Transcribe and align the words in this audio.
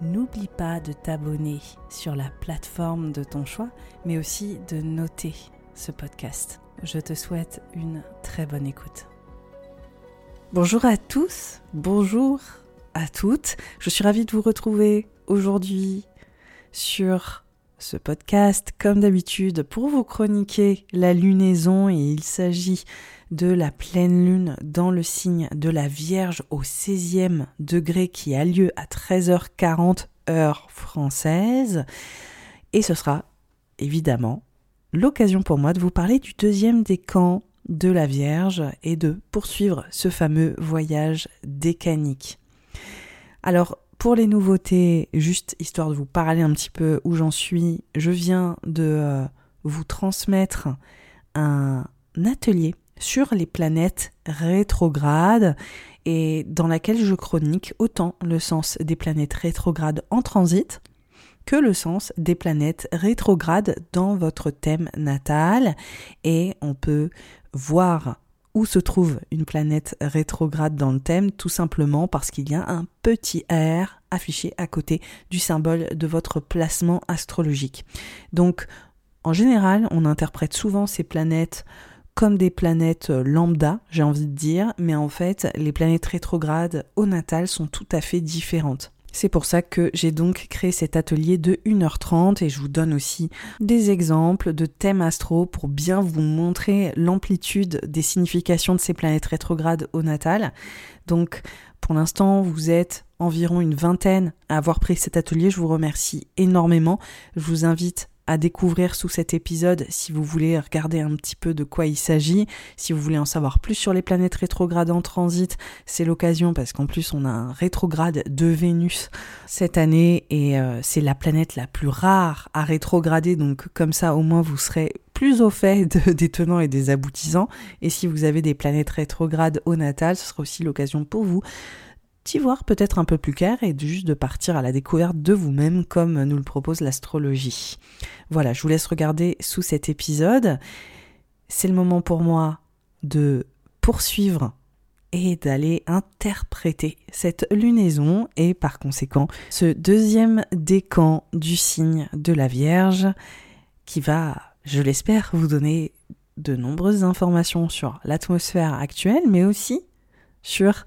n'oublie 0.00 0.48
pas 0.48 0.80
de 0.80 0.92
t'abonner 0.92 1.58
sur 1.88 2.14
la 2.16 2.30
plateforme 2.40 3.12
de 3.12 3.24
ton 3.24 3.44
choix, 3.44 3.68
mais 4.04 4.18
aussi 4.18 4.58
de 4.68 4.80
noter 4.80 5.34
ce 5.74 5.92
podcast. 5.92 6.60
Je 6.82 6.98
te 6.98 7.14
souhaite 7.14 7.62
une 7.74 8.02
très 8.22 8.46
bonne 8.46 8.66
écoute. 8.66 9.06
Bonjour 10.52 10.84
à 10.84 10.96
tous, 10.96 11.60
bonjour 11.74 12.40
à 12.94 13.06
toutes. 13.06 13.56
Je 13.78 13.90
suis 13.90 14.02
ravie 14.02 14.24
de 14.24 14.32
vous 14.32 14.42
retrouver 14.42 15.06
aujourd'hui 15.26 16.06
sur 16.72 17.44
ce 17.78 17.96
podcast, 17.96 18.70
comme 18.78 19.00
d'habitude, 19.00 19.62
pour 19.62 19.88
vous 19.88 20.04
chroniquer 20.04 20.86
la 20.92 21.14
lunaison 21.14 21.88
et 21.88 21.94
il 21.94 22.22
s'agit 22.22 22.84
de 23.30 23.46
la 23.46 23.70
pleine 23.70 24.24
lune 24.24 24.56
dans 24.62 24.90
le 24.90 25.02
signe 25.02 25.48
de 25.54 25.70
la 25.70 25.88
Vierge 25.88 26.42
au 26.50 26.62
16e 26.62 27.46
degré 27.58 28.08
qui 28.08 28.34
a 28.34 28.44
lieu 28.44 28.70
à 28.76 28.84
13h40 28.84 30.06
heure 30.28 30.66
française. 30.70 31.84
Et 32.72 32.82
ce 32.82 32.94
sera 32.94 33.24
évidemment 33.78 34.42
l'occasion 34.92 35.42
pour 35.42 35.58
moi 35.58 35.72
de 35.72 35.80
vous 35.80 35.90
parler 35.90 36.18
du 36.18 36.34
deuxième 36.38 36.82
décan 36.82 37.42
de 37.68 37.90
la 37.90 38.06
Vierge 38.06 38.64
et 38.82 38.96
de 38.96 39.20
poursuivre 39.30 39.84
ce 39.90 40.08
fameux 40.10 40.54
voyage 40.58 41.28
décanique. 41.44 42.38
Alors, 43.42 43.78
pour 43.98 44.14
les 44.14 44.26
nouveautés, 44.26 45.08
juste 45.12 45.56
histoire 45.58 45.90
de 45.90 45.94
vous 45.94 46.06
parler 46.06 46.42
un 46.42 46.52
petit 46.52 46.70
peu 46.70 47.00
où 47.04 47.14
j'en 47.14 47.30
suis, 47.30 47.84
je 47.94 48.10
viens 48.10 48.56
de 48.66 48.82
euh, 48.82 49.24
vous 49.62 49.84
transmettre 49.84 50.68
un 51.34 51.84
atelier 52.24 52.74
sur 53.00 53.34
les 53.34 53.46
planètes 53.46 54.12
rétrogrades 54.26 55.56
et 56.04 56.44
dans 56.46 56.68
laquelle 56.68 57.04
je 57.04 57.14
chronique 57.14 57.74
autant 57.78 58.14
le 58.22 58.38
sens 58.38 58.78
des 58.80 58.96
planètes 58.96 59.34
rétrogrades 59.34 60.04
en 60.10 60.22
transit 60.22 60.80
que 61.46 61.56
le 61.56 61.72
sens 61.72 62.12
des 62.16 62.34
planètes 62.34 62.88
rétrogrades 62.92 63.74
dans 63.92 64.14
votre 64.14 64.50
thème 64.50 64.88
natal 64.96 65.74
et 66.22 66.54
on 66.60 66.74
peut 66.74 67.10
voir 67.52 68.20
où 68.54 68.66
se 68.66 68.78
trouve 68.78 69.20
une 69.30 69.44
planète 69.44 69.96
rétrograde 70.00 70.76
dans 70.76 70.92
le 70.92 71.00
thème 71.00 71.30
tout 71.30 71.48
simplement 71.48 72.08
parce 72.08 72.30
qu'il 72.30 72.50
y 72.50 72.54
a 72.54 72.68
un 72.68 72.86
petit 73.02 73.44
R 73.50 74.00
affiché 74.10 74.52
à 74.58 74.66
côté 74.66 75.00
du 75.30 75.38
symbole 75.38 75.88
de 75.94 76.06
votre 76.06 76.40
placement 76.40 77.00
astrologique. 77.08 77.84
Donc 78.32 78.66
en 79.22 79.32
général, 79.32 79.86
on 79.90 80.04
interprète 80.04 80.54
souvent 80.54 80.86
ces 80.86 81.04
planètes 81.04 81.64
comme 82.14 82.36
des 82.36 82.50
planètes 82.50 83.10
euh, 83.10 83.22
lambda, 83.24 83.80
j'ai 83.90 84.02
envie 84.02 84.26
de 84.26 84.34
dire, 84.34 84.72
mais 84.78 84.94
en 84.94 85.08
fait, 85.08 85.48
les 85.56 85.72
planètes 85.72 86.06
rétrogrades 86.06 86.84
au 86.96 87.06
natal 87.06 87.48
sont 87.48 87.66
tout 87.66 87.86
à 87.92 88.00
fait 88.00 88.20
différentes. 88.20 88.92
C'est 89.12 89.28
pour 89.28 89.44
ça 89.44 89.60
que 89.60 89.90
j'ai 89.92 90.12
donc 90.12 90.46
créé 90.48 90.70
cet 90.70 90.96
atelier 90.96 91.36
de 91.36 91.54
1h30 91.66 92.44
et 92.44 92.48
je 92.48 92.60
vous 92.60 92.68
donne 92.68 92.94
aussi 92.94 93.28
des 93.58 93.90
exemples 93.90 94.52
de 94.52 94.66
thèmes 94.66 95.02
astro 95.02 95.46
pour 95.46 95.68
bien 95.68 96.00
vous 96.00 96.20
montrer 96.20 96.92
l'amplitude 96.96 97.80
des 97.86 98.02
significations 98.02 98.74
de 98.74 98.80
ces 98.80 98.94
planètes 98.94 99.26
rétrogrades 99.26 99.88
au 99.92 100.02
natal. 100.02 100.52
Donc 101.06 101.42
pour 101.80 101.94
l'instant, 101.94 102.42
vous 102.42 102.70
êtes 102.70 103.04
environ 103.18 103.60
une 103.60 103.74
vingtaine 103.74 104.32
à 104.48 104.56
avoir 104.56 104.78
pris 104.78 104.96
cet 104.96 105.16
atelier. 105.16 105.50
Je 105.50 105.60
vous 105.60 105.68
remercie 105.68 106.28
énormément. 106.36 107.00
Je 107.34 107.42
vous 107.42 107.64
invite 107.64 108.08
à 108.30 108.38
découvrir 108.38 108.94
sous 108.94 109.08
cet 109.08 109.34
épisode 109.34 109.84
si 109.88 110.12
vous 110.12 110.22
voulez 110.22 110.56
regarder 110.56 111.00
un 111.00 111.16
petit 111.16 111.34
peu 111.34 111.52
de 111.52 111.64
quoi 111.64 111.86
il 111.86 111.96
s'agit. 111.96 112.46
Si 112.76 112.92
vous 112.92 113.00
voulez 113.00 113.18
en 113.18 113.24
savoir 113.24 113.58
plus 113.58 113.74
sur 113.74 113.92
les 113.92 114.02
planètes 114.02 114.36
rétrogrades 114.36 114.92
en 114.92 115.02
transit, 115.02 115.58
c'est 115.84 116.04
l'occasion 116.04 116.54
parce 116.54 116.72
qu'en 116.72 116.86
plus 116.86 117.12
on 117.12 117.24
a 117.24 117.28
un 117.28 117.50
rétrograde 117.50 118.22
de 118.30 118.46
Vénus 118.46 119.10
cette 119.46 119.76
année 119.76 120.26
et 120.30 120.60
euh, 120.60 120.78
c'est 120.80 121.00
la 121.00 121.16
planète 121.16 121.56
la 121.56 121.66
plus 121.66 121.88
rare 121.88 122.48
à 122.54 122.62
rétrograder. 122.62 123.34
Donc 123.34 123.66
comme 123.74 123.92
ça 123.92 124.14
au 124.14 124.22
moins 124.22 124.42
vous 124.42 124.58
serez 124.58 124.92
plus 125.12 125.42
au 125.42 125.50
fait 125.50 125.86
des 126.08 126.28
tenants 126.28 126.60
et 126.60 126.68
des 126.68 126.88
aboutissants. 126.88 127.48
Et 127.82 127.90
si 127.90 128.06
vous 128.06 128.22
avez 128.22 128.42
des 128.42 128.54
planètes 128.54 128.90
rétrogrades 128.90 129.60
au 129.64 129.74
natal, 129.74 130.14
ce 130.14 130.24
sera 130.24 130.42
aussi 130.42 130.62
l'occasion 130.62 131.04
pour 131.04 131.24
vous 131.24 131.42
d'y 132.30 132.38
voir 132.38 132.64
peut-être 132.64 132.98
un 132.98 133.04
peu 133.04 133.18
plus 133.18 133.32
clair 133.32 133.58
et 133.62 133.74
juste 133.76 134.06
de 134.06 134.14
partir 134.14 134.56
à 134.56 134.62
la 134.62 134.70
découverte 134.70 135.20
de 135.20 135.32
vous-même 135.32 135.84
comme 135.84 136.22
nous 136.22 136.36
le 136.36 136.42
propose 136.42 136.80
l'astrologie. 136.80 137.76
Voilà, 138.30 138.52
je 138.52 138.62
vous 138.62 138.68
laisse 138.68 138.86
regarder 138.86 139.36
sous 139.40 139.62
cet 139.62 139.88
épisode. 139.88 140.60
C'est 141.48 141.66
le 141.66 141.74
moment 141.74 142.02
pour 142.02 142.20
moi 142.20 142.60
de 143.02 143.46
poursuivre 143.80 144.52
et 145.10 145.34
d'aller 145.34 145.82
interpréter 145.88 146.98
cette 147.10 147.48
lunaison 147.50 148.28
et 148.36 148.54
par 148.54 148.78
conséquent 148.78 149.26
ce 149.48 149.72
deuxième 149.72 150.44
décan 150.52 151.24
du 151.32 151.56
signe 151.56 152.08
de 152.12 152.32
la 152.32 152.46
Vierge 152.46 153.08
qui 153.86 154.00
va, 154.00 154.40
je 154.62 154.80
l'espère, 154.82 155.30
vous 155.32 155.48
donner 155.48 155.92
de 156.36 156.54
nombreuses 156.54 157.02
informations 157.02 157.68
sur 157.68 157.98
l'atmosphère 158.04 158.74
actuelle 158.74 159.24
mais 159.28 159.44
aussi 159.44 159.80
sur 160.42 160.86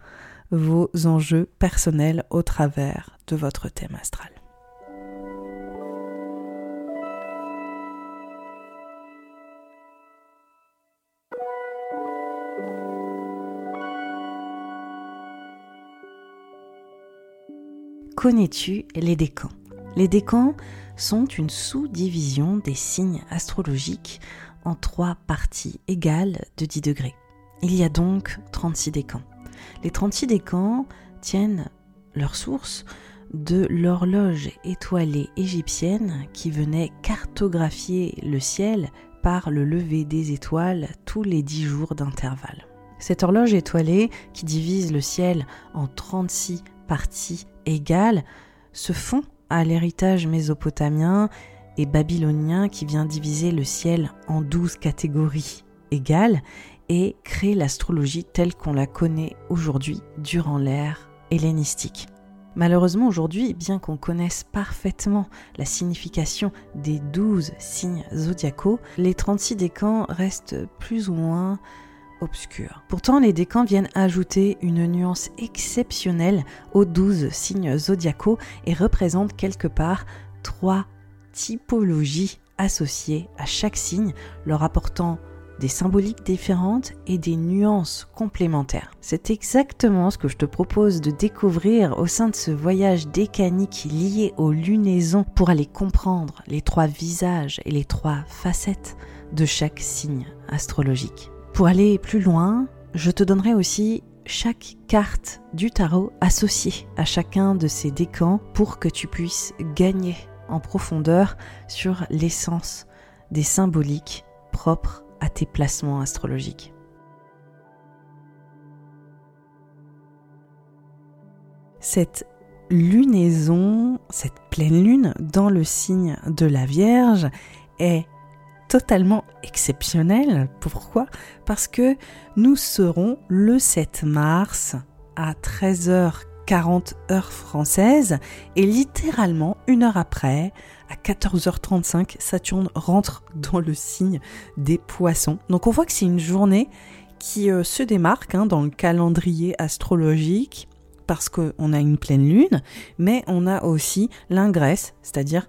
vos 0.54 0.90
enjeux 1.06 1.50
personnels 1.58 2.24
au 2.30 2.44
travers 2.44 3.18
de 3.28 3.36
votre 3.36 3.70
thème 3.70 3.98
astral. 4.00 4.30
Connais-tu 18.16 18.86
les 18.96 19.16
décans? 19.16 19.50
Les 19.96 20.08
décans 20.08 20.56
sont 20.96 21.26
une 21.26 21.50
sous-division 21.50 22.58
des 22.58 22.76
signes 22.76 23.22
astrologiques 23.30 24.22
en 24.64 24.76
trois 24.76 25.18
parties 25.28 25.82
égales 25.88 26.46
de 26.58 26.66
10 26.66 26.82
degrés. 26.82 27.16
Il 27.64 27.74
y 27.76 27.84
a 27.84 27.90
donc 27.90 28.40
36 28.52 28.92
décans. 28.92 29.22
Les 29.84 29.92
36 29.92 30.28
décans 30.28 30.86
tiennent 31.22 31.70
leur 32.16 32.36
source 32.36 32.86
de 33.34 33.66
l'horloge 33.70 34.52
étoilée 34.64 35.30
égyptienne 35.38 36.28
qui 36.34 36.52
venait 36.52 36.92
cartographier 37.02 38.18
le 38.24 38.40
ciel 38.40 38.90
par 39.24 39.50
le 39.50 39.64
lever 39.64 40.06
des 40.06 40.32
étoiles 40.32 40.90
tous 41.06 41.24
les 41.24 41.42
dix 41.42 41.64
jours 41.64 41.96
d'intervalle. 41.96 42.68
Cette 43.00 43.24
horloge 43.24 43.54
étoilée, 43.54 44.12
qui 44.34 44.46
divise 44.46 44.94
le 44.94 45.02
ciel 45.02 45.46
en 45.74 45.88
36 45.88 46.64
parties 46.88 47.48
égales, 47.66 48.24
se 48.72 48.94
fond 48.94 49.24
à 49.50 49.64
l'héritage 49.64 50.28
mésopotamien 50.28 51.30
et 51.78 51.86
babylonien 51.86 52.70
qui 52.70 52.86
vient 52.86 53.06
diviser 53.06 53.52
le 53.52 53.64
ciel 53.64 54.12
en 54.28 54.42
12 54.42 54.78
catégories 54.78 55.64
égales 55.92 56.42
et 56.96 57.16
créer 57.24 57.56
l'astrologie 57.56 58.24
telle 58.24 58.54
qu'on 58.54 58.72
la 58.72 58.86
connaît 58.86 59.36
aujourd'hui 59.50 60.02
durant 60.20 60.60
l'ère 60.60 61.10
hellénistique. 61.32 62.06
Malheureusement 62.56 63.08
aujourd'hui, 63.08 63.56
bien 63.56 63.80
qu'on 63.80 63.98
connaisse 63.98 64.44
parfaitement 64.44 65.28
la 65.58 65.66
signification 65.66 66.52
des 66.76 67.00
douze 67.00 67.52
signes 67.58 68.04
zodiacaux, 68.14 68.80
les 69.00 69.16
36 69.16 69.56
décans 69.56 70.06
restent 70.08 70.68
plus 70.78 71.10
ou 71.10 71.16
moins 71.16 71.58
obscurs. 72.22 72.84
Pourtant, 72.90 73.20
les 73.20 73.34
décans 73.34 73.66
viennent 73.66 73.90
ajouter 73.96 74.60
une 74.62 74.86
nuance 74.86 75.32
exceptionnelle 75.40 76.44
aux 76.74 76.86
douze 76.86 77.30
signes 77.32 77.76
zodiacaux 77.76 78.38
et 78.68 78.76
représentent 78.76 79.36
quelque 79.36 79.68
part 79.68 80.06
trois 80.44 80.86
typologies 81.32 82.40
associées 82.60 83.30
à 83.40 83.48
chaque 83.48 83.78
signe, 83.78 84.14
leur 84.46 84.62
apportant 84.62 85.18
des 85.60 85.68
symboliques 85.68 86.26
différentes 86.26 86.94
et 87.08 87.18
des 87.18 87.36
nuances 87.36 88.08
complémentaires. 88.16 88.92
C'est 89.02 89.30
exactement 89.30 90.12
ce 90.12 90.18
que 90.18 90.28
je 90.28 90.38
te 90.38 90.46
propose 90.46 91.02
de 91.02 91.12
découvrir 91.12 91.98
au 92.00 92.08
sein 92.08 92.30
de 92.30 92.36
ce 92.36 92.52
voyage 92.52 93.08
décanique 93.08 93.88
lié 93.90 94.34
aux 94.38 94.52
lunaisons 94.52 95.24
pour 95.24 95.50
aller 95.50 95.66
comprendre 95.66 96.44
les 96.48 96.62
trois 96.62 96.88
visages 96.88 97.62
et 97.66 97.72
les 97.72 97.86
trois 97.86 98.24
facettes 98.28 98.98
de 99.32 99.46
chaque 99.46 99.80
signe 99.80 100.28
astrologique. 100.50 101.32
Pour 101.54 101.68
aller 101.68 101.98
plus 101.98 102.20
loin, 102.20 102.68
je 102.94 103.12
te 103.12 103.24
donnerai 103.24 103.54
aussi 103.54 104.04
chaque 104.26 104.78
carte 104.88 105.42
du 105.54 105.70
tarot 105.70 106.12
associée 106.22 106.88
à 106.98 107.06
chacun 107.06 107.56
de 107.56 107.68
ces 107.68 107.92
décans 107.92 108.40
pour 108.54 108.80
que 108.80 108.88
tu 108.88 109.08
puisses 109.08 109.54
gagner 109.76 110.16
en 110.50 110.60
profondeur 110.60 111.38
sur 111.68 112.06
l'essence 112.10 112.86
des 113.32 113.44
symboliques 113.44 114.24
propres 114.52 115.03
tes 115.30 115.46
placements 115.46 116.00
astrologiques. 116.00 116.74
Cette 121.80 122.26
lunaison, 122.70 124.00
cette 124.10 124.40
pleine 124.50 124.84
lune 124.84 125.14
dans 125.20 125.50
le 125.50 125.64
signe 125.64 126.18
de 126.28 126.46
la 126.46 126.66
Vierge 126.66 127.28
est 127.80 128.06
totalement 128.70 129.24
exceptionnelle. 129.44 130.50
Pourquoi? 130.60 131.06
Parce 131.46 131.68
que 131.68 131.96
nous 132.36 132.56
serons 132.56 133.20
le 133.28 133.60
7 133.60 134.04
mars 134.04 134.76
à 135.16 135.34
13h40 135.34 136.94
heure 137.12 137.32
française 137.32 138.18
et 138.56 138.66
littéralement 138.66 139.58
une 139.68 139.84
heure 139.84 139.98
après, 139.98 140.54
à 140.94 140.96
14h35, 140.96 142.18
Saturne 142.20 142.70
rentre 142.76 143.24
dans 143.36 143.60
le 143.60 143.74
signe 143.74 144.20
des 144.58 144.78
poissons. 144.78 145.40
Donc 145.50 145.66
on 145.66 145.72
voit 145.72 145.86
que 145.86 145.92
c'est 145.92 146.06
une 146.06 146.20
journée 146.20 146.70
qui 147.18 147.50
euh, 147.50 147.64
se 147.64 147.82
démarque 147.82 148.36
hein, 148.36 148.46
dans 148.46 148.62
le 148.62 148.70
calendrier 148.70 149.60
astrologique 149.60 150.68
parce 151.08 151.30
qu'on 151.30 151.74
a 151.74 151.80
une 151.80 151.98
pleine 151.98 152.28
lune, 152.28 152.62
mais 153.00 153.24
on 153.28 153.48
a 153.48 153.64
aussi 153.64 154.10
l'ingresse, 154.30 154.94
c'est-à-dire 155.02 155.48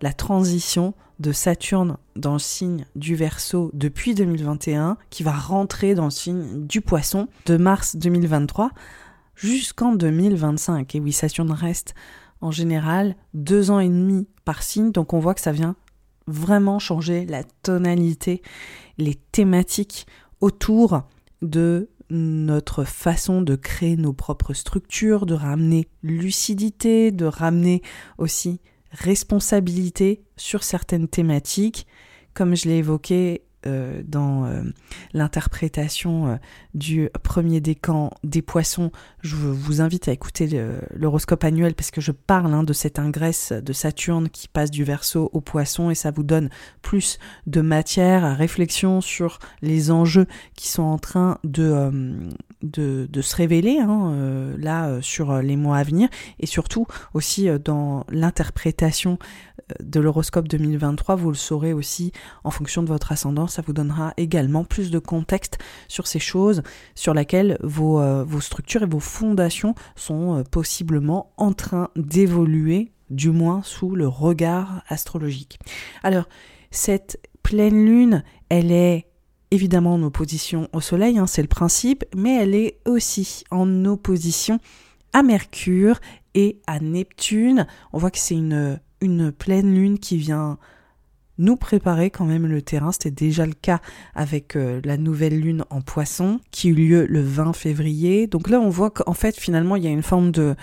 la 0.00 0.12
transition 0.12 0.94
de 1.20 1.32
Saturne 1.32 1.98
dans 2.16 2.34
le 2.34 2.38
signe 2.38 2.86
du 2.96 3.16
Verseau 3.16 3.70
depuis 3.74 4.14
2021, 4.14 4.96
qui 5.10 5.22
va 5.22 5.32
rentrer 5.32 5.94
dans 5.94 6.06
le 6.06 6.10
signe 6.10 6.66
du 6.66 6.80
Poisson 6.80 7.28
de 7.44 7.56
mars 7.56 7.96
2023 7.96 8.70
jusqu'en 9.34 9.92
2025. 9.92 10.94
Et 10.94 11.00
oui, 11.00 11.12
Saturne 11.12 11.52
reste 11.52 11.94
en 12.40 12.50
général 12.50 13.16
deux 13.34 13.70
ans 13.70 13.80
et 13.80 13.88
demi 13.88 14.28
par 14.44 14.62
signe, 14.62 14.92
donc 14.92 15.12
on 15.12 15.18
voit 15.18 15.34
que 15.34 15.40
ça 15.40 15.52
vient 15.52 15.76
vraiment 16.26 16.78
changer 16.78 17.24
la 17.24 17.44
tonalité, 17.44 18.42
les 18.98 19.14
thématiques 19.14 20.06
autour 20.40 21.02
de 21.42 21.88
notre 22.10 22.84
façon 22.84 23.42
de 23.42 23.56
créer 23.56 23.96
nos 23.96 24.12
propres 24.12 24.54
structures, 24.54 25.26
de 25.26 25.34
ramener 25.34 25.88
lucidité, 26.02 27.10
de 27.10 27.24
ramener 27.26 27.82
aussi 28.18 28.60
responsabilité 28.90 30.22
sur 30.36 30.62
certaines 30.62 31.08
thématiques. 31.08 31.86
Comme 32.32 32.54
je 32.54 32.68
l'ai 32.68 32.76
évoqué 32.76 33.45
euh, 33.66 34.02
dans 34.06 34.44
euh, 34.44 34.62
l'interprétation 35.12 36.28
euh, 36.28 36.36
du 36.74 37.10
premier 37.22 37.60
décan 37.60 38.10
des 38.22 38.42
poissons, 38.42 38.92
je 39.22 39.34
vous 39.34 39.80
invite 39.80 40.08
à 40.08 40.12
écouter 40.12 40.48
l'horoscope 40.94 41.42
annuel 41.44 41.74
parce 41.74 41.90
que 41.90 42.00
je 42.00 42.12
parle 42.12 42.54
hein, 42.54 42.62
de 42.62 42.72
cette 42.72 42.98
ingresse 42.98 43.52
de 43.52 43.72
Saturne 43.72 44.28
qui 44.28 44.48
passe 44.48 44.70
du 44.70 44.84
verso 44.84 45.30
au 45.32 45.40
poisson 45.40 45.90
et 45.90 45.94
ça 45.94 46.10
vous 46.10 46.22
donne 46.22 46.48
plus 46.82 47.18
de 47.46 47.60
matière 47.60 48.24
à 48.24 48.34
réflexion 48.34 49.00
sur 49.00 49.38
les 49.62 49.90
enjeux 49.90 50.26
qui 50.54 50.68
sont 50.68 50.82
en 50.82 50.98
train 50.98 51.38
de, 51.44 51.90
de, 52.62 53.22
se 53.22 53.36
révéler 53.36 53.78
hein, 53.80 54.54
là 54.58 55.00
sur 55.00 55.40
les 55.42 55.56
mois 55.56 55.78
à 55.78 55.82
venir 55.82 56.08
et 56.38 56.46
surtout 56.46 56.86
aussi 57.14 57.48
dans 57.64 58.04
l'interprétation 58.10 59.18
de 59.80 60.00
l'horoscope 60.00 60.48
2023, 60.48 61.16
vous 61.16 61.30
le 61.30 61.36
saurez 61.36 61.72
aussi 61.72 62.12
en 62.44 62.50
fonction 62.50 62.82
de 62.82 62.88
votre 62.88 63.12
ascendant, 63.12 63.46
ça 63.46 63.62
vous 63.62 63.72
donnera 63.72 64.14
également 64.16 64.64
plus 64.64 64.90
de 64.90 64.98
contexte 64.98 65.58
sur 65.88 66.06
ces 66.06 66.18
choses 66.18 66.62
sur 66.94 67.14
lesquelles 67.14 67.58
vos, 67.62 68.00
euh, 68.00 68.24
vos 68.24 68.40
structures 68.40 68.82
et 68.82 68.86
vos 68.86 69.00
fondations 69.00 69.74
sont 69.96 70.38
euh, 70.38 70.42
possiblement 70.44 71.32
en 71.36 71.52
train 71.52 71.88
d'évoluer, 71.96 72.92
du 73.10 73.30
moins 73.30 73.62
sous 73.62 73.94
le 73.94 74.08
regard 74.08 74.82
astrologique. 74.88 75.58
Alors, 76.02 76.28
cette 76.70 77.20
pleine 77.42 77.84
lune, 77.84 78.24
elle 78.48 78.72
est 78.72 79.06
évidemment 79.50 79.94
en 79.94 80.02
opposition 80.02 80.68
au 80.72 80.80
Soleil, 80.80 81.18
hein, 81.18 81.26
c'est 81.26 81.42
le 81.42 81.48
principe, 81.48 82.04
mais 82.16 82.42
elle 82.42 82.54
est 82.54 82.78
aussi 82.84 83.44
en 83.50 83.84
opposition 83.84 84.58
à 85.12 85.22
Mercure 85.22 86.00
et 86.34 86.60
à 86.66 86.80
Neptune. 86.80 87.66
On 87.92 87.98
voit 87.98 88.10
que 88.10 88.18
c'est 88.18 88.34
une 88.34 88.78
une 89.06 89.32
pleine 89.32 89.74
lune 89.74 89.98
qui 89.98 90.16
vient 90.18 90.58
nous 91.38 91.56
préparer 91.56 92.10
quand 92.10 92.24
même 92.24 92.46
le 92.46 92.62
terrain. 92.62 92.92
C'était 92.92 93.10
déjà 93.10 93.46
le 93.46 93.52
cas 93.52 93.80
avec 94.14 94.56
euh, 94.56 94.80
la 94.84 94.96
nouvelle 94.96 95.38
lune 95.38 95.64
en 95.70 95.80
poisson 95.80 96.40
qui 96.50 96.68
eut 96.68 96.74
lieu 96.74 97.06
le 97.08 97.20
20 97.20 97.52
février. 97.52 98.26
Donc 98.26 98.48
là, 98.48 98.60
on 98.60 98.70
voit 98.70 98.90
qu'en 98.90 99.12
fait, 99.12 99.36
finalement, 99.36 99.76
il 99.76 99.84
y 99.84 99.86
a 99.86 99.90
une 99.90 100.02
forme 100.02 100.30
de, 100.30 100.54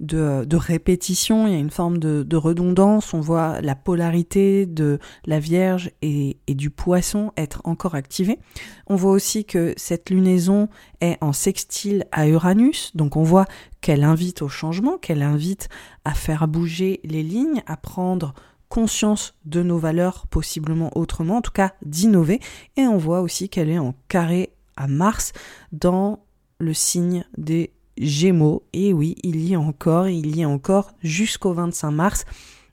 de, 0.00 0.56
répétition, 0.56 1.46
il 1.46 1.52
y 1.52 1.56
a 1.56 1.58
une 1.58 1.70
forme 1.70 1.98
de, 1.98 2.36
redondance. 2.36 3.14
On 3.14 3.20
voit 3.20 3.60
la 3.60 3.74
polarité 3.74 4.66
de 4.66 4.98
la 5.24 5.40
Vierge 5.40 5.90
et, 6.02 6.38
et 6.46 6.54
du 6.54 6.70
poisson 6.70 7.32
être 7.36 7.62
encore 7.64 7.94
activée. 7.94 8.38
On 8.86 8.96
voit 8.96 9.12
aussi 9.12 9.44
que 9.44 9.74
cette 9.76 10.10
lunaison 10.10 10.68
est 11.00 11.16
en 11.20 11.32
sextile 11.32 12.04
à 12.12 12.28
Uranus. 12.28 12.94
Donc 12.94 13.16
on 13.16 13.22
voit 13.22 13.46
qu'elle 13.80 14.04
invite 14.04 14.42
au 14.42 14.48
changement, 14.48 14.98
qu'elle 14.98 15.22
invite 15.22 15.68
à 16.04 16.12
faire 16.12 16.46
bouger 16.48 17.00
les 17.04 17.22
lignes, 17.22 17.62
à 17.66 17.76
prendre 17.76 18.34
conscience 18.68 19.34
de 19.44 19.62
nos 19.62 19.78
valeurs 19.78 20.26
possiblement 20.26 20.90
autrement, 20.96 21.36
en 21.36 21.42
tout 21.42 21.52
cas 21.52 21.72
d'innover. 21.84 22.40
Et 22.76 22.82
on 22.82 22.98
voit 22.98 23.20
aussi 23.20 23.48
qu'elle 23.48 23.70
est 23.70 23.78
en 23.78 23.94
carré 24.08 24.52
à 24.76 24.88
Mars 24.88 25.32
dans 25.72 26.24
le 26.58 26.74
signe 26.74 27.24
des 27.36 27.72
Gémeaux. 27.98 28.62
Et 28.72 28.92
oui, 28.92 29.16
il 29.22 29.46
y 29.48 29.54
a 29.54 29.60
encore, 29.60 30.08
il 30.08 30.36
y 30.36 30.44
a 30.44 30.48
encore 30.48 30.92
jusqu'au 31.02 31.52
25 31.52 31.90
mars 31.90 32.24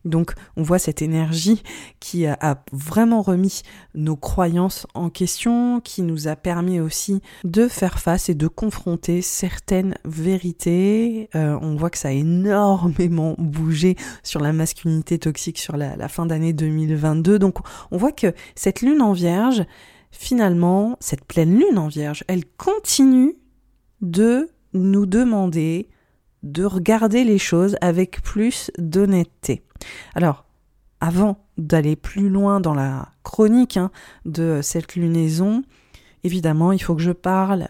donc 0.05 0.33
on 0.57 0.63
voit 0.63 0.79
cette 0.79 1.01
énergie 1.01 1.63
qui 1.99 2.25
a, 2.25 2.63
vraiment 2.71 3.21
remis 3.21 3.61
nos 3.95 4.15
croyances 4.15 4.85
en 4.93 5.09
question, 5.09 5.79
qui 5.81 6.01
nous 6.01 6.27
a 6.27 6.35
permis 6.35 6.79
aussi 6.79 7.21
de 7.43 7.67
faire 7.67 7.99
face 7.99 8.29
et 8.29 8.35
de 8.35 8.47
confronter 8.47 9.21
certaines 9.21 9.95
vérités. 10.05 11.29
Euh, 11.35 11.57
on 11.61 11.75
voit 11.75 11.89
que 11.89 11.97
ça 11.97 12.09
a 12.09 12.11
énormément 12.11 13.35
bougé 13.37 13.95
sur 14.23 14.41
la 14.41 14.53
masculinité 14.53 15.19
toxique 15.19 15.57
sur 15.57 15.77
la, 15.77 15.95
la 15.95 16.07
fin 16.09 16.25
d'année 16.25 16.53
2022. 16.53 17.39
Donc 17.39 17.59
on 17.91 17.97
voit 17.97 18.11
que 18.11 18.33
cette 18.55 18.81
lune 18.81 19.01
en 19.01 19.13
vierge, 19.13 19.63
finalement, 20.11 20.97
cette 20.99 21.25
pleine 21.25 21.57
lune 21.57 21.77
en 21.77 21.87
vierge, 21.87 22.23
elle 22.27 22.45
continue 22.45 23.35
de 24.01 24.49
nous 24.73 25.05
demander 25.05 25.89
de 26.43 26.65
regarder 26.65 27.23
les 27.23 27.37
choses 27.37 27.77
avec 27.81 28.21
plus 28.21 28.71
d'honnêteté. 28.77 29.63
Alors, 30.13 30.45
avant 30.99 31.37
d'aller 31.57 31.95
plus 31.95 32.29
loin 32.29 32.59
dans 32.59 32.73
la 32.73 33.09
chronique 33.23 33.77
hein, 33.77 33.91
de 34.25 34.59
cette 34.61 34.95
lunaison, 34.95 35.63
évidemment, 36.23 36.71
il 36.71 36.81
faut 36.81 36.95
que 36.95 37.01
je 37.01 37.11
parle 37.11 37.67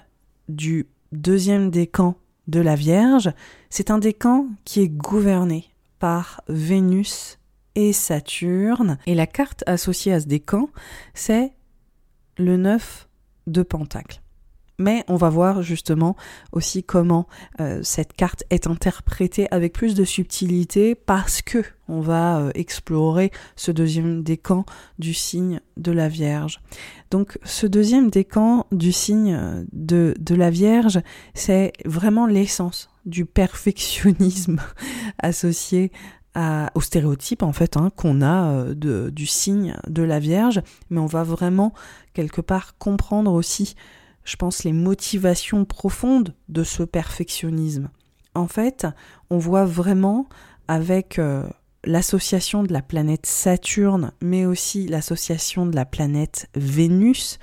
du 0.49 0.87
deuxième 1.11 1.69
décan 1.69 2.15
de 2.47 2.59
la 2.59 2.75
Vierge. 2.75 3.31
C'est 3.69 3.91
un 3.91 3.99
décan 3.99 4.47
qui 4.65 4.81
est 4.81 4.89
gouverné 4.89 5.69
par 5.99 6.41
Vénus 6.47 7.39
et 7.75 7.93
Saturne. 7.93 8.97
Et 9.05 9.15
la 9.15 9.27
carte 9.27 9.63
associée 9.67 10.13
à 10.13 10.19
ce 10.19 10.27
décan, 10.27 10.69
c'est 11.13 11.53
le 12.37 12.57
9 12.57 13.07
de 13.47 13.63
Pentacle. 13.63 14.22
Mais 14.79 15.03
on 15.07 15.15
va 15.15 15.29
voir 15.29 15.61
justement 15.61 16.15
aussi 16.51 16.83
comment 16.83 17.27
euh, 17.59 17.81
cette 17.83 18.13
carte 18.13 18.43
est 18.49 18.67
interprétée 18.67 19.47
avec 19.51 19.73
plus 19.73 19.93
de 19.93 20.03
subtilité 20.03 20.95
parce 20.95 21.41
que 21.41 21.63
on 21.87 22.01
va 22.01 22.39
euh, 22.39 22.51
explorer 22.55 23.31
ce 23.55 23.71
deuxième 23.71 24.23
décan 24.23 24.65
du 24.97 25.13
signe 25.13 25.59
de 25.77 25.91
la 25.91 26.09
Vierge. 26.09 26.59
Donc 27.11 27.37
ce 27.43 27.67
deuxième 27.67 28.09
décan 28.09 28.65
du 28.71 28.91
signe 28.91 29.65
de, 29.71 30.15
de 30.19 30.35
la 30.35 30.49
Vierge, 30.49 30.99
c'est 31.33 31.73
vraiment 31.85 32.25
l'essence 32.25 32.89
du 33.05 33.25
perfectionnisme 33.25 34.59
associé 35.19 35.91
à, 36.35 36.71
au 36.75 36.81
stéréotype 36.81 37.43
en 37.43 37.53
fait 37.53 37.77
hein, 37.77 37.89
qu'on 37.95 38.21
a 38.21 38.65
euh, 38.75 39.11
du 39.11 39.27
signe 39.27 39.75
de 39.87 40.03
la 40.03 40.19
Vierge, 40.19 40.61
mais 40.89 40.99
on 40.99 41.05
va 41.05 41.23
vraiment 41.23 41.73
quelque 42.13 42.41
part 42.41 42.77
comprendre 42.77 43.33
aussi 43.33 43.75
je 44.23 44.35
pense, 44.35 44.63
les 44.63 44.73
motivations 44.73 45.65
profondes 45.65 46.33
de 46.49 46.63
ce 46.63 46.83
perfectionnisme. 46.83 47.89
En 48.35 48.47
fait, 48.47 48.87
on 49.29 49.37
voit 49.37 49.65
vraiment 49.65 50.27
avec 50.67 51.19
euh, 51.19 51.43
l'association 51.83 52.63
de 52.63 52.73
la 52.73 52.81
planète 52.81 53.25
Saturne, 53.25 54.11
mais 54.21 54.45
aussi 54.45 54.87
l'association 54.87 55.65
de 55.65 55.75
la 55.75 55.85
planète 55.85 56.49
Vénus, 56.55 57.39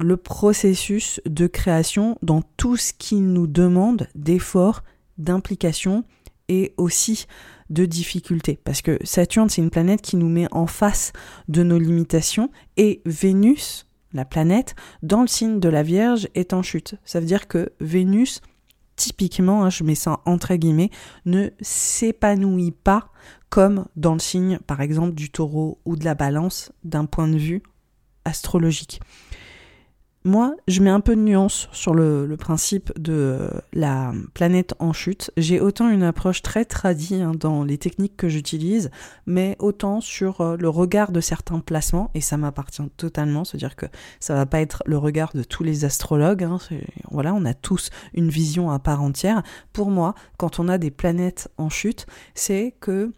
le 0.00 0.16
processus 0.16 1.20
de 1.26 1.46
création 1.46 2.18
dans 2.22 2.42
tout 2.56 2.76
ce 2.76 2.92
qui 2.92 3.16
nous 3.16 3.46
demande 3.46 4.08
d'efforts, 4.14 4.82
d'implication 5.18 6.04
et 6.48 6.74
aussi 6.76 7.26
de 7.70 7.86
difficultés. 7.86 8.58
Parce 8.64 8.82
que 8.82 8.98
Saturne, 9.04 9.48
c'est 9.48 9.62
une 9.62 9.70
planète 9.70 10.02
qui 10.02 10.16
nous 10.16 10.28
met 10.28 10.48
en 10.52 10.66
face 10.66 11.12
de 11.48 11.62
nos 11.62 11.78
limitations 11.78 12.50
et 12.76 13.00
Vénus, 13.06 13.86
la 14.14 14.24
planète, 14.24 14.74
dans 15.02 15.20
le 15.20 15.26
signe 15.26 15.60
de 15.60 15.68
la 15.68 15.82
Vierge, 15.82 16.28
est 16.34 16.52
en 16.52 16.62
chute. 16.62 16.94
Ça 17.04 17.20
veut 17.20 17.26
dire 17.26 17.48
que 17.48 17.72
Vénus, 17.80 18.40
typiquement, 18.96 19.64
hein, 19.64 19.70
je 19.70 19.84
mets 19.84 19.94
ça 19.94 20.20
entre 20.24 20.54
guillemets, 20.54 20.90
ne 21.26 21.50
s'épanouit 21.60 22.72
pas 22.72 23.10
comme 23.50 23.86
dans 23.96 24.14
le 24.14 24.20
signe, 24.20 24.58
par 24.66 24.80
exemple, 24.80 25.14
du 25.14 25.30
taureau 25.30 25.78
ou 25.84 25.96
de 25.96 26.04
la 26.04 26.14
balance 26.14 26.72
d'un 26.82 27.04
point 27.04 27.28
de 27.28 27.36
vue 27.36 27.62
astrologique. 28.24 29.00
Moi, 30.26 30.56
je 30.68 30.80
mets 30.80 30.88
un 30.88 31.00
peu 31.00 31.16
de 31.16 31.20
nuance 31.20 31.68
sur 31.72 31.92
le, 31.92 32.34
principe 32.38 32.98
de 32.98 33.50
la 33.74 34.12
planète 34.32 34.74
en 34.78 34.94
chute. 34.94 35.30
J'ai 35.36 35.60
autant 35.60 35.90
une 35.90 36.02
approche 36.02 36.40
très 36.40 36.64
tradie 36.64 37.16
hein, 37.16 37.32
dans 37.38 37.62
les 37.62 37.76
techniques 37.76 38.16
que 38.16 38.30
j'utilise, 38.30 38.90
mais 39.26 39.54
autant 39.58 40.00
sur 40.00 40.40
euh, 40.40 40.56
le 40.56 40.70
regard 40.70 41.12
de 41.12 41.20
certains 41.20 41.60
placements, 41.60 42.10
et 42.14 42.22
ça 42.22 42.38
m'appartient 42.38 42.88
totalement, 42.96 43.44
c'est-à-dire 43.44 43.76
que 43.76 43.84
ça 44.18 44.34
va 44.34 44.46
pas 44.46 44.62
être 44.62 44.82
le 44.86 44.96
regard 44.96 45.32
de 45.34 45.42
tous 45.42 45.62
les 45.62 45.84
astrologues. 45.84 46.44
Hein, 46.44 46.58
voilà, 47.10 47.34
on 47.34 47.44
a 47.44 47.52
tous 47.52 47.90
une 48.14 48.30
vision 48.30 48.70
à 48.70 48.78
part 48.78 49.02
entière. 49.02 49.42
Pour 49.74 49.90
moi, 49.90 50.14
quand 50.38 50.58
on 50.58 50.68
a 50.68 50.78
des 50.78 50.90
planètes 50.90 51.50
en 51.58 51.68
chute, 51.68 52.06
c'est 52.34 52.74
que 52.80 53.12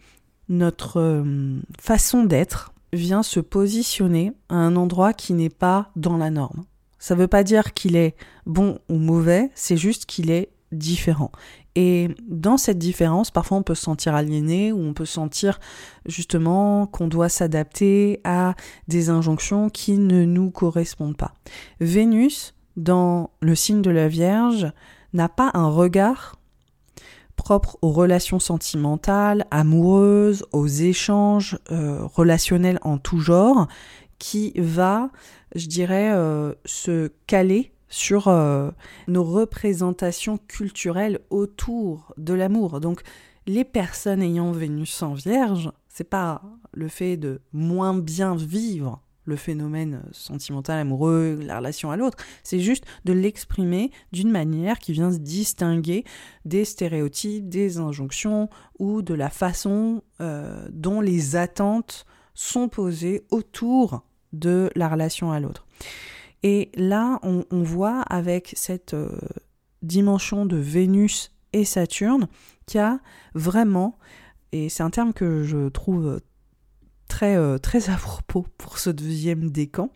notre 0.48 1.00
euh, 1.00 1.60
façon 1.80 2.24
d'être 2.24 2.72
vient 2.92 3.22
se 3.22 3.38
positionner 3.38 4.32
à 4.48 4.56
un 4.56 4.74
endroit 4.74 5.12
qui 5.12 5.34
n'est 5.34 5.50
pas 5.50 5.90
dans 5.94 6.16
la 6.16 6.30
norme. 6.30 6.64
Ça 6.98 7.14
ne 7.14 7.20
veut 7.20 7.28
pas 7.28 7.44
dire 7.44 7.74
qu'il 7.74 7.96
est 7.96 8.14
bon 8.46 8.78
ou 8.88 8.96
mauvais, 8.96 9.50
c'est 9.54 9.76
juste 9.76 10.06
qu'il 10.06 10.30
est 10.30 10.50
différent. 10.72 11.30
Et 11.74 12.08
dans 12.26 12.56
cette 12.56 12.78
différence, 12.78 13.30
parfois 13.30 13.58
on 13.58 13.62
peut 13.62 13.74
se 13.74 13.82
sentir 13.82 14.14
aliéné 14.14 14.72
ou 14.72 14.80
on 14.80 14.94
peut 14.94 15.04
sentir 15.04 15.60
justement 16.06 16.86
qu'on 16.86 17.06
doit 17.06 17.28
s'adapter 17.28 18.20
à 18.24 18.54
des 18.88 19.10
injonctions 19.10 19.68
qui 19.68 19.98
ne 19.98 20.24
nous 20.24 20.50
correspondent 20.50 21.16
pas. 21.16 21.34
Vénus, 21.80 22.54
dans 22.76 23.30
le 23.40 23.54
signe 23.54 23.82
de 23.82 23.90
la 23.90 24.08
Vierge, 24.08 24.72
n'a 25.12 25.28
pas 25.28 25.50
un 25.54 25.68
regard 25.68 26.36
propre 27.36 27.78
aux 27.82 27.92
relations 27.92 28.40
sentimentales, 28.40 29.44
amoureuses, 29.50 30.44
aux 30.52 30.66
échanges 30.66 31.58
euh, 31.70 32.00
relationnels 32.02 32.78
en 32.82 32.96
tout 32.96 33.20
genre, 33.20 33.68
qui 34.18 34.54
va 34.56 35.10
je 35.56 35.66
dirais, 35.68 36.12
euh, 36.12 36.54
se 36.64 37.10
caler 37.26 37.72
sur 37.88 38.28
euh, 38.28 38.70
nos 39.08 39.24
représentations 39.24 40.38
culturelles 40.38 41.20
autour 41.30 42.12
de 42.16 42.34
l'amour. 42.34 42.80
Donc, 42.80 43.02
les 43.46 43.64
personnes 43.64 44.22
ayant 44.22 44.52
Vénus 44.52 45.02
en 45.02 45.14
Vierge, 45.14 45.70
c'est 45.88 46.08
pas 46.08 46.42
le 46.72 46.88
fait 46.88 47.16
de 47.16 47.40
moins 47.52 47.94
bien 47.94 48.34
vivre 48.34 49.00
le 49.26 49.36
phénomène 49.36 50.02
sentimental, 50.12 50.78
amoureux, 50.78 51.38
la 51.42 51.58
relation 51.58 51.90
à 51.90 51.96
l'autre, 51.96 52.16
c'est 52.44 52.60
juste 52.60 52.84
de 53.04 53.12
l'exprimer 53.12 53.90
d'une 54.12 54.30
manière 54.30 54.78
qui 54.78 54.92
vient 54.92 55.12
se 55.12 55.18
distinguer 55.18 56.04
des 56.44 56.64
stéréotypes, 56.64 57.48
des 57.48 57.78
injonctions 57.78 58.48
ou 58.78 59.02
de 59.02 59.14
la 59.14 59.28
façon 59.28 60.02
euh, 60.20 60.68
dont 60.70 61.00
les 61.00 61.34
attentes 61.34 62.06
sont 62.34 62.68
posées 62.68 63.24
autour 63.30 64.04
de 64.38 64.70
la 64.74 64.88
relation 64.88 65.32
à 65.32 65.40
l'autre. 65.40 65.66
Et 66.42 66.70
là, 66.76 67.18
on, 67.22 67.44
voit 67.50 68.02
avec 68.02 68.52
cette 68.56 68.94
euh, 68.94 69.18
dimension 69.82 70.46
de 70.46 70.56
Vénus 70.56 71.32
et 71.52 71.64
Saturne 71.64 72.28
qu'il 72.66 72.78
y 72.78 72.84
a 72.84 73.00
vraiment, 73.34 73.98
et 74.52 74.68
c'est 74.68 74.82
un 74.82 74.90
terme 74.90 75.12
que 75.12 75.42
je 75.42 75.68
trouve 75.68 76.20
très, 77.08 77.36
euh, 77.36 77.58
très 77.58 77.90
à 77.90 77.96
propos 77.96 78.46
pour 78.58 78.78
ce 78.78 78.90
deuxième 78.90 79.50
décan, 79.50 79.90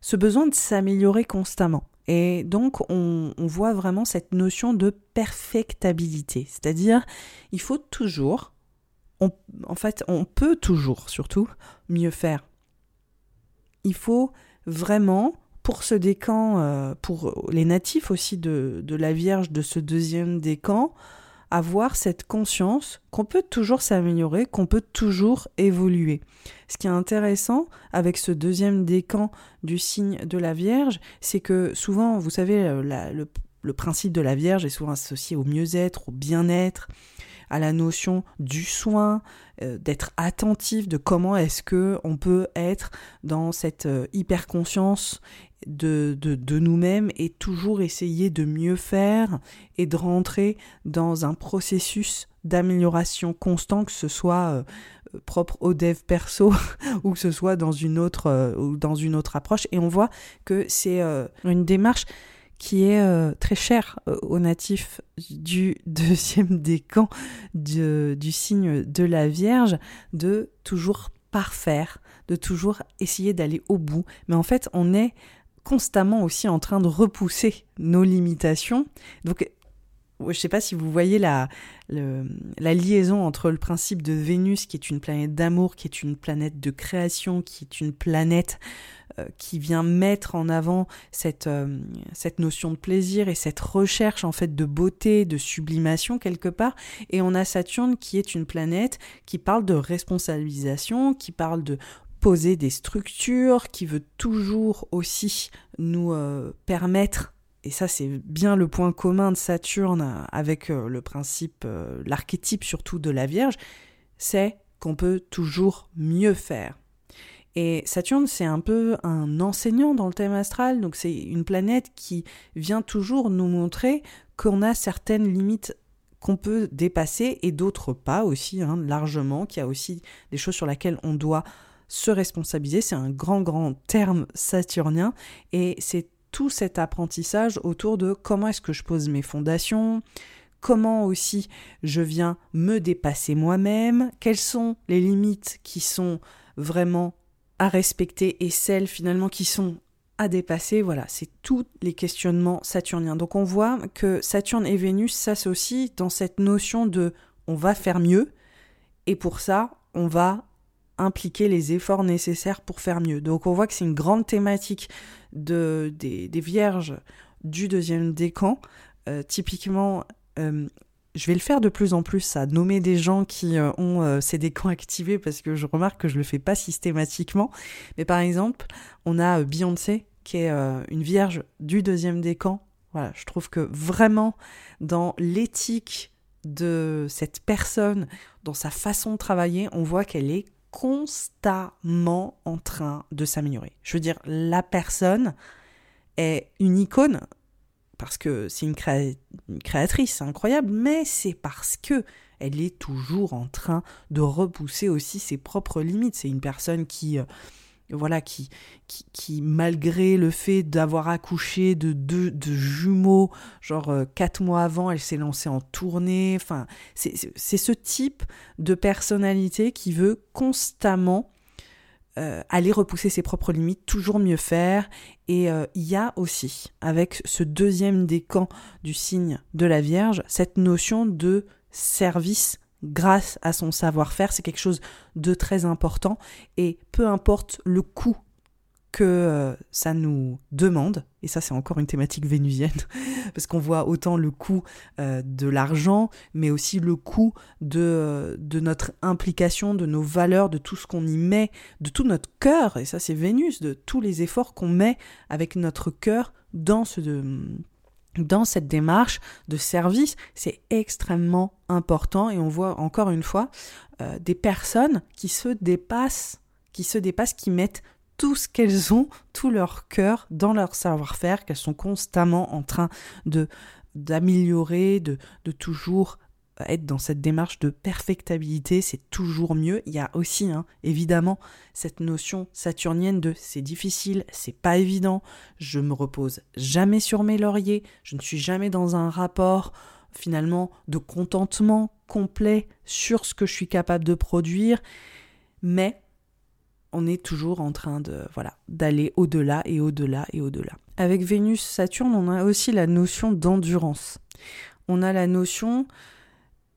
ce 0.00 0.16
besoin 0.16 0.46
de 0.46 0.54
s'améliorer 0.54 1.24
constamment. 1.24 1.84
Et 2.08 2.42
donc, 2.44 2.80
on, 2.90 3.32
on, 3.36 3.46
voit 3.46 3.74
vraiment 3.74 4.04
cette 4.04 4.32
notion 4.32 4.74
de 4.74 4.90
perfectabilité, 4.90 6.46
c'est-à-dire, 6.48 7.04
il 7.52 7.60
faut 7.60 7.78
toujours, 7.78 8.52
on, 9.20 9.30
en 9.66 9.76
fait, 9.76 10.02
on 10.08 10.24
peut 10.24 10.56
toujours, 10.56 11.08
surtout, 11.08 11.48
mieux 11.88 12.10
faire 12.10 12.44
il 13.84 13.94
faut 13.94 14.32
vraiment, 14.66 15.34
pour 15.62 15.82
ce 15.82 15.94
décan, 15.94 16.58
euh, 16.58 16.94
pour 17.00 17.48
les 17.50 17.64
natifs 17.64 18.10
aussi 18.10 18.38
de, 18.38 18.84
la 18.88 19.12
Vierge 19.12 19.50
de 19.50 19.62
ce 19.62 19.78
deuxième 19.78 20.40
décan, 20.40 20.92
avoir 21.50 21.96
cette 21.96 22.26
conscience 22.26 23.02
qu'on 23.10 23.26
peut 23.26 23.42
toujours 23.42 23.82
s'améliorer, 23.82 24.46
qu'on 24.46 24.66
peut 24.66 24.80
toujours 24.80 25.48
évoluer. 25.58 26.22
Ce 26.66 26.78
qui 26.78 26.86
est 26.86 26.90
intéressant 26.90 27.66
avec 27.92 28.16
ce 28.16 28.32
deuxième 28.32 28.86
décan 28.86 29.30
du 29.62 29.78
signe 29.78 30.16
de 30.24 30.38
la 30.38 30.54
Vierge, 30.54 30.98
c'est 31.20 31.40
que 31.40 31.74
souvent, 31.74 32.18
vous 32.18 32.30
savez, 32.30 32.64
euh, 32.64 33.12
le, 33.12 33.28
le 33.62 33.72
principe 33.72 34.12
de 34.12 34.20
la 34.20 34.34
Vierge 34.34 34.64
est 34.64 34.70
souvent 34.70 34.92
associé 34.92 35.36
au 35.36 35.44
mieux-être, 35.44 36.08
au 36.08 36.12
bien-être, 36.12 36.88
à 37.50 37.58
la 37.58 37.74
notion 37.74 38.24
du 38.38 38.64
soin, 38.64 39.20
euh, 39.62 39.78
d'être 39.78 40.10
attentif 40.16 40.88
de 40.88 40.96
comment 40.96 41.36
est-ce 41.36 41.62
que 41.62 41.98
on 42.04 42.16
peut 42.16 42.46
être 42.54 42.90
dans 43.24 43.52
cette 43.52 43.86
euh, 43.86 44.06
hyper 44.12 44.46
conscience 44.46 45.20
de, 45.66 46.16
de, 46.20 46.58
nous-mêmes 46.58 47.10
et 47.16 47.28
toujours 47.28 47.82
essayer 47.82 48.30
de 48.30 48.44
mieux 48.44 48.74
faire 48.74 49.38
et 49.78 49.86
de 49.86 49.96
rentrer 49.96 50.56
dans 50.84 51.24
un 51.24 51.34
processus 51.34 52.28
d'amélioration 52.42 53.32
constant, 53.32 53.84
que 53.84 53.92
ce 53.92 54.08
soit 54.08 54.64
euh, 55.14 55.18
propre 55.24 55.56
au 55.60 55.72
dev 55.72 55.98
perso 56.04 56.52
ou 57.04 57.12
que 57.12 57.18
ce 57.18 57.30
soit 57.30 57.54
dans 57.54 57.70
une 57.70 57.98
autre, 57.98 58.56
ou 58.58 58.76
dans 58.76 58.96
une 58.96 59.14
autre 59.14 59.36
approche. 59.36 59.68
Et 59.70 59.78
on 59.78 59.88
voit 59.88 60.10
que 60.44 60.64
c'est 60.68 61.00
une 61.44 61.64
démarche 61.64 62.06
qui 62.62 62.84
est 62.84 63.00
euh, 63.00 63.34
très 63.40 63.56
cher 63.56 63.98
euh, 64.08 64.16
aux 64.22 64.38
natifs 64.38 65.00
du 65.30 65.78
deuxième 65.86 66.62
décan 66.62 67.08
du 67.54 68.30
signe 68.30 68.84
de 68.84 69.02
la 69.02 69.26
Vierge, 69.26 69.78
de 70.12 70.48
toujours 70.62 71.10
parfaire, 71.32 71.98
de 72.28 72.36
toujours 72.36 72.80
essayer 73.00 73.32
d'aller 73.32 73.62
au 73.68 73.78
bout. 73.78 74.04
Mais 74.28 74.36
en 74.36 74.44
fait, 74.44 74.68
on 74.72 74.94
est 74.94 75.12
constamment 75.64 76.22
aussi 76.22 76.48
en 76.48 76.60
train 76.60 76.78
de 76.78 76.86
repousser 76.86 77.64
nos 77.80 78.04
limitations. 78.04 78.86
Donc, 79.24 79.50
je 80.24 80.38
ne 80.38 80.40
sais 80.40 80.48
pas 80.48 80.60
si 80.60 80.74
vous 80.74 80.90
voyez 80.90 81.18
la, 81.18 81.48
liaison 82.58 83.24
entre 83.24 83.50
le 83.50 83.58
principe 83.58 84.02
de 84.02 84.12
Vénus, 84.12 84.66
qui 84.66 84.76
est 84.76 84.90
une 84.90 85.00
planète 85.00 85.34
d'amour, 85.34 85.76
qui 85.76 85.88
est 85.88 86.02
une 86.02 86.16
planète 86.16 86.60
de 86.60 86.70
création, 86.70 87.42
qui 87.42 87.64
est 87.64 87.80
une 87.80 87.92
planète 87.92 88.58
euh, 89.18 89.26
qui 89.36 89.58
vient 89.58 89.82
mettre 89.82 90.34
en 90.34 90.48
avant 90.48 90.86
cette, 91.10 91.46
euh, 91.46 91.78
cette 92.12 92.38
notion 92.38 92.70
de 92.70 92.76
plaisir 92.76 93.28
et 93.28 93.34
cette 93.34 93.60
recherche 93.60 94.24
en 94.24 94.32
fait 94.32 94.54
de 94.54 94.64
beauté, 94.64 95.24
de 95.24 95.36
sublimation 95.36 96.18
quelque 96.18 96.48
part. 96.48 96.74
Et 97.10 97.20
on 97.20 97.34
a 97.34 97.44
Saturne 97.44 97.96
qui 97.96 98.18
est 98.18 98.34
une 98.34 98.46
planète 98.46 98.98
qui 99.26 99.36
parle 99.36 99.66
de 99.66 99.74
responsabilisation, 99.74 101.12
qui 101.12 101.30
parle 101.30 101.62
de 101.62 101.76
poser 102.20 102.56
des 102.56 102.70
structures, 102.70 103.68
qui 103.68 103.84
veut 103.84 104.04
toujours 104.16 104.88
aussi 104.92 105.50
nous 105.78 106.12
euh, 106.12 106.52
permettre 106.64 107.34
et 107.64 107.70
ça 107.70 107.88
c'est 107.88 108.08
bien 108.24 108.56
le 108.56 108.68
point 108.68 108.92
commun 108.92 109.32
de 109.32 109.36
Saturne 109.36 110.26
avec 110.32 110.68
le 110.68 111.00
principe, 111.00 111.66
l'archétype 112.04 112.64
surtout 112.64 112.98
de 112.98 113.10
la 113.10 113.26
Vierge, 113.26 113.56
c'est 114.18 114.58
qu'on 114.78 114.96
peut 114.96 115.20
toujours 115.20 115.88
mieux 115.96 116.34
faire. 116.34 116.78
Et 117.54 117.82
Saturne, 117.84 118.26
c'est 118.26 118.46
un 118.46 118.60
peu 118.60 118.96
un 119.02 119.40
enseignant 119.40 119.94
dans 119.94 120.06
le 120.06 120.14
thème 120.14 120.32
astral, 120.32 120.80
donc 120.80 120.96
c'est 120.96 121.14
une 121.14 121.44
planète 121.44 121.92
qui 121.94 122.24
vient 122.56 122.80
toujours 122.80 123.28
nous 123.28 123.46
montrer 123.46 124.02
qu'on 124.36 124.62
a 124.62 124.74
certaines 124.74 125.28
limites 125.28 125.76
qu'on 126.18 126.36
peut 126.36 126.68
dépasser 126.72 127.40
et 127.42 127.52
d'autres 127.52 127.92
pas 127.92 128.24
aussi, 128.24 128.62
hein, 128.62 128.76
largement, 128.76 129.44
qu'il 129.44 129.60
y 129.60 129.62
a 129.62 129.66
aussi 129.66 130.02
des 130.30 130.36
choses 130.36 130.54
sur 130.54 130.66
lesquelles 130.66 130.98
on 131.02 131.14
doit 131.14 131.44
se 131.88 132.10
responsabiliser. 132.10 132.80
C'est 132.80 132.94
un 132.94 133.10
grand, 133.10 133.42
grand 133.42 133.74
terme 133.86 134.26
saturnien 134.34 135.12
et 135.52 135.74
c'est 135.78 136.08
tout 136.32 136.50
cet 136.50 136.78
apprentissage 136.78 137.60
autour 137.62 137.98
de 137.98 138.12
comment 138.12 138.48
est-ce 138.48 138.60
que 138.60 138.72
je 138.72 138.82
pose 138.82 139.08
mes 139.08 139.22
fondations, 139.22 140.02
comment 140.60 141.04
aussi 141.04 141.48
je 141.82 142.00
viens 142.00 142.36
me 142.52 142.80
dépasser 142.80 143.34
moi-même, 143.34 144.10
quelles 144.18 144.36
sont 144.36 144.76
les 144.88 145.00
limites 145.00 145.60
qui 145.62 145.80
sont 145.80 146.20
vraiment 146.56 147.14
à 147.58 147.68
respecter 147.68 148.44
et 148.44 148.50
celles 148.50 148.88
finalement 148.88 149.28
qui 149.28 149.44
sont 149.44 149.76
à 150.18 150.28
dépasser. 150.28 150.82
Voilà, 150.82 151.04
c'est 151.08 151.28
tous 151.42 151.64
les 151.82 151.92
questionnements 151.92 152.60
saturniens. 152.62 153.16
Donc 153.16 153.34
on 153.34 153.44
voit 153.44 153.78
que 153.94 154.20
Saturne 154.20 154.66
et 154.66 154.76
Vénus 154.76 155.14
s'associent 155.14 155.88
dans 155.96 156.10
cette 156.10 156.40
notion 156.40 156.86
de 156.86 157.12
on 157.46 157.54
va 157.54 157.74
faire 157.74 157.98
mieux 157.98 158.32
Et 159.06 159.16
pour 159.16 159.40
ça, 159.40 159.70
on 159.94 160.06
va 160.06 160.44
impliquer 161.02 161.48
les 161.48 161.72
efforts 161.72 162.04
nécessaires 162.04 162.60
pour 162.60 162.80
faire 162.80 163.00
mieux. 163.00 163.20
Donc 163.20 163.46
on 163.46 163.52
voit 163.52 163.66
que 163.66 163.74
c'est 163.74 163.84
une 163.84 163.94
grande 163.94 164.26
thématique 164.26 164.88
de, 165.32 165.92
des, 165.98 166.40
vierges 166.40 166.96
du 167.44 167.68
deuxième 167.68 168.12
décan. 168.12 168.60
Euh, 169.08 169.22
typiquement, 169.22 170.04
euh, 170.38 170.68
je 171.14 171.26
vais 171.26 171.34
le 171.34 171.40
faire 171.40 171.60
de 171.60 171.68
plus 171.68 171.92
en 171.92 172.02
plus, 172.02 172.36
à 172.36 172.46
nommer 172.46 172.80
des 172.80 172.96
gens 172.96 173.24
qui 173.24 173.58
euh, 173.58 173.72
ont 173.78 174.20
ces 174.20 174.38
décans 174.38 174.68
activés 174.68 175.18
parce 175.18 175.42
que 175.42 175.54
je 175.54 175.66
remarque 175.66 176.00
que 176.00 176.08
je 176.08 176.16
le 176.16 176.22
fais 176.22 176.38
pas 176.38 176.54
systématiquement. 176.54 177.50
Mais 177.98 178.04
par 178.04 178.18
exemple, 178.18 178.66
on 179.04 179.18
a 179.18 179.42
Beyoncé 179.42 180.06
qui 180.24 180.36
est 180.36 180.50
une 180.50 181.02
vierge 181.02 181.42
du 181.58 181.82
deuxième 181.82 182.20
décan. 182.20 182.64
Voilà, 182.92 183.10
je 183.16 183.24
trouve 183.24 183.50
que 183.50 183.60
vraiment 183.72 184.36
dans 184.80 185.14
l'éthique 185.18 186.12
de 186.44 187.06
cette 187.08 187.40
personne, 187.40 188.06
dans 188.44 188.54
sa 188.54 188.70
façon 188.70 189.12
de 189.12 189.16
travailler, 189.16 189.68
on 189.72 189.82
voit 189.82 190.04
qu'elle 190.04 190.30
est 190.30 190.44
constamment 190.72 192.40
en 192.44 192.58
train 192.58 193.04
de 193.12 193.24
s'améliorer. 193.24 193.72
Je 193.84 193.96
veux 193.96 194.00
dire, 194.00 194.18
la 194.24 194.64
personne 194.64 195.34
est 196.16 196.48
une 196.58 196.78
icône 196.78 197.20
parce 197.98 198.18
que 198.18 198.48
c'est 198.48 198.66
une, 198.66 198.74
créatrice 199.62 200.22
incroyable, 200.22 200.72
mais 200.72 201.04
c'est 201.04 201.34
parce 201.34 201.76
que 201.76 202.02
elle 202.40 202.60
est 202.60 202.76
toujours 202.76 203.32
en 203.34 203.46
train 203.46 203.84
de 204.10 204.20
repousser 204.20 204.88
aussi 204.88 205.20
ses 205.20 205.36
propres 205.36 205.82
limites. 205.82 206.16
C'est 206.16 206.28
une 206.28 206.40
personne 206.40 206.86
qui 206.86 207.20
euh, 207.20 207.24
voilà, 207.90 208.20
qui, 208.20 208.48
qui, 208.86 209.42
malgré 209.42 210.16
le 210.16 210.30
fait 210.30 210.62
d'avoir 210.62 211.08
accouché 211.08 211.74
de 211.74 211.92
deux 211.92 212.30
de 212.30 212.52
jumeaux, 212.52 213.30
genre 213.60 213.90
euh, 213.90 214.04
quatre 214.14 214.42
mois 214.42 214.62
avant, 214.62 214.90
elle 214.90 215.00
s'est 215.00 215.16
lancée 215.16 215.48
en 215.48 215.60
tournée. 215.60 216.36
Enfin, 216.40 216.66
c'est 216.94 217.56
ce 217.56 217.72
type 217.72 218.22
de 218.58 218.74
personnalité 218.74 219.72
qui 219.72 219.92
veut 219.92 220.24
constamment 220.32 221.30
euh, 222.18 222.42
aller 222.50 222.72
repousser 222.72 223.08
ses 223.08 223.22
propres 223.22 223.52
limites, 223.52 223.86
toujours 223.86 224.18
mieux 224.18 224.36
faire. 224.36 224.90
Et 225.28 225.50
euh, 225.50 225.64
il 225.74 225.84
y 225.84 225.96
a 225.96 226.12
aussi, 226.16 226.66
avec 226.82 227.22
ce 227.24 227.42
deuxième 227.42 228.06
décan 228.06 228.48
du 228.82 228.92
signe 228.92 229.40
de 229.54 229.64
la 229.64 229.80
Vierge, 229.80 230.22
cette 230.26 230.58
notion 230.58 231.06
de 231.06 231.46
service 231.70 232.58
grâce 232.82 233.38
à 233.42 233.52
son 233.52 233.70
savoir-faire. 233.70 234.32
C'est 234.32 234.42
quelque 234.42 234.58
chose 234.58 234.80
de 235.16 235.34
très 235.34 235.64
important 235.64 236.18
et 236.56 236.78
peu 236.92 237.06
importe 237.06 237.60
le 237.64 237.82
coût 237.82 238.16
que 238.92 239.04
euh, 239.04 239.56
ça 239.70 239.94
nous 239.94 240.38
demande, 240.52 241.04
et 241.22 241.28
ça 241.28 241.40
c'est 241.40 241.54
encore 241.54 241.78
une 241.78 241.86
thématique 241.86 242.26
vénusienne, 242.26 242.70
parce 243.34 243.46
qu'on 243.46 243.58
voit 243.58 243.88
autant 243.88 244.18
le 244.18 244.30
coût 244.30 244.62
euh, 245.00 245.22
de 245.24 245.48
l'argent, 245.48 246.10
mais 246.34 246.50
aussi 246.50 246.78
le 246.78 246.94
coût 246.94 247.32
de, 247.62 247.80
euh, 247.80 248.36
de 248.38 248.60
notre 248.60 248.92
implication, 249.00 249.74
de 249.74 249.86
nos 249.86 250.02
valeurs, 250.02 250.50
de 250.50 250.58
tout 250.58 250.76
ce 250.76 250.86
qu'on 250.86 251.06
y 251.06 251.16
met, 251.16 251.50
de 251.80 251.88
tout 251.88 252.04
notre 252.04 252.28
cœur, 252.38 252.76
et 252.76 252.84
ça 252.84 252.98
c'est 252.98 253.14
Vénus, 253.14 253.62
de 253.62 253.72
tous 253.72 254.02
les 254.02 254.20
efforts 254.20 254.52
qu'on 254.52 254.68
met 254.68 254.98
avec 255.30 255.56
notre 255.56 255.90
cœur 255.90 256.34
dans 256.52 256.84
ce, 256.84 257.00
dans 258.18 258.44
cette 258.44 258.68
démarche 258.68 259.20
de 259.48 259.56
service, 259.56 260.16
c'est 260.34 260.60
extrêmement 260.70 261.54
important 261.68 262.30
et 262.30 262.38
on 262.38 262.48
voit 262.48 262.78
encore 262.78 263.10
une 263.10 263.22
fois 263.22 263.50
euh, 264.00 264.18
des 264.18 264.34
personnes 264.34 265.02
qui 265.16 265.28
se 265.28 265.48
dépassent, 265.60 266.40
qui 266.72 266.84
se 266.84 266.98
dépassent, 266.98 267.34
qui 267.34 267.50
mettent 267.50 267.82
tout 268.18 268.34
ce 268.34 268.48
qu'elles 268.48 268.92
ont, 268.92 269.08
tout 269.32 269.50
leur 269.50 269.88
cœur 269.88 270.26
dans 270.30 270.52
leur 270.52 270.74
savoir-faire, 270.74 271.44
qu'elles 271.44 271.56
sont 271.56 271.74
constamment 271.74 272.54
en 272.54 272.62
train 272.62 272.88
de 273.26 273.48
d'améliorer, 273.94 275.00
de, 275.00 275.18
de 275.44 275.52
toujours 275.52 276.18
être 276.60 276.84
dans 276.84 276.98
cette 276.98 277.20
démarche 277.20 277.58
de 277.58 277.70
perfectabilité, 277.70 278.80
c'est 278.82 279.10
toujours 279.10 279.54
mieux. 279.54 279.82
Il 279.86 279.94
y 279.94 279.98
a 279.98 280.10
aussi, 280.14 280.50
hein, 280.50 280.64
évidemment, 280.82 281.38
cette 281.72 282.00
notion 282.00 282.46
saturnienne 282.52 283.20
de 283.20 283.32
c'est 283.36 283.62
difficile, 283.62 284.24
c'est 284.30 284.56
pas 284.56 284.76
évident, 284.76 285.22
je 285.58 285.80
me 285.80 285.92
repose 285.92 286.40
jamais 286.56 287.00
sur 287.00 287.22
mes 287.22 287.38
lauriers, 287.38 287.82
je 288.02 288.16
ne 288.16 288.20
suis 288.20 288.38
jamais 288.38 288.70
dans 288.70 288.96
un 288.96 289.10
rapport 289.10 289.72
finalement 290.12 290.70
de 290.88 290.98
contentement 290.98 291.94
complet 292.06 292.68
sur 292.84 293.24
ce 293.24 293.34
que 293.34 293.46
je 293.46 293.52
suis 293.52 293.68
capable 293.68 294.04
de 294.04 294.14
produire, 294.14 294.82
mais 295.62 296.02
on 296.92 297.06
est 297.06 297.22
toujours 297.22 297.60
en 297.60 297.72
train 297.72 298.00
de 298.00 298.26
voilà 298.34 298.58
d'aller 298.68 299.14
au-delà 299.16 299.62
et 299.64 299.80
au-delà 299.80 300.26
et 300.32 300.42
au-delà. 300.42 300.72
Avec 300.98 301.22
Vénus 301.22 301.62
Saturne, 301.62 302.14
on 302.14 302.30
a 302.30 302.44
aussi 302.44 302.70
la 302.70 302.86
notion 302.86 303.32
d'endurance. 303.32 304.18
On 304.88 305.02
a 305.02 305.12
la 305.14 305.26
notion 305.26 305.86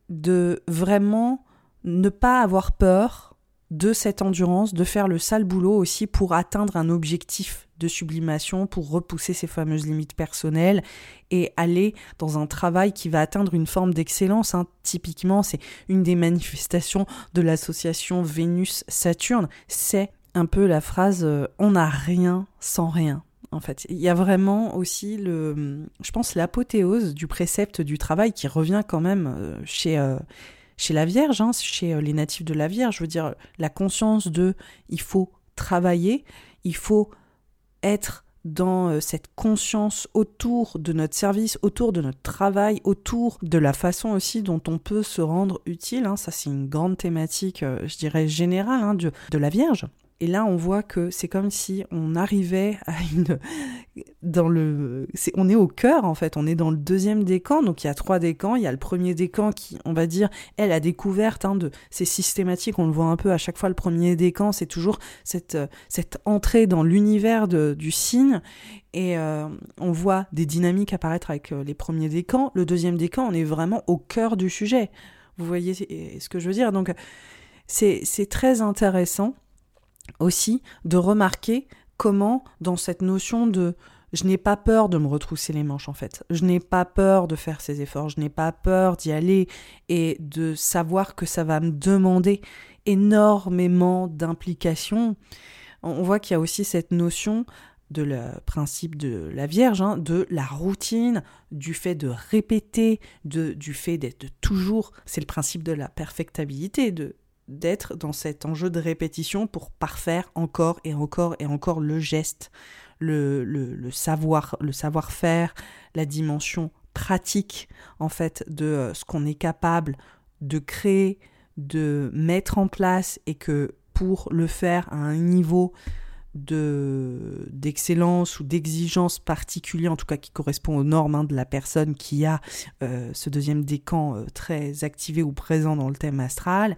de 0.09 0.63
vraiment 0.67 1.45
ne 1.83 2.09
pas 2.09 2.41
avoir 2.41 2.73
peur 2.73 3.35
de 3.71 3.93
cette 3.93 4.21
endurance, 4.21 4.73
de 4.73 4.83
faire 4.83 5.07
le 5.07 5.17
sale 5.17 5.43
boulot 5.43 5.73
aussi 5.73 6.07
pour 6.07 6.33
atteindre 6.33 6.77
un 6.77 6.89
objectif 6.89 7.67
de 7.77 7.87
sublimation, 7.87 8.67
pour 8.67 8.89
repousser 8.89 9.33
ses 9.33 9.47
fameuses 9.47 9.85
limites 9.85 10.15
personnelles 10.15 10.81
et 11.29 11.51
aller 11.57 11.93
dans 12.19 12.37
un 12.37 12.47
travail 12.47 12.93
qui 12.93 13.09
va 13.09 13.21
atteindre 13.21 13.53
une 13.53 13.67
forme 13.67 13.93
d'excellence. 13.93 14.55
Hein. 14.55 14.65
Typiquement, 14.83 15.43
c'est 15.43 15.59
une 15.89 16.03
des 16.03 16.15
manifestations 16.15 17.05
de 17.33 17.41
l'association 17.41 18.21
Vénus-Saturne. 18.21 19.49
C'est 19.67 20.11
un 20.35 20.45
peu 20.45 20.67
la 20.67 20.79
phrase 20.79 21.23
euh, 21.23 21.47
on 21.59 21.71
n'a 21.71 21.89
rien 21.89 22.47
sans 22.59 22.89
rien 22.89 23.24
en 23.51 23.59
fait. 23.59 23.85
Il 23.89 23.97
y 23.97 24.09
a 24.09 24.13
vraiment 24.13 24.75
aussi 24.75 25.17
le, 25.17 25.85
je 26.01 26.11
pense, 26.11 26.35
l'apothéose 26.35 27.13
du 27.13 27.27
précepte 27.27 27.81
du 27.81 27.97
travail 27.97 28.33
qui 28.33 28.47
revient 28.47 28.83
quand 28.87 29.01
même 29.01 29.33
euh, 29.37 29.57
chez, 29.65 29.97
euh, 29.97 30.17
chez 30.77 30.93
la 30.93 31.05
Vierge, 31.05 31.41
hein, 31.41 31.51
chez 31.53 31.93
euh, 31.93 32.01
les 32.01 32.13
natifs 32.13 32.45
de 32.45 32.53
la 32.53 32.67
Vierge. 32.67 32.97
Je 32.97 33.03
veux 33.03 33.07
dire, 33.07 33.35
la 33.57 33.69
conscience 33.69 34.27
de 34.27 34.55
il 34.89 35.01
faut 35.01 35.31
travailler, 35.55 36.25
il 36.63 36.75
faut 36.75 37.09
être 37.83 38.23
dans 38.43 39.01
cette 39.01 39.33
conscience 39.33 40.07
autour 40.13 40.77
de 40.77 40.93
notre 40.93 41.15
service, 41.15 41.57
autour 41.63 41.91
de 41.91 42.01
notre 42.01 42.21
travail, 42.21 42.79
autour 42.83 43.39
de 43.41 43.57
la 43.57 43.73
façon 43.73 44.09
aussi 44.09 44.43
dont 44.43 44.61
on 44.67 44.77
peut 44.77 45.01
se 45.01 45.21
rendre 45.21 45.61
utile. 45.65 46.05
Hein. 46.05 46.15
Ça, 46.15 46.29
c'est 46.29 46.51
une 46.51 46.69
grande 46.69 46.95
thématique, 46.95 47.61
je 47.61 47.97
dirais, 47.97 48.27
générale 48.27 48.83
hein, 48.83 48.93
de 48.93 49.37
la 49.37 49.49
Vierge. 49.49 49.87
Et 50.21 50.27
là, 50.27 50.45
on 50.45 50.55
voit 50.55 50.81
que 50.81 51.09
c'est 51.09 51.27
comme 51.27 51.51
si 51.51 51.83
on 51.91 52.15
arrivait 52.15 52.77
à 52.85 52.93
une. 53.13 53.37
Dans 54.23 54.47
le. 54.47 55.07
on 55.35 55.49
est 55.49 55.55
au 55.55 55.67
cœur, 55.67 56.05
en 56.05 56.15
fait. 56.15 56.37
On 56.37 56.47
est 56.47 56.55
dans 56.55 56.71
le 56.71 56.77
deuxième 56.77 57.25
décan. 57.25 57.61
Donc, 57.61 57.83
il 57.83 57.87
y 57.87 57.89
a 57.89 57.93
trois 57.93 58.17
décans. 58.19 58.55
Il 58.55 58.63
y 58.63 58.67
a 58.67 58.71
le 58.71 58.77
premier 58.77 59.13
décan 59.13 59.51
qui, 59.51 59.77
on 59.83 59.91
va 59.91 60.07
dire, 60.07 60.29
elle 60.55 60.71
a 60.71 60.79
découverte. 60.79 61.43
Hein, 61.43 61.55
de... 61.55 61.69
C'est 61.89 62.05
systématique. 62.05 62.79
On 62.79 62.85
le 62.85 62.93
voit 62.93 63.05
un 63.05 63.17
peu 63.17 63.33
à 63.33 63.37
chaque 63.37 63.57
fois. 63.57 63.67
Le 63.67 63.75
premier 63.75 64.15
décan, 64.15 64.53
c'est 64.53 64.65
toujours 64.65 64.99
cette, 65.25 65.57
cette 65.89 66.17
entrée 66.23 66.65
dans 66.65 66.83
l'univers 66.83 67.49
du 67.49 67.91
signe. 67.91 68.41
Et 68.93 69.17
euh, 69.17 69.49
on 69.81 69.91
voit 69.91 70.27
des 70.31 70.45
dynamiques 70.45 70.93
apparaître 70.93 71.29
avec 71.29 71.51
euh, 71.51 71.65
les 71.65 71.73
premiers 71.73 72.07
décans. 72.07 72.51
Le 72.55 72.65
deuxième 72.65 72.97
décan, 72.97 73.27
on 73.27 73.33
est 73.33 73.43
vraiment 73.43 73.83
au 73.87 73.97
cœur 73.97 74.37
du 74.37 74.49
sujet. 74.49 74.89
Vous 75.37 75.45
voyez 75.45 75.73
ce 75.73 76.29
que 76.29 76.39
je 76.39 76.47
veux 76.47 76.53
dire 76.53 76.71
Donc, 76.71 76.93
c'est 77.67 78.29
très 78.29 78.61
intéressant 78.61 79.35
aussi 80.19 80.61
de 80.83 80.97
remarquer 80.97 81.67
comment 81.97 82.43
dans 82.61 82.77
cette 82.77 83.01
notion 83.01 83.47
de 83.47 83.75
je 84.13 84.23
n'ai 84.23 84.37
pas 84.37 84.55
peur 84.55 84.87
de 84.87 84.97
me 84.97 85.07
retrousser 85.07 85.51
les 85.51 85.63
manches 85.63 85.89
en 85.89 85.93
fait. 85.93 86.23
Je 86.29 86.45
n'ai 86.45 86.59
pas 86.59 86.85
peur 86.85 87.27
de 87.27 87.35
faire 87.35 87.59
ces 87.59 87.81
efforts, 87.81 88.09
je 88.09 88.19
n'ai 88.19 88.29
pas 88.29 88.51
peur 88.51 88.95
d'y 88.95 89.11
aller 89.11 89.47
et 89.89 90.15
de 90.19 90.55
savoir 90.55 91.15
que 91.15 91.25
ça 91.25 91.43
va 91.43 91.59
me 91.59 91.71
demander 91.71 92.41
énormément 92.85 94.07
d'implication. 94.07 95.15
On 95.83 96.01
voit 96.01 96.19
qu'il 96.19 96.33
y 96.33 96.37
a 96.37 96.39
aussi 96.39 96.63
cette 96.63 96.91
notion 96.91 97.45
de 97.91 98.03
le 98.03 98.19
principe 98.45 98.95
de 98.95 99.29
la 99.33 99.45
Vierge, 99.45 99.81
hein, 99.81 99.97
de 99.97 100.25
la 100.29 100.45
routine, 100.45 101.21
du 101.51 101.73
fait 101.73 101.93
de 101.93 102.07
répéter, 102.07 102.99
de, 103.25 103.53
du 103.53 103.73
fait 103.73 103.97
d'être 103.97 104.25
toujours, 104.41 104.91
c'est 105.05 105.21
le 105.21 105.27
principe 105.27 105.61
de 105.61 105.71
la 105.71 105.87
perfectabilité, 105.87 106.91
de 106.91 107.15
d'être 107.47 107.95
dans 107.95 108.13
cet 108.13 108.45
enjeu 108.45 108.69
de 108.69 108.79
répétition 108.79 109.47
pour 109.47 109.71
parfaire 109.71 110.31
encore 110.35 110.79
et 110.83 110.93
encore 110.93 111.35
et 111.39 111.45
encore 111.45 111.79
le 111.79 111.99
geste, 111.99 112.51
le, 112.99 113.89
savoir, 113.91 114.57
le 114.59 114.71
savoir-faire, 114.71 115.53
la 115.93 116.05
dimension 116.05 116.71
pratique 116.93 117.67
en 117.99 118.09
fait 118.09 118.43
de 118.47 118.65
euh, 118.65 118.93
ce 118.93 119.05
qu'on 119.05 119.25
est 119.25 119.35
capable 119.35 119.97
de 120.41 120.59
créer, 120.59 121.19
de 121.57 122.09
mettre 122.13 122.57
en 122.57 122.67
place 122.67 123.19
et 123.25 123.35
que 123.35 123.75
pour 123.93 124.27
le 124.31 124.47
faire 124.47 124.91
à 124.91 124.97
un 124.97 125.15
niveau 125.15 125.73
de 126.35 127.47
d'excellence 127.49 128.39
ou 128.39 128.43
d'exigence 128.43 129.19
particulier, 129.19 129.87
en 129.87 129.95
tout 129.95 130.05
cas 130.05 130.17
qui 130.17 130.31
correspond 130.31 130.77
aux 130.77 130.83
normes 130.83 131.15
hein, 131.15 131.23
de 131.23 131.33
la 131.33 131.45
personne 131.45 131.95
qui 131.95 132.25
a 132.25 132.41
euh, 132.83 133.09
ce 133.13 133.29
deuxième 133.29 133.63
décan 133.63 134.15
euh, 134.15 134.25
très 134.33 134.83
activé 134.83 135.23
ou 135.23 135.31
présent 135.31 135.77
dans 135.77 135.89
le 135.89 135.95
thème 135.95 136.19
astral, 136.19 136.75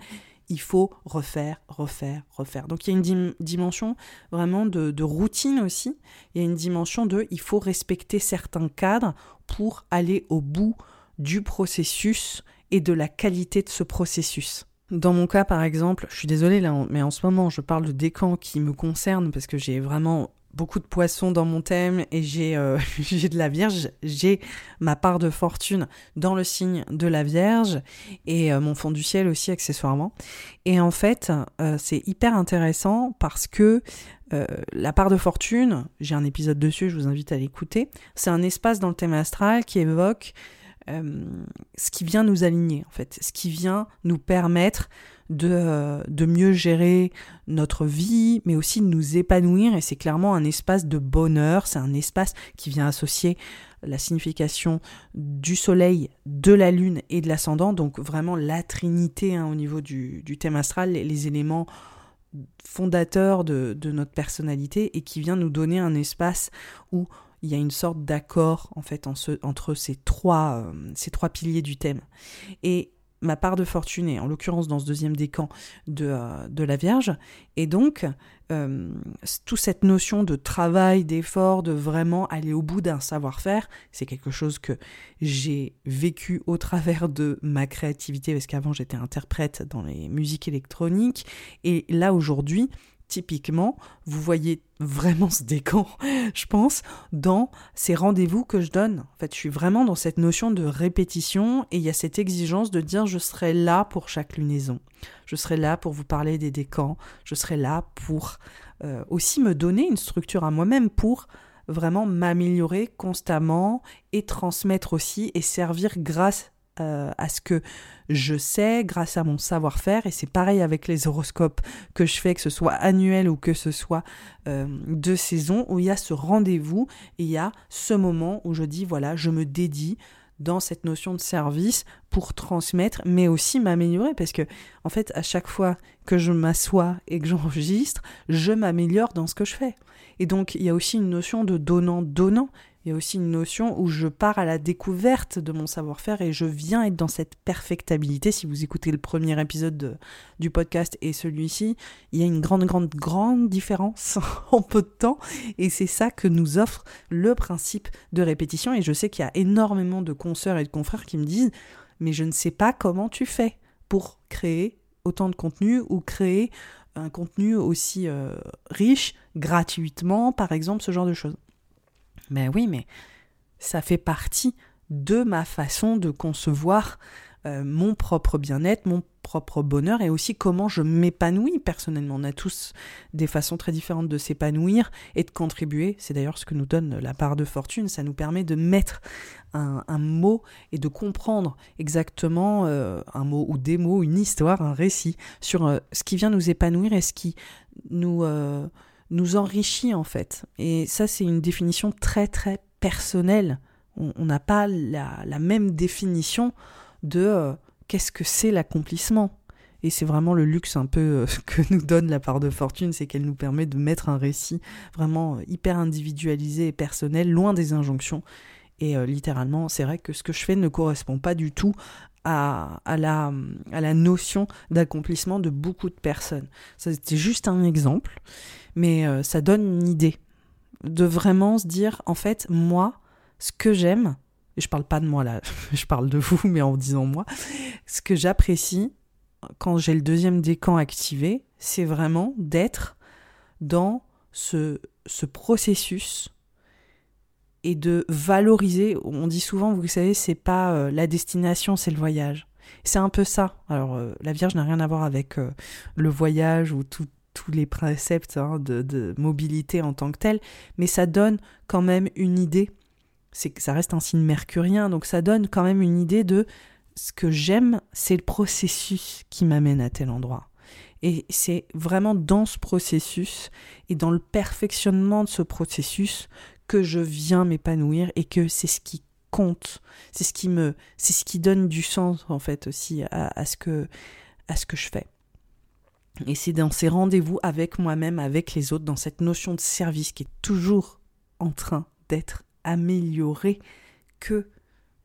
il 0.49 0.59
faut 0.59 0.91
refaire, 1.05 1.61
refaire, 1.67 2.23
refaire. 2.29 2.67
Donc 2.67 2.87
il 2.87 2.91
y 2.91 2.95
a 2.95 2.99
une 2.99 3.33
dimension 3.39 3.95
vraiment 4.31 4.65
de, 4.65 5.03
routine 5.03 5.59
aussi. 5.59 5.97
Il 6.33 6.41
y 6.41 6.45
a 6.45 6.47
une 6.47 6.55
dimension 6.55 7.05
de 7.05 7.27
il 7.31 7.39
faut 7.39 7.59
respecter 7.59 8.19
certains 8.19 8.69
cadres 8.69 9.13
pour 9.45 9.85
aller 9.91 10.25
au 10.29 10.41
bout 10.41 10.75
du 11.19 11.41
processus 11.41 12.43
et 12.71 12.81
de 12.81 12.93
la 12.93 13.07
qualité 13.07 13.61
de 13.61 13.69
ce 13.69 13.83
processus. 13.83 14.65
Dans 14.89 15.13
mon 15.13 15.27
cas, 15.27 15.43
par 15.43 15.63
exemple, 15.63 16.07
je 16.09 16.15
suis 16.15 16.27
désolée 16.27 16.61
là, 16.61 16.85
mais 16.89 17.01
en 17.01 17.11
ce 17.11 17.25
moment, 17.25 17.49
je 17.49 17.59
parle 17.59 17.85
de 17.85 17.91
décans 17.91 18.37
qui 18.37 18.59
me 18.59 18.71
concernent 18.71 19.31
parce 19.31 19.47
que 19.47 19.57
j'ai 19.57 19.79
vraiment 19.79 20.31
beaucoup 20.57 20.79
de 20.79 20.85
poissons 20.85 21.31
dans 21.31 21.45
mon 21.45 21.61
thème 21.61 22.05
et 22.11 22.23
j'ai 22.23 22.57
euh, 22.57 22.79
j'ai 22.99 23.29
de 23.29 23.37
la 23.37 23.47
Vierge, 23.47 23.89
j'ai 24.01 24.41
ma 24.79 24.95
part 24.95 25.19
de 25.19 25.29
fortune 25.29 25.87
dans 26.15 26.33
le 26.33 26.43
signe 26.43 26.83
de 26.89 27.07
la 27.07 27.23
Vierge 27.23 27.81
et 28.25 28.51
euh, 28.51 28.59
mon 28.59 28.73
fond 28.73 28.91
du 28.91 29.03
ciel 29.03 29.27
aussi 29.27 29.51
accessoirement. 29.51 30.13
Et 30.65 30.81
en 30.81 30.91
fait, 30.91 31.31
euh, 31.61 31.77
c'est 31.79 32.05
hyper 32.07 32.35
intéressant 32.35 33.15
parce 33.19 33.47
que 33.47 33.81
la 34.73 34.91
part 34.91 35.09
de 35.09 35.15
fortune, 35.15 35.85
j'ai 36.01 36.13
un 36.13 36.25
épisode 36.25 36.59
dessus, 36.59 36.89
je 36.89 36.97
vous 36.97 37.07
invite 37.07 37.31
à 37.31 37.37
l'écouter, 37.37 37.89
c'est 38.13 38.29
un 38.29 38.41
espace 38.41 38.81
dans 38.81 38.89
le 38.89 38.93
thème 38.93 39.13
astral 39.13 39.63
qui 39.63 39.79
évoque 39.79 40.33
ce 40.85 41.91
qui 41.91 42.03
vient 42.03 42.25
nous 42.25 42.43
aligner 42.43 42.83
en 42.89 42.91
fait, 42.91 43.17
ce 43.21 43.31
qui 43.31 43.49
vient 43.49 43.87
nous 44.03 44.17
permettre 44.17 44.89
de, 45.29 46.03
de 46.07 46.25
mieux 46.25 46.53
gérer 46.53 47.11
notre 47.47 47.85
vie, 47.85 48.41
mais 48.45 48.55
aussi 48.55 48.81
de 48.81 48.87
nous 48.87 49.17
épanouir. 49.17 49.75
Et 49.75 49.81
c'est 49.81 49.95
clairement 49.95 50.35
un 50.35 50.43
espace 50.43 50.85
de 50.85 50.97
bonheur, 50.97 51.67
c'est 51.67 51.79
un 51.79 51.93
espace 51.93 52.33
qui 52.55 52.69
vient 52.69 52.87
associer 52.87 53.37
la 53.83 53.97
signification 53.97 54.79
du 55.13 55.55
soleil, 55.55 56.09
de 56.25 56.53
la 56.53 56.71
lune 56.71 57.01
et 57.09 57.21
de 57.21 57.27
l'ascendant, 57.27 57.73
donc 57.73 57.99
vraiment 57.99 58.35
la 58.35 58.63
trinité 58.63 59.35
hein, 59.35 59.47
au 59.47 59.55
niveau 59.55 59.81
du, 59.81 60.23
thème 60.39 60.55
astral, 60.55 60.91
les, 60.91 61.27
éléments 61.27 61.67
fondateurs 62.63 63.43
de, 63.43 63.77
notre 63.85 64.11
personnalité 64.11 64.97
et 64.97 65.01
qui 65.01 65.21
vient 65.21 65.35
nous 65.35 65.49
donner 65.49 65.79
un 65.79 65.93
espace 65.95 66.49
où 66.91 67.07
il 67.43 67.49
y 67.49 67.53
a 67.53 67.57
une 67.57 67.71
sorte 67.71 68.03
d'accord 68.03 68.71
en 68.75 68.81
fait 68.81 69.05
entre 69.07 69.73
ces 69.75 69.95
trois, 69.95 70.63
euh, 70.65 70.91
ces 70.95 71.11
trois 71.11 71.29
piliers 71.29 71.61
du 71.61 71.77
thème. 71.77 72.01
Et 72.63 72.91
ma 73.21 73.35
part 73.35 73.55
de 73.55 73.63
fortune, 73.63 74.09
et 74.09 74.19
en 74.19 74.27
l'occurrence 74.27 74.67
dans 74.67 74.79
ce 74.79 74.85
deuxième 74.85 75.15
décan 75.15 75.49
de, 75.87 76.05
euh, 76.07 76.47
de 76.47 76.63
la 76.63 76.75
Vierge. 76.75 77.15
Et 77.55 77.65
donc, 77.65 78.05
euh, 78.51 78.91
toute 79.45 79.59
cette 79.59 79.83
notion 79.83 80.23
de 80.23 80.35
travail, 80.35 81.03
d'effort, 81.03 81.63
de 81.63 81.71
vraiment 81.71 82.27
aller 82.27 82.53
au 82.53 82.61
bout 82.61 82.81
d'un 82.81 82.99
savoir-faire, 82.99 83.69
c'est 83.91 84.05
quelque 84.05 84.31
chose 84.31 84.59
que 84.59 84.73
j'ai 85.19 85.73
vécu 85.85 86.41
au 86.45 86.57
travers 86.57 87.09
de 87.09 87.39
ma 87.41 87.67
créativité, 87.67 88.33
parce 88.33 88.47
qu'avant 88.47 88.73
j'étais 88.73 88.97
interprète 88.97 89.63
dans 89.69 89.81
les 89.81 90.09
musiques 90.09 90.47
électroniques. 90.47 91.25
Et 91.63 91.85
là 91.89 92.13
aujourd'hui, 92.13 92.69
typiquement, 93.07 93.77
vous 94.05 94.21
voyez 94.21 94.61
vraiment 94.79 95.29
ce 95.29 95.43
décan, 95.43 95.87
je 96.33 96.45
pense, 96.45 96.81
dans 97.11 97.51
ces 97.73 97.95
rendez-vous 97.95 98.43
que 98.43 98.61
je 98.61 98.71
donne. 98.71 98.99
En 98.99 99.17
fait, 99.19 99.33
je 99.33 99.39
suis 99.39 99.49
vraiment 99.49 99.85
dans 99.85 99.95
cette 99.95 100.17
notion 100.17 100.51
de 100.51 100.63
répétition 100.63 101.65
et 101.71 101.77
il 101.77 101.83
y 101.83 101.89
a 101.89 101.93
cette 101.93 102.19
exigence 102.19 102.71
de 102.71 102.81
dire 102.81 103.05
je 103.05 103.19
serai 103.19 103.53
là 103.53 103.85
pour 103.85 104.09
chaque 104.09 104.37
lunaison. 104.37 104.79
Je 105.25 105.35
serai 105.35 105.57
là 105.57 105.77
pour 105.77 105.93
vous 105.93 106.03
parler 106.03 106.37
des 106.37 106.51
décans. 106.51 106.97
Je 107.23 107.35
serai 107.35 107.57
là 107.57 107.85
pour 107.95 108.37
euh, 108.83 109.03
aussi 109.09 109.41
me 109.41 109.55
donner 109.55 109.87
une 109.87 109.97
structure 109.97 110.43
à 110.43 110.51
moi-même 110.51 110.89
pour 110.89 111.27
vraiment 111.67 112.05
m'améliorer 112.05 112.87
constamment 112.87 113.81
et 114.13 114.25
transmettre 114.25 114.93
aussi 114.93 115.31
et 115.33 115.41
servir 115.41 115.93
grâce 115.97 116.51
euh, 116.81 117.11
à 117.17 117.29
ce 117.29 117.41
que 117.41 117.61
je 118.09 118.37
sais 118.37 118.83
grâce 118.85 119.17
à 119.17 119.23
mon 119.23 119.37
savoir-faire, 119.37 120.05
et 120.05 120.11
c'est 120.11 120.29
pareil 120.29 120.61
avec 120.61 120.87
les 120.87 121.07
horoscopes 121.07 121.61
que 121.93 122.05
je 122.05 122.19
fais, 122.19 122.33
que 122.33 122.41
ce 122.41 122.49
soit 122.49 122.73
annuel 122.73 123.29
ou 123.29 123.35
que 123.35 123.53
ce 123.53 123.71
soit 123.71 124.03
euh, 124.47 124.65
de 124.87 125.15
saison, 125.15 125.65
où 125.67 125.79
il 125.79 125.85
y 125.85 125.89
a 125.89 125.97
ce 125.97 126.13
rendez-vous, 126.13 126.87
et 127.19 127.23
il 127.23 127.29
y 127.29 127.37
a 127.37 127.51
ce 127.69 127.93
moment 127.93 128.41
où 128.43 128.53
je 128.53 128.63
dis, 128.63 128.85
voilà, 128.85 129.15
je 129.15 129.29
me 129.29 129.45
dédie 129.45 129.97
dans 130.39 130.59
cette 130.59 130.85
notion 130.85 131.13
de 131.13 131.19
service 131.19 131.83
pour 132.09 132.33
transmettre, 132.33 133.01
mais 133.05 133.27
aussi 133.27 133.59
m'améliorer, 133.59 134.13
parce 134.13 134.31
que 134.31 134.43
en 134.83 134.89
fait, 134.89 135.11
à 135.15 135.21
chaque 135.21 135.47
fois 135.47 135.77
que 136.05 136.17
je 136.17 136.31
m'assois 136.31 136.97
et 137.07 137.19
que 137.19 137.27
j'enregistre, 137.27 138.01
je 138.29 138.53
m'améliore 138.53 139.09
dans 139.13 139.27
ce 139.27 139.35
que 139.35 139.45
je 139.45 139.55
fais. 139.55 139.75
Et 140.19 140.25
donc, 140.25 140.55
il 140.55 140.63
y 140.63 140.69
a 140.69 140.73
aussi 140.73 140.97
une 140.97 141.09
notion 141.09 141.43
de 141.43 141.57
donnant-donnant. 141.57 142.49
Il 142.87 142.91
y 142.91 142.93
a 142.93 142.95
aussi 142.95 143.17
une 143.17 143.31
notion 143.31 143.77
où 143.77 143.87
je 143.87 144.07
pars 144.07 144.39
à 144.39 144.45
la 144.45 144.57
découverte 144.57 145.39
de 145.39 145.51
mon 145.51 145.67
savoir-faire 145.67 146.21
et 146.21 146.31
je 146.31 146.45
viens 146.45 146.85
être 146.85 146.95
dans 146.95 147.09
cette 147.09 147.35
perfectabilité. 147.43 148.31
Si 148.31 148.45
vous 148.45 148.63
écoutez 148.63 148.91
le 148.91 148.97
premier 148.97 149.37
épisode 149.41 149.99
du 150.39 150.49
podcast 150.51 150.97
et 151.01 151.11
celui-ci, 151.11 151.75
il 152.13 152.21
y 152.21 152.23
a 152.23 152.25
une 152.25 152.39
grande, 152.39 152.63
grande, 152.63 152.87
grande 152.87 153.49
différence 153.49 154.19
en 154.53 154.61
peu 154.61 154.83
de 154.83 154.87
temps. 154.87 155.17
Et 155.57 155.69
c'est 155.69 155.85
ça 155.85 156.11
que 156.11 156.29
nous 156.29 156.59
offre 156.59 156.85
le 157.09 157.35
principe 157.35 157.89
de 158.13 158.21
répétition. 158.21 158.73
Et 158.73 158.81
je 158.81 158.93
sais 158.93 159.09
qu'il 159.09 159.25
y 159.25 159.27
a 159.27 159.35
énormément 159.35 160.01
de 160.01 160.13
consoeurs 160.13 160.57
et 160.57 160.63
de 160.63 160.69
confrères 160.69 161.05
qui 161.05 161.17
me 161.17 161.25
disent, 161.25 161.51
mais 161.99 162.13
je 162.13 162.23
ne 162.23 162.31
sais 162.31 162.51
pas 162.51 162.71
comment 162.71 163.09
tu 163.09 163.25
fais 163.25 163.57
pour 163.89 164.17
créer 164.29 164.79
autant 165.03 165.27
de 165.27 165.35
contenu 165.35 165.81
ou 165.89 165.99
créer 165.99 166.51
un 166.95 167.09
contenu 167.09 167.57
aussi 167.57 168.07
euh, 168.07 168.33
riche 168.71 169.13
gratuitement, 169.35 170.31
par 170.31 170.53
exemple, 170.53 170.81
ce 170.81 170.93
genre 170.93 171.05
de 171.05 171.13
choses. 171.13 171.35
Mais 172.29 172.49
oui, 172.49 172.67
mais 172.67 172.85
ça 173.59 173.81
fait 173.81 173.97
partie 173.97 174.55
de 174.89 175.23
ma 175.23 175.45
façon 175.45 175.97
de 175.97 176.11
concevoir 176.11 176.97
euh, 177.45 177.63
mon 177.63 177.95
propre 177.95 178.37
bien-être, 178.37 178.85
mon 178.85 179.03
propre 179.21 179.61
bonheur 179.61 180.01
et 180.01 180.09
aussi 180.09 180.35
comment 180.35 180.67
je 180.67 180.81
m'épanouis 180.81 181.59
personnellement. 181.59 182.15
On 182.17 182.23
a 182.23 182.33
tous 182.33 182.73
des 183.13 183.27
façons 183.27 183.57
très 183.57 183.71
différentes 183.71 184.07
de 184.07 184.17
s'épanouir 184.17 184.91
et 185.15 185.23
de 185.23 185.31
contribuer. 185.31 185.95
C'est 185.99 186.13
d'ailleurs 186.13 186.37
ce 186.37 186.45
que 186.45 186.55
nous 186.55 186.65
donne 186.65 186.97
la 186.99 187.13
part 187.13 187.35
de 187.35 187.45
fortune. 187.45 187.89
Ça 187.89 188.03
nous 188.03 188.13
permet 188.13 188.43
de 188.43 188.55
mettre 188.55 189.01
un, 189.53 189.97
mot 189.97 190.43
et 190.71 190.77
de 190.77 190.87
comprendre 190.87 191.57
exactement 191.79 192.65
euh, 192.65 193.01
un 193.13 193.23
mot 193.23 193.45
ou 193.49 193.57
des 193.57 193.77
mots, 193.77 194.03
une 194.03 194.17
histoire, 194.19 194.61
un 194.61 194.73
récit 194.73 195.17
sur 195.41 195.65
euh, 195.65 195.79
ce 195.91 196.03
qui 196.03 196.15
vient 196.15 196.29
nous 196.29 196.49
épanouir 196.49 196.93
et 196.93 197.01
ce 197.01 197.13
qui 197.13 197.35
nous 197.89 198.23
nous 199.09 199.35
enrichit 199.35 199.93
en 199.93 200.03
fait. 200.03 200.45
Et 200.57 200.85
ça, 200.87 201.07
c'est 201.07 201.23
une 201.23 201.41
définition 201.41 201.91
très 201.91 202.27
très 202.27 202.59
personnelle. 202.79 203.59
On 203.95 204.25
n'a 204.25 204.39
pas 204.39 204.67
la, 204.67 205.39
même 205.39 205.71
définition 205.71 206.53
de 207.01 207.21
euh, 207.21 207.53
qu'est-ce 207.87 208.11
que 208.11 208.23
c'est 208.23 208.51
l'accomplissement. 208.51 209.39
Et 209.83 209.89
c'est 209.89 210.05
vraiment 210.05 210.33
le 210.33 210.45
luxe 210.45 210.75
un 210.75 210.85
peu 210.85 210.99
euh, 210.99 211.25
que 211.45 211.61
nous 211.71 211.81
donne 211.81 212.09
la 212.09 212.19
part 212.19 212.39
de 212.39 212.49
fortune, 212.49 212.93
c'est 212.93 213.07
qu'elle 213.07 213.25
nous 213.25 213.35
permet 213.35 213.65
de 213.65 213.77
mettre 213.77 214.09
un 214.09 214.17
récit 214.17 214.61
vraiment 214.95 215.39
hyper 215.47 215.77
individualisé 215.77 216.67
et 216.67 216.71
personnel, 216.71 217.31
loin 217.31 217.53
des 217.53 217.73
injonctions. 217.73 218.21
Et 218.79 218.95
euh, 218.95 219.07
littéralement, 219.07 219.69
c'est 219.69 219.83
vrai 219.83 219.97
que 219.97 220.13
ce 220.13 220.21
que 220.21 220.33
je 220.33 220.45
fais 220.45 220.55
ne 220.55 220.67
correspond 220.67 221.17
pas 221.17 221.33
du 221.33 221.51
tout 221.51 221.73
à, 222.23 222.81
à, 222.85 222.97
la, 222.97 223.33
à 223.71 223.81
la 223.81 223.93
notion 223.93 224.47
d'accomplissement 224.69 225.39
de 225.39 225.49
beaucoup 225.49 225.89
de 225.89 225.95
personnes. 225.95 226.47
Ça, 226.77 226.91
c'était 226.93 227.17
juste 227.17 227.47
un 227.47 227.63
exemple 227.63 228.19
mais 228.77 229.07
euh, 229.07 229.23
ça 229.23 229.41
donne 229.41 229.81
une 229.81 229.87
idée 229.87 230.17
de 230.83 231.03
vraiment 231.03 231.57
se 231.57 231.65
dire 231.67 232.01
en 232.05 232.13
fait 232.13 232.45
moi 232.49 232.93
ce 233.39 233.51
que 233.51 233.73
j'aime 233.73 234.15
et 234.55 234.61
je 234.61 234.69
parle 234.69 234.83
pas 234.83 234.99
de 234.99 235.07
moi 235.07 235.23
là 235.23 235.41
je 235.73 235.85
parle 235.85 236.09
de 236.09 236.19
vous 236.19 236.39
mais 236.43 236.61
en 236.61 236.77
disant 236.77 237.05
moi 237.05 237.25
ce 237.87 238.01
que 238.01 238.15
j'apprécie 238.15 238.93
quand 239.57 239.77
j'ai 239.77 239.95
le 239.95 240.01
deuxième 240.01 240.41
décan 240.41 240.77
activé 240.77 241.43
c'est 241.57 241.85
vraiment 241.85 242.35
d'être 242.37 242.97
dans 243.61 244.03
ce, 244.31 244.79
ce 245.07 245.25
processus 245.25 246.29
et 247.63 247.73
de 247.73 248.05
valoriser 248.09 248.95
on 249.03 249.25
dit 249.25 249.39
souvent 249.39 249.73
vous 249.73 249.87
savez 249.87 250.13
c'est 250.13 250.35
pas 250.35 250.71
euh, 250.71 250.91
la 250.91 251.07
destination 251.07 251.75
c'est 251.75 251.91
le 251.91 251.97
voyage 251.97 252.47
c'est 252.83 252.99
un 252.99 253.07
peu 253.07 253.23
ça. 253.23 253.55
Alors, 253.69 253.95
euh, 253.95 254.13
la 254.19 254.33
Vierge 254.33 254.55
n'a 254.55 254.65
rien 254.65 254.81
à 254.81 254.87
voir 254.87 255.03
avec 255.03 255.37
le 255.95 256.09
voyage 256.09 256.73
ou 256.73 256.83
tout, 256.83 257.07
tous 257.37 257.51
les 257.51 257.67
préceptes 257.67 258.37
hein, 258.37 258.57
de, 258.59 259.13
mobilité 259.17 259.81
en 259.83 259.93
tant 259.93 260.11
que 260.11 260.17
tel, 260.17 260.39
mais 260.77 260.87
ça 260.87 261.05
donne 261.05 261.37
quand 261.67 261.83
même 261.83 262.09
une 262.15 262.39
idée. 262.39 262.71
C'est 263.31 263.51
que 263.51 263.61
ça 263.61 263.73
reste 263.73 263.93
un 263.93 263.99
signe 263.99 264.21
mercurien, 264.21 264.89
donc 264.89 265.05
ça 265.05 265.21
donne 265.21 265.47
quand 265.47 265.63
même 265.63 265.83
une 265.83 265.99
idée 265.99 266.23
de 266.23 266.47
ce 266.95 267.13
que 267.13 267.29
j'aime, 267.29 267.79
c'est 267.93 268.15
le 268.15 268.23
processus 268.23 269.23
qui 269.29 269.45
m'amène 269.45 269.81
à 269.81 269.91
tel 269.91 270.09
endroit. 270.09 270.49
Et 271.03 271.27
c'est 271.29 271.67
vraiment 271.75 272.15
dans 272.15 272.47
ce 272.47 272.57
processus 272.57 273.51
et 273.87 273.95
dans 273.95 274.09
le 274.09 274.17
perfectionnement 274.17 275.23
de 275.23 275.29
ce 275.29 275.43
processus 275.43 276.27
que 276.67 276.81
je 276.81 276.99
viens 276.99 277.45
m'épanouir 277.45 278.11
et 278.15 278.23
que 278.23 278.47
c'est 278.47 278.65
ce 278.65 278.81
qui 278.81 279.03
compte, 279.29 279.79
c'est 280.11 280.23
ce 280.23 280.33
qui 280.33 280.49
me, 280.49 280.73
c'est 280.97 281.13
ce 281.13 281.23
qui 281.23 281.37
donne 281.37 281.67
du 281.67 281.83
sens 281.83 282.25
en 282.29 282.39
fait 282.39 282.65
aussi 282.65 283.03
à, 283.11 283.27
à 283.39 283.45
ce 283.45 283.57
que, 283.57 283.87
à 284.47 284.55
ce 284.55 284.65
que 284.65 284.75
je 284.75 284.89
fais. 284.89 285.05
Et 286.25 286.35
c'est 286.35 286.53
dans 286.53 286.71
ces 286.71 286.87
rendez-vous 286.87 287.39
avec 287.43 287.79
moi-même, 287.79 288.19
avec 288.19 288.53
les 288.55 288.73
autres, 288.73 288.85
dans 288.85 288.95
cette 288.95 289.21
notion 289.21 289.53
de 289.53 289.59
service 289.59 290.11
qui 290.11 290.23
est 290.23 290.41
toujours 290.41 290.99
en 291.39 291.51
train 291.51 291.85
d'être 292.09 292.43
améliorée, 292.63 293.59
que 294.19 294.49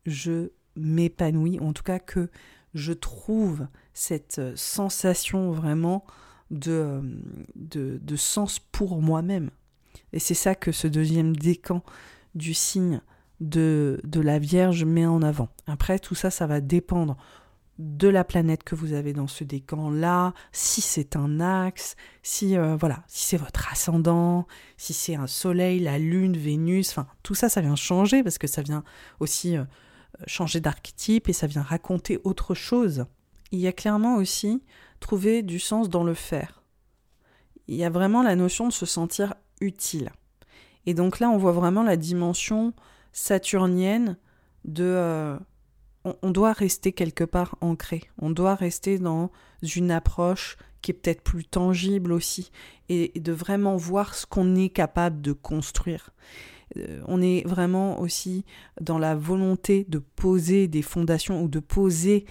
je 0.07 0.51
m'épanouis, 0.77 1.61
en 1.61 1.73
tout 1.73 1.83
cas 1.83 1.99
que 1.99 2.31
je 2.75 2.93
trouve 2.93 3.67
cette 3.93 4.39
euh, 4.39 4.53
sensation 4.57 5.53
vraiment 5.53 6.05
de, 6.51 6.73
euh, 6.73 7.01
de, 7.55 7.99
de 8.03 8.17
sens 8.17 8.59
pour 8.59 9.03
moi-même. 9.03 9.51
Et 10.13 10.19
c'est 10.19 10.35
ça 10.35 10.55
que 10.55 10.73
ce 10.73 10.87
deuxième 10.87 11.37
décan 11.37 11.83
du 12.35 12.55
signe 12.55 13.03
de, 13.41 14.01
de 14.05 14.21
la 14.21 14.39
Vierge 14.39 14.85
met 14.85 15.07
en 15.07 15.23
avant. 15.23 15.49
Après, 15.67 15.99
tout 15.99 16.15
ça, 16.15 16.31
ça 16.31 16.47
va 16.47 16.61
dépendre 16.61 17.17
de 17.83 18.09
la 18.09 18.23
planète 18.23 18.63
que 18.63 18.75
vous 18.75 18.93
avez 18.93 19.13
dans 19.13 19.27
ce 19.27 19.45
décan-là, 19.45 20.35
si 20.53 20.81
c'est 20.81 21.17
un 21.17 21.41
axe, 21.41 21.97
si 22.23 22.57
euh, 22.57 22.77
voilà, 22.77 23.03
si 23.09 23.25
c'est 23.25 23.37
votre 23.37 23.71
ascendant, 23.73 24.47
si 24.77 24.93
c'est 24.93 25.17
un 25.17 25.27
soleil, 25.27 25.81
la 25.81 25.99
lune, 25.99 26.37
Vénus, 26.37 26.91
enfin 26.91 27.07
tout 27.23 27.35
ça, 27.35 27.49
ça 27.49 27.61
vient 27.61 27.77
changer 27.77 28.23
parce 28.23 28.39
que 28.39 28.47
ça 28.47 28.63
vient 28.63 28.85
aussi 29.19 29.57
euh, 29.57 29.65
changer 30.27 30.61
d'archétype 30.61 31.29
et 31.29 31.33
ça 31.33 31.47
vient 31.47 31.63
raconter 31.63 32.21
autre 32.25 32.55
chose. 32.55 33.07
Il 33.51 33.59
y 33.59 33.67
a 33.67 33.73
clairement 33.73 34.17
aussi 34.17 34.63
trouver 35.01 35.43
du 35.43 35.59
sens 35.59 35.89
dans 35.89 36.05
le 36.05 36.15
faire. 36.15 36.63
Il 37.67 37.75
y 37.75 37.85
a 37.85 37.91
vraiment 37.91 38.23
la 38.23 38.37
notion 38.37 38.69
de 38.69 38.73
se 38.73 38.87
sentir 38.87 39.35
utile. 39.61 40.11
Et 40.87 40.95
donc 40.95 41.21
là, 41.21 41.31
on 41.31 41.37
voit 41.37 41.53
vraiment 41.53 41.83
la 41.83 41.97
dimension 41.97 42.75
saturnienne 43.13 44.17
de 44.65 44.85
euh, 44.85 45.39
on, 46.05 46.31
doit 46.31 46.53
rester 46.53 46.93
quelque 46.93 47.25
part 47.25 47.57
ancré, 47.61 48.03
on 48.19 48.31
doit 48.31 48.55
rester 48.55 48.99
dans 48.99 49.31
une 49.63 49.91
approche 49.91 50.57
qui 50.81 50.91
est 50.91 50.95
peut-être 50.95 51.23
plus 51.23 51.45
tangible 51.45 52.13
aussi, 52.13 52.51
et, 52.89 53.13
de 53.19 53.33
vraiment 53.33 53.77
voir 53.77 54.15
ce 54.15 54.27
qu'on 54.27 54.57
est 54.57 54.69
capable 54.69 55.21
de 55.21 55.33
construire. 55.33 56.11
Euh, 56.77 57.01
on 57.07 57.21
est 57.21 57.47
vraiment 57.47 58.01
aussi 58.01 58.45
dans 58.81 58.99
la 58.99 59.15
volonté 59.15 59.87
de 59.89 59.99
poser 59.99 60.69
des 60.69 60.83
fondations 60.83 61.43
ou 61.43 61.49
de 61.49 61.61
poser 61.61 62.25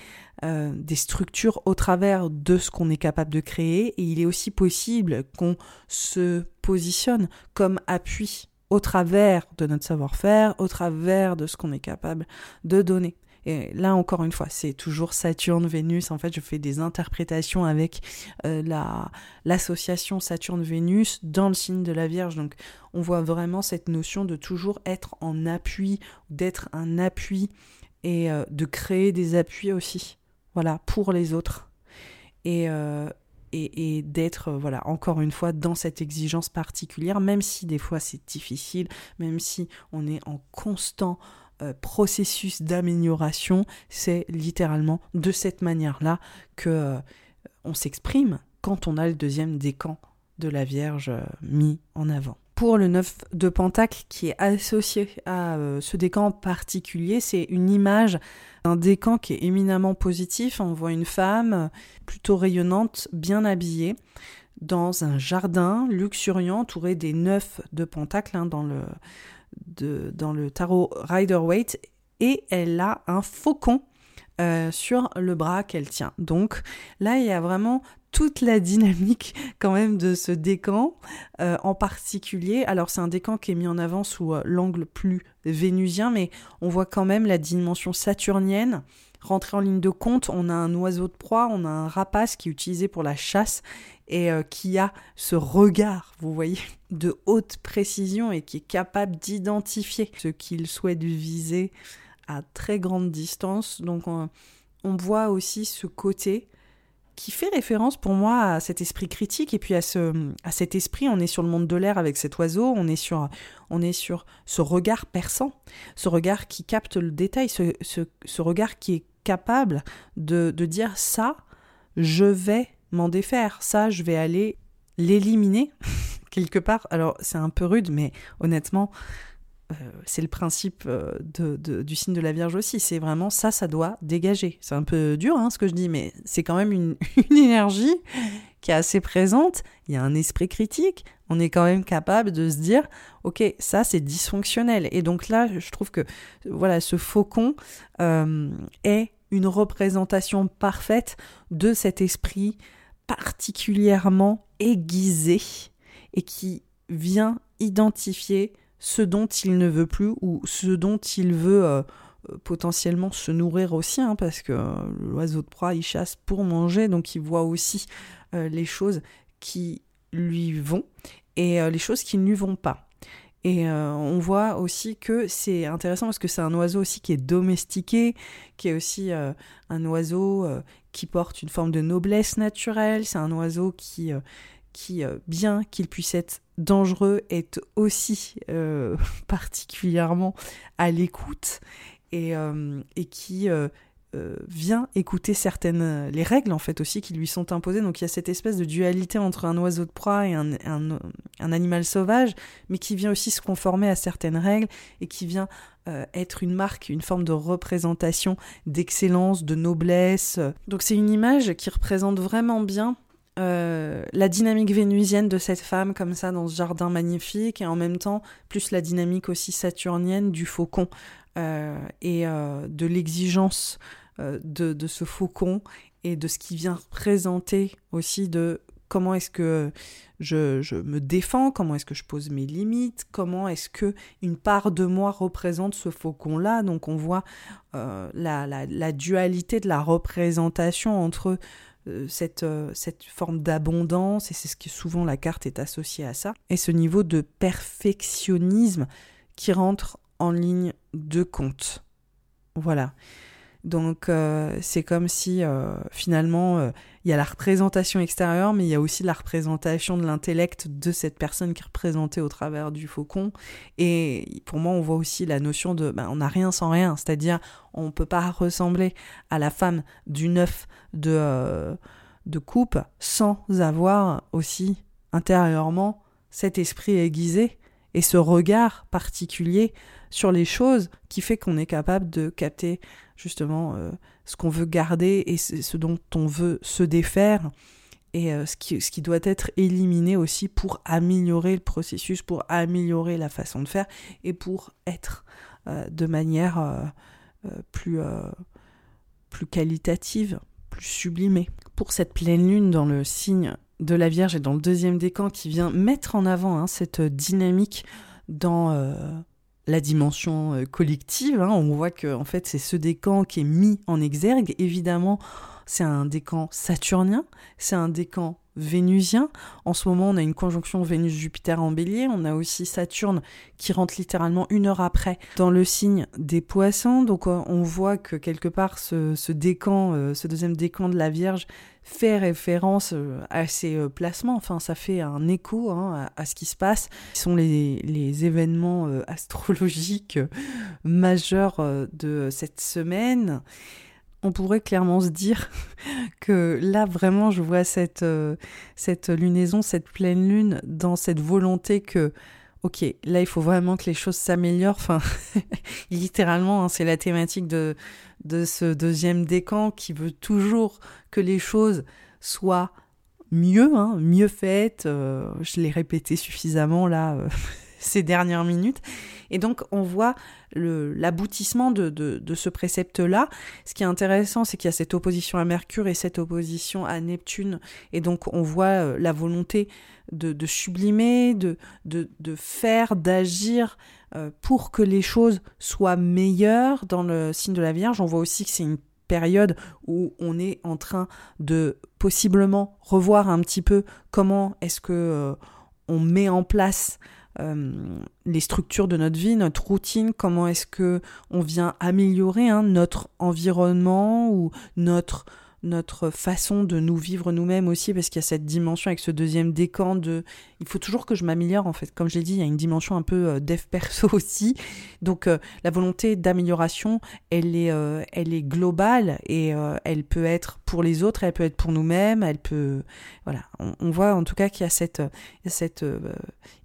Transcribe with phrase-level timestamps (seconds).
[0.43, 4.25] euh, des structures au travers de ce qu'on est capable de créer, et il est
[4.25, 5.55] aussi possible qu'on
[5.87, 11.79] se positionne comme appui au travers de notre savoir-faire, au travers de ce qu'on est
[11.79, 12.25] capable
[12.63, 13.17] de donner.
[13.45, 16.11] Et là, encore une fois, c'est toujours Saturne, Vénus.
[16.11, 18.01] En fait, je fais des interprétations avec
[18.45, 19.11] euh, la,
[19.45, 22.35] l'association Saturne-Vénus dans le signe de la Vierge.
[22.35, 22.53] Donc,
[22.93, 25.99] on voit vraiment cette notion de toujours être en appui,
[26.29, 27.49] d'être un appui
[28.03, 30.17] et euh, de créer des appuis aussi.
[30.53, 31.71] Voilà, pour les autres.
[32.45, 33.09] Et, euh,
[33.53, 37.99] et, et d'être, voilà, encore une fois, dans cette exigence particulière, même si des fois
[37.99, 38.87] c'est difficile,
[39.19, 41.19] même si on est en constant
[41.61, 46.19] euh, processus d'amélioration, c'est littéralement de cette manière-là
[46.55, 46.97] que euh,
[47.63, 49.97] on s'exprime quand on a le deuxième décan
[50.39, 52.37] de la Vierge euh, mis en avant.
[52.55, 58.19] Pour le 9 de Pentacle qui est associé à ce décan particulier, c'est une image
[58.63, 60.59] d'un décan qui est éminemment positif.
[60.59, 61.71] On voit une femme
[62.05, 63.95] plutôt rayonnante, bien habillée,
[64.61, 68.81] dans un jardin luxuriant entouré des neuf de Pentacle hein, dans le
[69.67, 71.79] dans le tarot Rider-Waite
[72.19, 73.81] et elle a un faucon
[74.39, 76.13] euh, sur le bras qu'elle tient.
[76.17, 76.61] Donc
[76.99, 80.95] là, il y a vraiment toute la dynamique quand même de ce décan
[81.41, 82.63] euh, en particulier.
[82.65, 86.29] Alors c'est un décan qui est mis en avant sous euh, l'angle plus vénusien, mais
[86.61, 88.83] on voit quand même la dimension saturnienne
[89.21, 90.29] rentrer en ligne de compte.
[90.29, 93.15] On a un oiseau de proie, on a un rapace qui est utilisé pour la
[93.15, 93.61] chasse
[94.07, 96.59] et euh, qui a ce regard, vous voyez,
[96.91, 101.71] de haute précision et qui est capable d'identifier ce qu'il souhaite viser
[102.27, 103.81] à très grande distance.
[103.81, 104.29] Donc on,
[104.83, 106.47] voit aussi ce côté
[107.15, 110.75] qui fait référence pour moi à cet esprit critique et puis à, ce, à cet
[110.75, 113.29] esprit, on est sur le monde de l'air avec cet oiseau, on est sur,
[113.69, 115.51] on est sur ce regard perçant,
[115.95, 119.83] ce regard qui capte le détail, ce, ce, regard qui est capable
[120.17, 121.37] de, de dire ça,
[121.97, 123.57] je vais m'en défaire.
[123.61, 124.57] Ça, je vais aller
[124.97, 125.71] l'éliminer
[126.31, 126.87] quelque part.
[126.89, 128.91] Alors, c'est un peu rude, mais honnêtement,
[130.05, 132.79] c'est le principe euh, du signe de la Vierge aussi.
[132.79, 134.57] C'est vraiment ça, ça doit dégager.
[134.61, 136.95] C'est un peu dur, hein, ce que je dis, mais c'est quand même une,
[137.29, 137.95] une, énergie
[138.61, 139.63] qui est assez présente.
[139.87, 141.05] Il y a un esprit critique.
[141.29, 142.87] On est quand même capable de se dire,
[143.23, 144.87] ok, ça c'est dysfonctionnel.
[144.91, 146.05] Et donc là, je trouve que
[146.49, 147.55] voilà, ce faucon
[148.01, 148.49] euh,
[148.83, 151.15] est une représentation parfaite
[151.49, 152.57] de cet esprit
[153.07, 155.41] particulièrement aiguisé
[156.13, 161.63] et qui vient identifier ce dont il ne veut plus ou ce dont il veut
[161.63, 161.83] euh,
[162.29, 166.43] euh, potentiellement se nourrir aussi, hein, parce que euh, l'oiseau de proie, il chasse pour
[166.43, 167.85] manger, donc il voit aussi
[168.33, 169.01] les choses
[169.41, 169.81] qui
[170.13, 170.85] lui vont
[171.35, 172.87] et les choses qui ne lui vont pas.
[173.43, 177.17] Et on voit aussi que c'est intéressant parce que c'est un oiseau aussi qui est
[177.17, 178.15] domestiqué,
[178.55, 180.47] qui est aussi un oiseau
[180.93, 183.05] qui porte une forme de noblesse naturelle.
[183.05, 184.13] C'est un oiseau qui,
[185.27, 188.95] bien qu'il puisse être dangereux, est aussi euh,
[189.27, 190.35] particulièrement
[190.77, 191.59] à l'écoute
[192.11, 192.33] et,
[192.97, 193.47] et qui
[194.49, 198.05] vient écouter certaines les règles en fait aussi qui lui sont imposées donc il y
[198.05, 200.99] a cette espèce de dualité entre un oiseau de proie et un,
[201.39, 202.33] animal sauvage
[202.67, 204.67] mais qui vient aussi se conformer à certaines règles
[204.99, 205.47] et qui vient
[205.87, 210.39] euh, être une marque, une forme de représentation d'excellence, de noblesse.
[210.67, 212.97] Donc c'est une image qui représente vraiment bien
[213.39, 217.75] euh, la dynamique vénusienne de cette femme comme ça dans ce jardin magnifique et en
[217.75, 220.87] même temps plus la dynamique aussi saturnienne du faucon
[221.37, 223.79] euh, et de l'exigence
[224.19, 225.61] de, ce faucon
[226.03, 229.71] et de ce qui vient représenter aussi de comment est-ce que
[230.19, 234.69] je, me défends, comment est-ce que je pose mes limites, comment est-ce que une part
[234.69, 236.61] de moi représente ce faucon-là.
[236.61, 237.23] Donc on voit
[237.73, 241.37] euh, la, dualité de la représentation entre euh,
[242.07, 246.13] cette, euh, cette forme d'abondance, et c'est ce que souvent la carte est associée à
[246.13, 248.87] ça, et ce niveau de perfectionnisme
[249.35, 251.83] qui rentre en ligne de compte.
[252.55, 252.93] Voilà.
[253.63, 256.71] Donc euh, c'est comme si euh, finalement euh,
[257.05, 260.67] il y a la représentation extérieure, mais il y a aussi la représentation de l'intellect
[260.67, 263.31] de cette personne qui est représentée au travers du faucon.
[263.77, 266.95] Et pour moi, on voit aussi la notion de ben, on n'a rien sans rien,
[266.95, 267.39] c'est-à-dire
[267.73, 268.93] on ne peut pas ressembler
[269.29, 271.75] à la femme du neuf de,
[272.25, 277.59] de coupe sans avoir aussi intérieurement cet esprit aiguisé
[277.93, 279.73] et ce regard particulier
[280.09, 282.79] sur les choses qui fait qu'on est capable de capter
[283.21, 283.91] justement euh,
[284.25, 287.51] ce qu'on veut garder et ce dont on veut se défaire
[288.13, 293.29] et euh, ce, qui, doit être éliminé aussi pour améliorer le processus, pour améliorer la
[293.29, 293.85] façon de faire
[294.23, 295.23] et pour être
[295.67, 296.91] euh, de manière
[297.71, 297.99] plus,
[299.29, 301.49] plus qualitative, plus sublimée.
[301.75, 305.29] Pour cette pleine lune dans le signe de la Vierge et dans le deuxième décan
[305.29, 307.85] qui vient mettre en avant hein, cette dynamique
[308.27, 309.23] dans
[309.67, 311.41] la dimension euh, collective.
[311.41, 311.49] Hein.
[311.49, 314.55] On voit que en fait c'est ce décan qui est mis en exergue.
[314.57, 315.19] Évidemment,
[315.65, 317.25] c'est un décan saturnien,
[317.57, 319.29] c'est un décan vénusien.
[319.65, 322.07] En ce moment, on a une conjonction Vénus-Jupiter en bélier.
[322.09, 323.21] On a aussi Saturne
[323.57, 327.03] qui rentre littéralement une heure après dans le signe des poissons.
[327.03, 331.09] Donc euh, on voit que quelque part ce, décan, euh, ce deuxième décan de la
[331.09, 331.47] Vierge
[331.83, 334.35] fait référence euh, à ces placements.
[334.35, 336.89] Enfin, ça fait un écho hein, à, ce qui se passe.
[337.13, 340.19] Ce sont les événements astrologiques
[340.83, 341.61] majeurs
[341.93, 343.41] de cette semaine
[344.23, 345.49] on pourrait clairement se dire
[346.19, 348.35] que là vraiment je vois cette, euh,
[348.75, 352.13] cette lunaison, cette pleine lune dans cette volonté que
[352.63, 354.77] ok là il faut vraiment que les choses s'améliorent.
[354.77, 354.99] Enfin
[355.91, 357.75] littéralement hein, c'est la thématique de,
[358.23, 360.79] de ce deuxième décan qui veut toujours
[361.09, 361.83] que les choses
[362.19, 362.71] soient
[363.31, 364.85] mieux, hein, mieux faites.
[364.85, 367.27] Euh, je l'ai répété suffisamment là euh,
[367.81, 368.81] ces dernières minutes.
[369.29, 370.15] Et donc on voit
[370.53, 373.29] l'aboutissement de, de, ce précepte-là.
[373.65, 376.85] Ce qui est intéressant, c'est qu'il y a cette opposition à Mercure et cette opposition
[376.85, 377.59] à Neptune.
[377.93, 379.69] Et donc on voit euh, la volonté
[380.11, 383.77] de, de sublimer, de, de, faire, d'agir
[384.15, 388.01] euh, pour que les choses soient meilleures dans le signe de la Vierge.
[388.01, 389.55] On voit aussi que c'est une période
[389.87, 391.07] où on est en train
[391.39, 395.35] de possiblement revoir un petit peu comment est-ce que euh,
[395.87, 396.97] on met en place
[397.39, 402.63] euh, les structures de notre vie, notre routine, comment est-ce que on vient améliorer hein,
[402.63, 405.25] notre environnement ou notre
[405.63, 409.11] notre façon de nous vivre nous-mêmes aussi, parce qu'il y a cette dimension avec ce
[409.11, 410.23] deuxième décan de...
[410.59, 411.93] Il faut toujours que je m'améliore, en fait.
[411.93, 414.55] Comme je l'ai dit, il y a une dimension un peu euh, dev perso aussi.
[415.01, 420.59] Donc euh, la volonté d'amélioration, elle, est, euh, elle est globale et elle peut être
[420.65, 422.83] pour les autres, elle peut être pour nous-mêmes, elle peut...
[423.25, 425.01] Voilà, on, voit en tout cas qu'il y a cette,
[425.45, 425.85] cette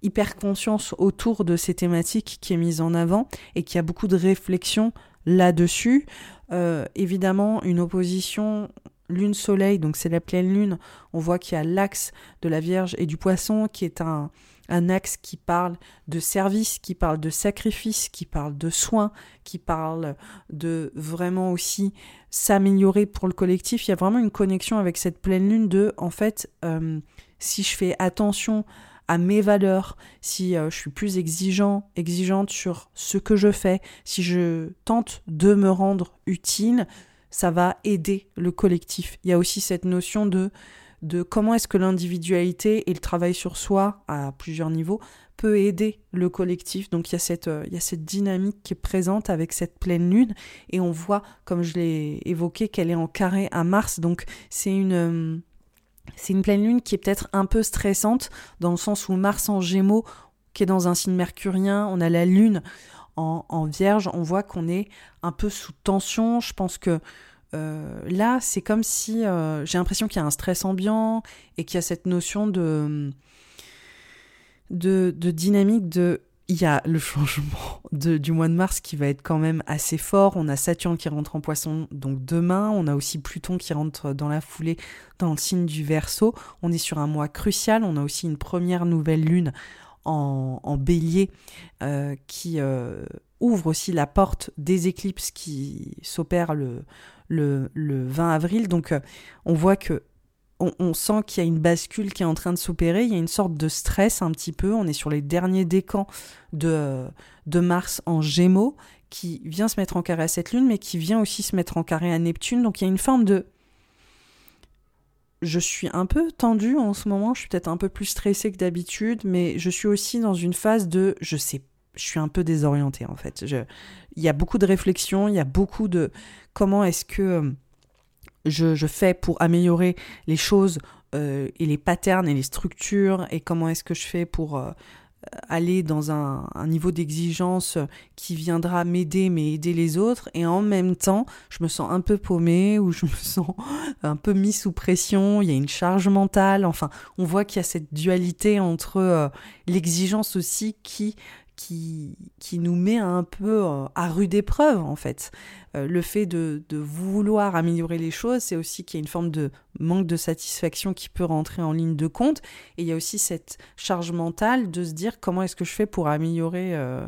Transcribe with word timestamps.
hyper 0.01 0.35
conscience 0.35 0.95
autour 0.97 1.43
de 1.43 1.55
ces 1.55 1.73
thématiques 1.73 2.37
qui 2.41 2.53
est 2.53 2.57
mise 2.57 2.81
en 2.81 2.93
avant 2.93 3.27
et 3.55 3.63
qu'il 3.63 3.75
y 3.75 3.79
a 3.79 3.83
beaucoup 3.83 4.07
de 4.07 4.15
réflexion 4.15 4.91
là-dessus. 5.25 6.05
Euh, 6.51 6.85
évidemment, 6.95 7.61
une 7.63 7.79
opposition 7.79 8.69
lune-soleil, 9.09 9.79
donc 9.79 9.95
c'est 9.95 10.09
la 10.09 10.21
pleine 10.21 10.53
lune, 10.53 10.79
on 11.13 11.19
voit 11.19 11.39
qu'il 11.39 11.57
y 11.57 11.61
a 11.61 11.63
l'axe 11.63 12.11
de 12.41 12.49
la 12.49 12.59
Vierge 12.59 12.95
et 12.97 13.05
du 13.05 13.15
Poisson 13.17 13.69
qui 13.71 13.85
est 13.85 14.01
un, 14.01 14.29
un 14.69 14.89
axe 14.89 15.17
qui 15.17 15.37
parle 15.37 15.77
de 16.07 16.19
service, 16.19 16.79
qui 16.79 16.95
parle 16.95 17.19
de 17.19 17.29
sacrifice, 17.29 18.09
qui 18.09 18.25
parle 18.25 18.57
de 18.57 18.69
soins, 18.69 19.11
qui 19.43 19.59
parle 19.59 20.15
de 20.49 20.91
vraiment 20.95 21.51
aussi 21.51 21.93
s'améliorer 22.29 23.05
pour 23.05 23.27
le 23.27 23.33
collectif. 23.33 23.87
Il 23.87 23.91
y 23.91 23.93
a 23.93 23.95
vraiment 23.97 24.19
une 24.19 24.31
connexion 24.31 24.77
avec 24.77 24.97
cette 24.97 25.21
pleine 25.21 25.49
lune 25.49 25.69
de, 25.69 25.93
en 25.97 26.09
fait, 26.09 26.51
euh, 26.65 26.99
si 27.39 27.63
je 27.63 27.75
fais 27.75 27.95
attention 27.99 28.65
à 29.07 29.17
mes 29.17 29.41
valeurs, 29.41 29.97
si 30.21 30.55
euh, 30.55 30.69
je 30.69 30.77
suis 30.77 30.89
plus 30.89 31.17
exigeant, 31.17 31.89
exigeante 31.95 32.49
sur 32.49 32.89
ce 32.93 33.17
que 33.17 33.35
je 33.35 33.51
fais, 33.51 33.79
si 34.03 34.23
je 34.23 34.69
tente 34.85 35.23
de 35.27 35.53
me 35.53 35.69
rendre 35.69 36.13
utile, 36.25 36.87
ça 37.29 37.51
va 37.51 37.77
aider 37.83 38.27
le 38.35 38.51
collectif. 38.51 39.17
Il 39.23 39.29
y 39.29 39.33
a 39.33 39.37
aussi 39.37 39.61
cette 39.61 39.85
notion 39.85 40.25
de, 40.25 40.51
de 41.01 41.23
comment 41.23 41.53
est-ce 41.53 41.67
que 41.67 41.77
l'individualité 41.77 42.89
et 42.89 42.93
le 42.93 42.99
travail 42.99 43.33
sur 43.33 43.57
soi 43.57 44.03
à 44.07 44.31
plusieurs 44.37 44.69
niveaux 44.69 44.99
peut 45.37 45.59
aider 45.59 45.99
le 46.11 46.29
collectif. 46.29 46.89
Donc 46.89 47.09
il 47.09 47.13
y 47.13 47.15
a 47.15 47.19
cette, 47.19 47.47
euh, 47.47 47.63
il 47.67 47.73
y 47.73 47.77
a 47.77 47.79
cette 47.79 48.03
dynamique 48.03 48.57
qui 48.63 48.73
est 48.73 48.81
présente 48.81 49.29
avec 49.29 49.53
cette 49.53 49.77
pleine 49.79 50.09
lune 50.09 50.33
et 50.71 50.79
on 50.79 50.91
voit, 50.91 51.21
comme 51.45 51.61
je 51.61 51.75
l'ai 51.75 52.21
évoqué, 52.25 52.67
qu'elle 52.67 52.89
est 52.89 52.95
en 52.95 53.07
carré 53.07 53.47
à 53.51 53.63
Mars. 53.63 53.99
Donc 53.99 54.25
c'est 54.49 54.75
une 54.75 54.93
euh, 54.93 55.37
c'est 56.15 56.33
une 56.33 56.41
pleine 56.41 56.63
lune 56.63 56.81
qui 56.81 56.95
est 56.95 56.97
peut-être 56.97 57.27
un 57.33 57.45
peu 57.45 57.63
stressante, 57.63 58.29
dans 58.59 58.71
le 58.71 58.77
sens 58.77 59.09
où 59.09 59.13
Mars 59.15 59.49
en 59.49 59.61
gémeaux, 59.61 60.05
qui 60.53 60.63
est 60.63 60.67
dans 60.67 60.87
un 60.87 60.95
signe 60.95 61.13
mercurien, 61.13 61.87
on 61.87 62.01
a 62.01 62.09
la 62.09 62.25
lune 62.25 62.61
en, 63.17 63.65
vierge, 63.65 64.09
on 64.13 64.21
voit 64.21 64.43
qu'on 64.43 64.67
est 64.67 64.89
un 65.23 65.31
peu 65.31 65.49
sous 65.49 65.71
tension. 65.83 66.39
Je 66.39 66.53
pense 66.53 66.77
que 66.77 66.99
euh, 67.55 67.99
là, 68.07 68.37
c'est 68.41 68.61
comme 68.61 68.83
si 68.83 69.25
euh, 69.25 69.65
j'ai 69.65 69.77
l'impression 69.77 70.07
qu'il 70.07 70.19
y 70.19 70.23
a 70.23 70.25
un 70.25 70.31
stress 70.31 70.65
ambiant 70.65 71.23
et 71.57 71.65
qu'il 71.65 71.75
y 71.75 71.79
a 71.79 71.81
cette 71.81 72.05
notion 72.05 72.45
de, 72.47 73.11
dynamique 74.69 75.89
de 75.89 76.21
il 76.49 76.61
y 76.61 76.65
a 76.65 76.81
le 76.85 76.99
changement 76.99 77.81
du 77.91 78.31
mois 78.31 78.47
de 78.47 78.53
mars 78.53 78.79
qui 78.79 78.95
va 78.95 79.07
être 79.07 79.21
quand 79.21 79.37
même 79.37 79.63
assez 79.65 79.97
fort. 79.97 80.33
On 80.37 80.47
a 80.47 80.55
Saturne 80.55 80.97
qui 80.97 81.09
rentre 81.09 81.35
en 81.35 81.41
poisson 81.41 81.87
donc 81.91 82.23
demain. 82.23 82.69
On 82.69 82.87
a 82.87 82.95
aussi 82.95 83.19
Pluton 83.19 83.57
qui 83.57 83.73
rentre 83.73 84.13
dans 84.13 84.29
la 84.29 84.39
foulée 84.39 84.77
dans 85.19 85.31
le 85.31 85.37
signe 85.37 85.65
du 85.65 85.83
Verseau. 85.83 86.33
On 86.61 86.71
est 86.71 86.77
sur 86.77 86.99
un 86.99 87.07
mois 87.07 87.27
crucial. 87.27 87.83
On 87.83 87.97
a 87.97 88.01
aussi 88.01 88.27
une 88.27 88.37
première 88.37 88.85
nouvelle 88.85 89.23
lune 89.23 89.51
en, 90.05 90.77
bélier 90.77 91.29
euh, 91.83 92.15
qui 92.27 92.61
euh, 92.61 93.03
ouvre 93.41 93.67
aussi 93.67 93.91
la 93.91 94.07
porte 94.07 94.51
des 94.57 94.87
éclipses 94.87 95.31
qui 95.31 95.97
s'opèrent 96.01 96.55
le, 96.55 96.85
20 97.29 98.29
avril. 98.29 98.67
Donc 98.69 98.93
euh, 98.93 99.01
on 99.45 99.53
voit 99.53 99.75
que 99.75 100.03
on, 100.59 100.93
sent 100.93 101.21
qu'il 101.25 101.43
y 101.43 101.45
a 101.45 101.47
une 101.47 101.59
bascule 101.59 102.11
qui 102.13 102.23
est 102.23 102.25
en 102.25 102.33
train 102.33 102.51
de 102.51 102.57
s'opérer, 102.57 103.03
il 103.03 103.11
y 103.11 103.15
a 103.15 103.19
une 103.19 103.27
sorte 103.27 103.53
de 103.53 103.67
stress 103.67 104.21
un 104.21 104.31
petit 104.31 104.51
peu, 104.51 104.73
on 104.73 104.87
est 104.87 104.93
sur 104.93 105.09
les 105.09 105.21
derniers 105.21 105.65
décans 105.65 106.07
de, 106.53 107.05
de 107.45 107.59
Mars 107.59 108.01
en 108.05 108.21
Gémeaux, 108.21 108.75
qui 109.09 109.41
vient 109.45 109.67
se 109.67 109.79
mettre 109.79 109.97
en 109.97 110.01
carré 110.01 110.23
à 110.23 110.27
cette 110.27 110.51
lune, 110.51 110.67
mais 110.67 110.77
qui 110.77 110.97
vient 110.97 111.19
aussi 111.19 111.43
se 111.43 111.55
mettre 111.55 111.77
en 111.77 111.83
carré 111.83 112.11
à 112.11 112.19
Neptune, 112.19 112.63
donc 112.63 112.81
il 112.81 112.85
y 112.85 112.87
a 112.87 112.89
une 112.89 112.97
forme 112.97 113.23
de... 113.23 113.47
Je 115.43 115.59
suis 115.59 115.89
un 115.93 116.07
peu 116.07 116.31
tendue 116.31 116.77
en 116.77 116.95
ce 116.95 117.07
moment, 117.07 117.35
je 117.35 117.41
suis 117.41 117.49
peut-être 117.49 117.67
un 117.67 117.77
peu 117.77 117.89
plus 117.89 118.05
stressée 118.05 118.51
que 118.51 118.57
d'habitude, 118.57 119.21
mais 119.23 119.59
je 119.59 119.69
suis 119.69 119.87
aussi 119.87 120.19
dans 120.19 120.33
une 120.33 120.53
phase 120.53 120.87
de... 120.87 121.15
Je 121.21 121.37
sais 121.37 121.61
je 121.97 122.03
suis 122.03 122.19
un 122.19 122.27
peu 122.27 122.43
désorientée 122.43 123.05
en 123.07 123.15
fait. 123.15 123.41
il 123.41 124.23
y 124.23 124.29
a 124.29 124.33
beaucoup 124.33 124.59
de 124.59 124.65
réflexions, 124.65 125.27
il 125.27 125.33
y 125.33 125.39
a 125.39 125.43
beaucoup 125.45 125.87
de 125.87 126.11
comment 126.53 126.83
est-ce 126.83 127.03
que 127.03 127.55
euh, 128.47 128.75
je, 128.75 128.87
fais 128.87 129.13
pour 129.13 129.41
améliorer 129.41 129.95
les 130.27 130.37
choses 130.37 130.79
euh, 131.15 131.49
et 131.59 131.65
les 131.65 131.77
patterns 131.77 132.27
et 132.27 132.33
les 132.33 132.43
structures 132.43 133.27
et 133.31 133.39
comment 133.39 133.69
est-ce 133.69 133.83
que 133.83 133.93
je 133.93 134.05
fais 134.05 134.25
pour 134.25 134.57
euh, 134.57 134.71
aller 135.49 135.83
dans 135.83 136.11
un, 136.11 136.47
niveau 136.67 136.91
d'exigence 136.91 137.77
qui 138.15 138.35
viendra 138.35 138.85
m'aider 138.85 139.29
mais 139.29 139.53
aider 139.53 139.73
les 139.73 139.97
autres. 139.97 140.29
Et 140.33 140.45
en 140.45 140.61
même 140.61 140.95
temps 140.95 141.25
je 141.49 141.59
me 141.61 141.67
sens 141.67 141.91
un 141.91 142.01
peu 142.01 142.17
paumée 142.17 142.79
ou 142.79 142.91
je 142.91 143.05
me 143.05 143.11
sens 143.11 143.55
un 144.03 144.15
peu 144.15 144.33
mis 144.33 144.53
sous 144.53 144.71
pression, 144.71 145.41
il 145.41 145.49
y 145.49 145.51
a 145.51 145.55
une 145.55 145.67
charge 145.67 146.07
mentale, 146.07 146.65
enfin 146.65 146.89
on 147.17 147.25
voit 147.25 147.45
qu'il 147.45 147.57
y 147.57 147.61
a 147.61 147.63
cette 147.63 147.93
dualité 147.93 148.59
entre 148.59 149.31
l'exigence 149.67 150.35
aussi 150.35 150.75
qui 150.83 151.15
qui, 151.57 152.15
qui 152.39 152.59
nous 152.59 152.75
met 152.75 152.99
un 152.99 153.23
peu 153.23 153.65
euh, 153.65 153.85
à 153.95 154.07
rude 154.07 154.33
épreuve 154.33 154.79
en 154.79 154.95
fait. 154.95 155.31
Euh, 155.75 155.87
le 155.87 156.01
fait 156.01 156.25
de, 156.25 156.63
de, 156.69 156.77
vouloir 156.77 157.55
améliorer 157.55 157.97
les 157.97 158.11
choses, 158.11 158.43
c'est 158.43 158.55
aussi 158.55 158.85
qu'il 158.85 158.99
y 158.99 159.01
a 159.01 159.03
une 159.03 159.07
forme 159.07 159.31
de 159.31 159.51
manque 159.79 160.07
de 160.07 160.15
satisfaction 160.15 160.93
qui 160.93 161.09
peut 161.09 161.25
rentrer 161.25 161.61
en 161.61 161.73
ligne 161.73 161.97
de 161.97 162.07
compte. 162.07 162.41
Et 162.77 162.83
il 162.83 162.87
y 162.87 162.93
a 162.93 162.95
aussi 162.95 163.19
cette 163.19 163.57
charge 163.75 164.13
mentale 164.13 164.71
de 164.71 164.85
se 164.85 164.93
dire 164.93 165.19
comment 165.19 165.41
est-ce 165.41 165.55
que 165.55 165.65
je 165.65 165.73
fais 165.73 165.87
pour 165.87 166.07
améliorer 166.07 166.75
euh, 166.75 167.05